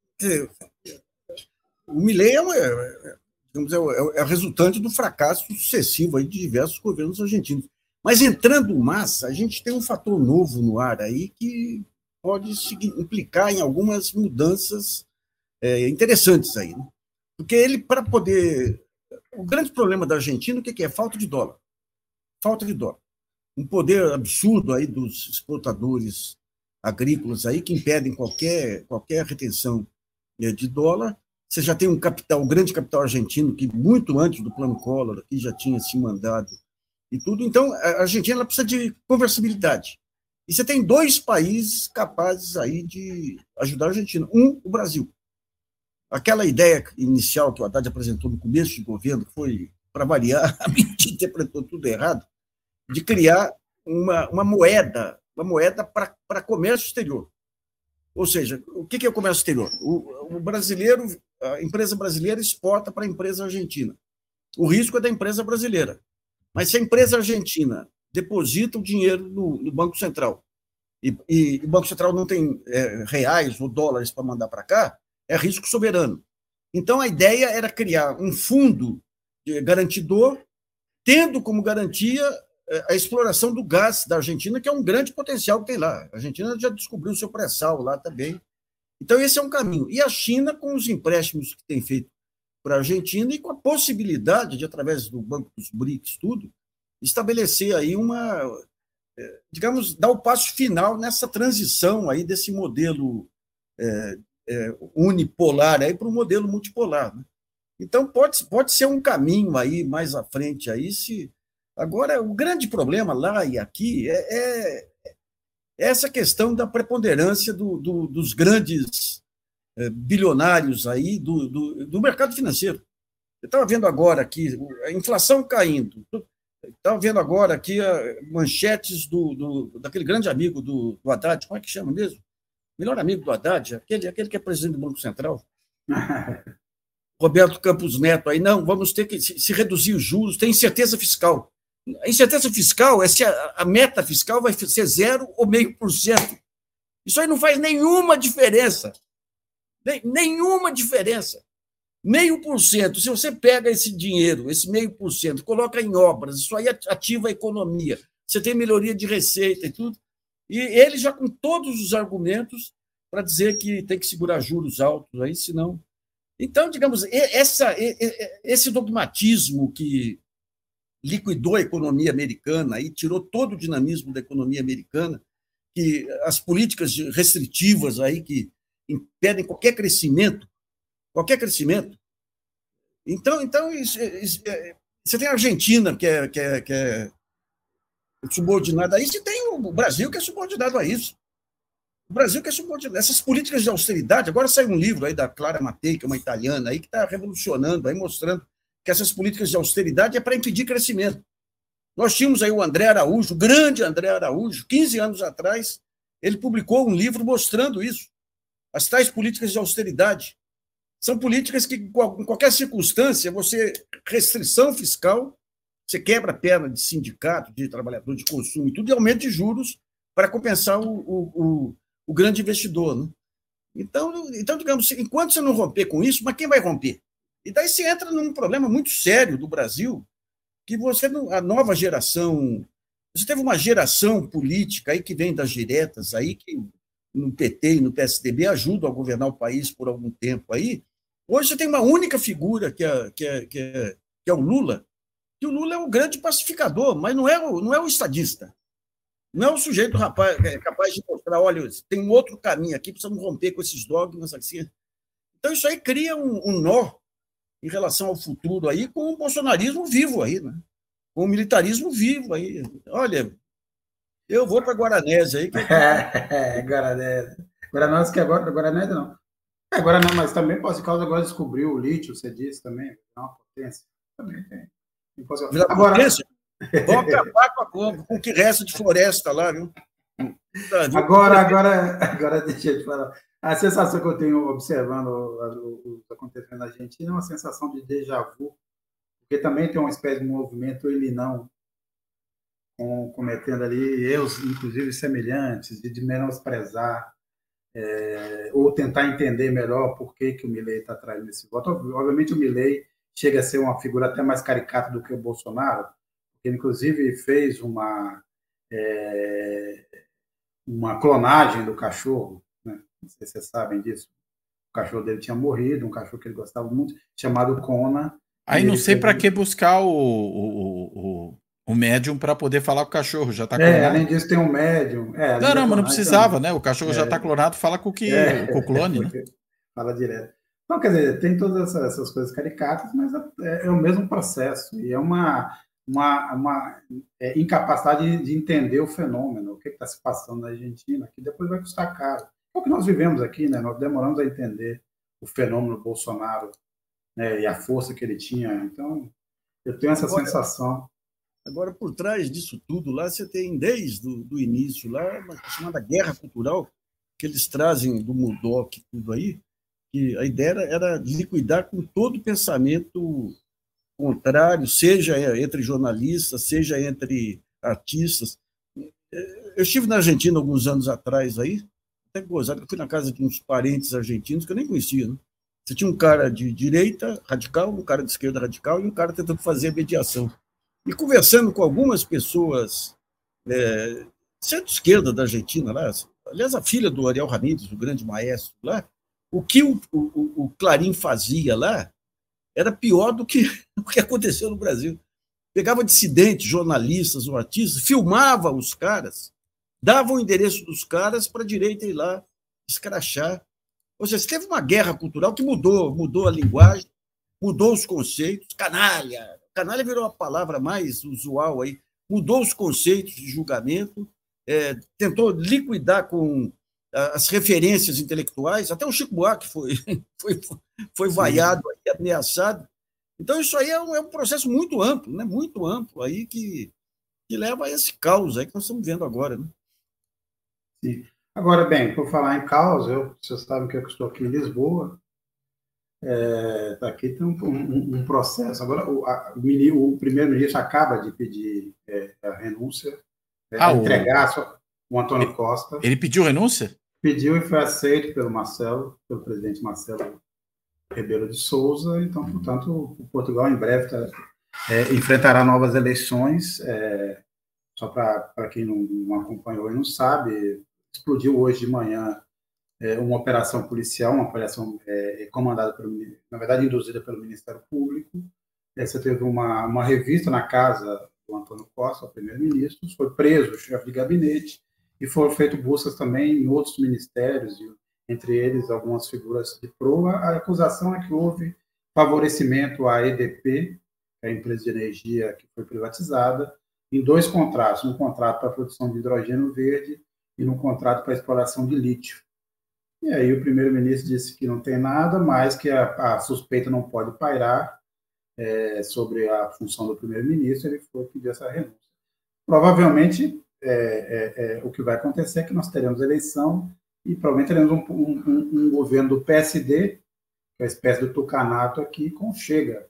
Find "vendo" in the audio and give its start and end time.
123.67-123.87, 126.99-127.19, 428.87-429.05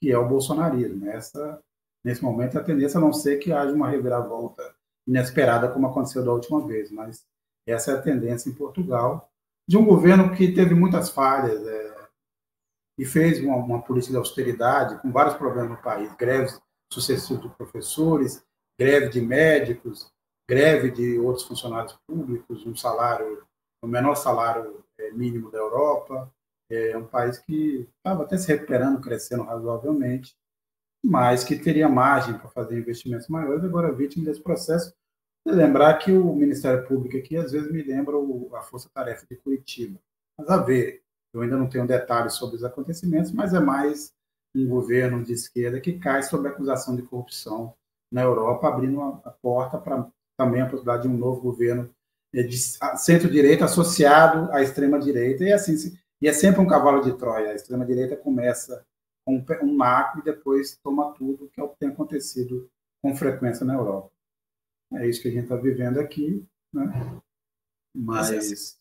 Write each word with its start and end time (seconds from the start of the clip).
que 0.00 0.10
é 0.10 0.18
o 0.18 0.28
bolsonarismo. 0.28 1.08
Essa, 1.08 1.62
nesse 2.04 2.22
momento, 2.22 2.58
a 2.58 2.62
tendência 2.62 2.98
a 2.98 3.00
não 3.00 3.12
ser 3.12 3.38
que 3.38 3.52
haja 3.52 3.72
uma 3.72 3.88
reviravolta 3.88 4.74
inesperada, 5.06 5.68
como 5.68 5.86
aconteceu 5.86 6.24
da 6.24 6.32
última 6.32 6.66
vez, 6.66 6.90
mas 6.90 7.24
essa 7.66 7.92
é 7.92 7.94
a 7.94 8.02
tendência 8.02 8.50
em 8.50 8.54
Portugal, 8.54 9.30
de 9.68 9.76
um 9.76 9.84
governo 9.84 10.34
que 10.34 10.52
teve 10.52 10.74
muitas 10.74 11.10
falhas 11.10 11.66
é, 11.66 11.96
e 12.98 13.04
fez 13.04 13.40
uma, 13.40 13.56
uma, 13.56 13.82
política 13.82 14.12
de 14.12 14.18
austeridade 14.18 15.00
com 15.00 15.10
vários 15.10 15.36
problemas 15.36 15.70
no 15.70 15.82
país, 15.82 16.12
greves 16.14 16.60
sucessivas 16.92 17.42
de 17.42 17.48
professores, 17.50 18.44
greve 18.78 19.08
de 19.08 19.20
médicos, 19.20 20.10
greve 20.48 20.90
de 20.90 21.18
outros 21.18 21.46
funcionários 21.46 21.98
públicos, 22.06 22.64
um 22.66 22.76
salário, 22.76 23.44
o 23.82 23.86
menor 23.86 24.14
salário 24.14 24.84
é, 24.98 25.10
mínimo 25.10 25.50
da 25.50 25.58
Europa, 25.58 26.32
é 26.70 26.96
um 26.96 27.06
país 27.06 27.38
que 27.38 27.88
estava 27.96 28.24
até 28.24 28.36
se 28.36 28.48
recuperando, 28.48 29.00
crescendo 29.00 29.44
razoavelmente, 29.44 30.36
mas 31.04 31.44
que 31.44 31.56
teria 31.56 31.88
margem 31.88 32.36
para 32.38 32.48
fazer 32.48 32.78
investimentos 32.78 33.28
maiores, 33.28 33.64
agora 33.64 33.92
vítima 33.92 34.24
desse 34.24 34.42
processo. 34.42 34.92
Lembrar 35.46 35.94
que 35.98 36.10
o 36.10 36.34
Ministério 36.34 36.86
Público 36.86 37.16
aqui, 37.16 37.36
às 37.36 37.52
vezes, 37.52 37.70
me 37.70 37.82
lembra 37.82 38.16
a 38.54 38.62
Força 38.62 38.90
Tarefa 38.92 39.24
de 39.30 39.36
Curitiba. 39.36 40.00
Mas 40.36 40.48
a 40.48 40.56
ver, 40.56 41.02
eu 41.32 41.40
ainda 41.40 41.56
não 41.56 41.68
tenho 41.68 41.86
detalhes 41.86 42.34
sobre 42.34 42.56
os 42.56 42.64
acontecimentos, 42.64 43.30
mas 43.30 43.54
é 43.54 43.60
mais 43.60 44.12
um 44.54 44.66
governo 44.66 45.22
de 45.22 45.32
esquerda 45.32 45.80
que 45.80 45.98
cai 45.98 46.22
sob 46.22 46.48
acusação 46.48 46.96
de 46.96 47.02
corrupção 47.02 47.74
na 48.10 48.22
Europa, 48.22 48.66
abrindo 48.66 49.00
a 49.00 49.30
porta 49.30 49.78
para 49.78 50.10
também 50.36 50.60
a 50.60 50.66
possibilidade 50.66 51.02
de 51.02 51.08
um 51.08 51.16
novo 51.16 51.40
governo 51.40 51.90
de 52.32 52.58
centro-direita 52.98 53.64
associado 53.64 54.50
à 54.52 54.62
extrema-direita. 54.62 55.44
E 55.44 55.52
assim, 55.52 55.74
e 56.20 56.28
é 56.28 56.32
sempre 56.32 56.60
um 56.60 56.66
cavalo 56.66 57.02
de 57.02 57.16
Troia. 57.16 57.50
A 57.50 57.54
extrema-direita 57.54 58.16
começa 58.16 58.84
com 59.24 59.44
um 59.62 59.74
marco 59.74 60.18
e 60.18 60.22
depois 60.22 60.78
toma 60.82 61.12
tudo, 61.14 61.48
que 61.48 61.60
é 61.60 61.64
o 61.64 61.68
que 61.68 61.78
tem 61.78 61.88
acontecido 61.88 62.70
com 63.02 63.16
frequência 63.16 63.64
na 63.64 63.74
Europa. 63.74 64.10
É 64.94 65.08
isso 65.08 65.20
que 65.20 65.28
a 65.28 65.30
gente 65.30 65.44
está 65.44 65.56
vivendo 65.56 65.98
aqui. 65.98 66.44
Né? 66.72 67.20
Mas. 67.94 68.78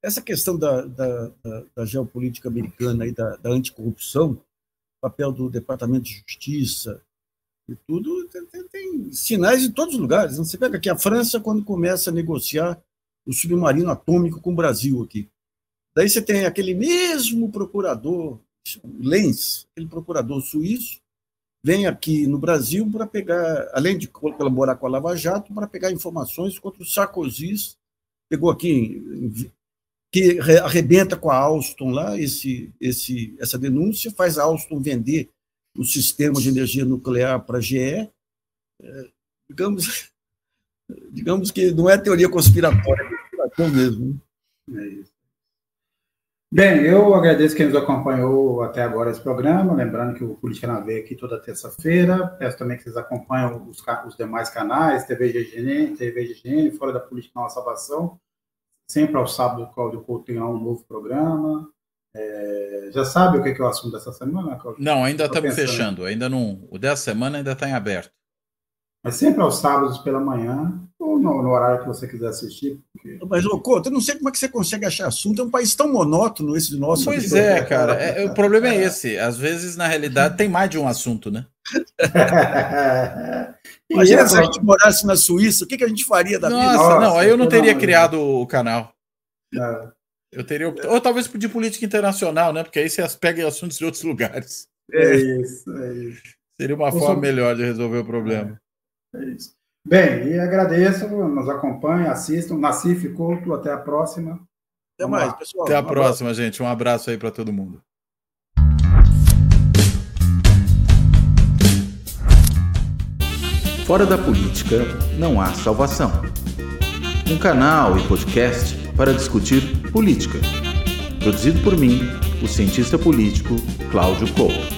Essa 0.00 0.22
questão 0.22 0.56
da, 0.56 0.82
da, 0.82 1.28
da, 1.42 1.64
da 1.74 1.84
geopolítica 1.84 2.48
americana 2.48 3.04
e 3.04 3.12
da, 3.12 3.36
da 3.36 3.50
anticorrupção, 3.50 4.40
papel 5.00 5.32
do 5.32 5.50
Departamento 5.50 6.04
de 6.04 6.22
Justiça 6.24 7.02
e 7.68 7.76
tudo, 7.86 8.26
tem, 8.28 8.64
tem, 8.68 9.12
sinais 9.12 9.62
em 9.62 9.70
todos 9.70 9.94
os 9.94 10.00
lugares. 10.00 10.38
Você 10.38 10.56
pega 10.56 10.78
aqui 10.78 10.88
a 10.88 10.96
França, 10.96 11.38
quando 11.38 11.64
começa 11.64 12.10
a 12.10 12.12
negociar 12.12 12.82
o 13.26 13.32
submarino 13.32 13.90
atômico 13.90 14.40
com 14.40 14.52
o 14.52 14.56
Brasil 14.56 15.02
aqui. 15.02 15.28
Daí 15.94 16.08
você 16.08 16.22
tem 16.22 16.46
aquele 16.46 16.74
mesmo 16.74 17.50
procurador, 17.52 18.38
Lenz, 18.98 19.66
aquele 19.72 19.88
procurador 19.88 20.40
suíço, 20.40 21.00
vem 21.62 21.86
aqui 21.86 22.26
no 22.26 22.38
Brasil 22.38 22.90
para 22.90 23.06
pegar, 23.06 23.68
além 23.74 23.98
de 23.98 24.08
colaborar 24.08 24.76
com 24.76 24.86
a 24.86 24.90
Lava 24.90 25.16
Jato, 25.16 25.52
para 25.52 25.66
pegar 25.66 25.92
informações 25.92 26.58
contra 26.58 26.82
o 26.82 26.86
Sarkozy, 26.86 27.74
pegou 28.30 28.50
aqui, 28.50 29.52
que 30.10 30.38
arrebenta 30.62 31.16
com 31.16 31.30
a 31.30 31.36
Alstom 31.36 31.90
lá, 31.90 32.18
esse, 32.18 32.72
esse, 32.80 33.36
essa 33.38 33.58
denúncia, 33.58 34.10
faz 34.10 34.38
a 34.38 34.44
Alstom 34.44 34.80
vender 34.80 35.28
o 35.78 35.84
sistema 35.84 36.40
de 36.40 36.48
energia 36.48 36.84
nuclear 36.84 37.40
para 37.40 37.58
a 37.58 37.60
GE. 37.60 37.78
É, 37.78 38.10
digamos, 39.48 40.10
digamos 41.10 41.50
que 41.52 41.70
não 41.70 41.88
é 41.88 41.96
teoria 41.96 42.28
conspiratória, 42.28 43.02
é 43.02 43.08
conspiração 43.08 43.68
mesmo. 43.70 44.20
Né? 44.66 44.82
É 44.82 44.86
isso. 44.88 45.18
Bem, 46.50 46.82
eu 46.82 47.14
agradeço 47.14 47.54
quem 47.54 47.66
nos 47.66 47.76
acompanhou 47.76 48.62
até 48.62 48.82
agora 48.82 49.10
esse 49.10 49.20
programa, 49.20 49.74
lembrando 49.74 50.16
que 50.16 50.24
o 50.24 50.34
Política 50.34 50.66
na 50.66 50.80
Veia 50.80 51.04
aqui 51.04 51.14
toda 51.14 51.40
terça-feira, 51.40 52.26
peço 52.38 52.56
também 52.56 52.78
que 52.78 52.84
vocês 52.84 52.96
acompanhem 52.96 53.54
os, 53.68 53.84
os 54.06 54.16
demais 54.16 54.48
canais, 54.48 55.04
TV 55.04 55.30
GGN, 55.30 55.94
TV 55.94 56.32
GGN, 56.32 56.70
Fora 56.72 56.94
da 56.94 57.00
Política 57.00 57.38
Nossa 57.38 57.56
Salvação, 57.56 58.18
sempre 58.90 59.16
ao 59.16 59.28
sábado 59.28 59.70
Cláudio 59.74 60.00
Couto 60.00 60.24
tem 60.24 60.40
um 60.40 60.58
novo 60.58 60.82
programa, 60.84 61.70
é, 62.18 62.90
já 62.92 63.04
sabe 63.04 63.38
o 63.38 63.42
que 63.42 63.50
é 63.50 63.64
o 63.64 63.68
assunto 63.68 63.92
dessa 63.92 64.12
semana, 64.12 64.56
Cláudio? 64.56 64.82
Não, 64.82 65.04
ainda 65.04 65.26
estamos 65.26 65.54
fechando, 65.54 66.04
ainda 66.04 66.28
não, 66.28 66.66
o 66.70 66.78
dessa 66.78 67.04
semana 67.04 67.38
ainda 67.38 67.52
está 67.52 67.68
em 67.68 67.74
aberto. 67.74 68.10
Mas 69.04 69.14
sempre 69.14 69.40
aos 69.40 69.58
sábados 69.58 69.98
pela 69.98 70.18
manhã, 70.18 70.80
ou 70.98 71.18
no, 71.18 71.42
no 71.42 71.50
horário 71.50 71.80
que 71.80 71.86
você 71.86 72.08
quiser 72.08 72.28
assistir. 72.28 72.80
Porque... 72.92 73.18
Mas, 73.28 73.46
ô, 73.46 73.60
Couto, 73.60 73.88
eu 73.88 73.92
não 73.92 74.00
sei 74.00 74.16
como 74.16 74.28
é 74.28 74.32
que 74.32 74.38
você 74.38 74.48
consegue 74.48 74.84
achar 74.84 75.06
assunto. 75.06 75.40
É 75.40 75.44
um 75.44 75.50
país 75.50 75.74
tão 75.76 75.92
monótono 75.92 76.56
esse 76.56 76.76
nosso. 76.76 77.04
Pois 77.04 77.32
é, 77.32 77.62
cara. 77.64 77.94
É, 77.94 78.26
o 78.26 78.34
problema 78.34 78.68
é 78.68 78.82
esse. 78.82 79.16
Às 79.16 79.38
vezes, 79.38 79.76
na 79.76 79.86
realidade, 79.86 80.36
tem 80.36 80.48
mais 80.48 80.68
de 80.68 80.78
um 80.78 80.88
assunto, 80.88 81.30
né? 81.30 81.46
Imagina 83.88 84.26
se 84.26 84.36
a 84.36 84.42
gente 84.42 84.62
morasse 84.62 85.06
na 85.06 85.16
Suíça, 85.16 85.64
o 85.64 85.68
que, 85.68 85.78
que 85.78 85.84
a 85.84 85.88
gente 85.88 86.04
faria 86.04 86.38
da 86.38 86.50
Nossa, 86.50 86.66
vida? 86.66 86.76
Nossa, 86.76 87.00
não, 87.00 87.18
aí 87.18 87.28
eu 87.28 87.36
não 87.36 87.48
teria 87.48 87.74
criado 87.74 88.20
o 88.20 88.46
canal. 88.46 88.92
Não. 89.52 89.92
Eu 90.32 90.44
teria. 90.44 90.68
Ou 90.68 91.00
talvez 91.00 91.26
de 91.28 91.48
política 91.48 91.84
internacional, 91.84 92.52
né? 92.52 92.62
Porque 92.62 92.78
aí 92.78 92.88
você 92.90 93.02
pega 93.18 93.46
assuntos 93.46 93.78
de 93.78 93.84
outros 93.84 94.02
lugares. 94.02 94.68
É 94.92 95.14
isso, 95.14 95.70
é 95.76 95.94
isso. 95.94 96.22
Seria 96.60 96.74
uma 96.76 96.90
forma 96.90 97.20
melhor 97.20 97.54
de 97.54 97.62
resolver 97.62 97.98
o 97.98 98.04
problema. 98.04 98.60
É 99.14 99.24
isso. 99.24 99.54
Bem, 99.86 100.28
e 100.28 100.38
agradeço, 100.38 101.08
nos 101.08 101.48
acompanhem, 101.48 102.08
assistam. 102.08 102.58
Nacife 102.58 103.10
Couto, 103.10 103.54
até 103.54 103.72
a 103.72 103.78
próxima. 103.78 104.32
Até 104.32 105.04
Vamos 105.04 105.18
mais, 105.18 105.28
lá. 105.28 105.36
pessoal. 105.36 105.64
Até 105.64 105.76
a 105.76 105.80
um 105.80 105.84
próxima, 105.84 106.30
abraço. 106.30 106.42
gente. 106.42 106.62
Um 106.62 106.66
abraço 106.66 107.10
aí 107.10 107.16
para 107.16 107.30
todo 107.30 107.52
mundo. 107.52 107.82
Fora 113.86 114.04
da 114.04 114.18
política 114.18 114.84
não 115.18 115.40
há 115.40 115.54
salvação. 115.54 116.10
Um 117.30 117.38
canal 117.38 117.96
e 117.98 118.06
podcast 118.06 118.87
para 118.98 119.12
discutir 119.12 119.62
política. 119.92 120.40
Produzido 121.20 121.62
por 121.62 121.78
mim, 121.78 122.00
o 122.42 122.48
cientista 122.48 122.98
político 122.98 123.54
Cláudio 123.90 124.26
Couto. 124.34 124.77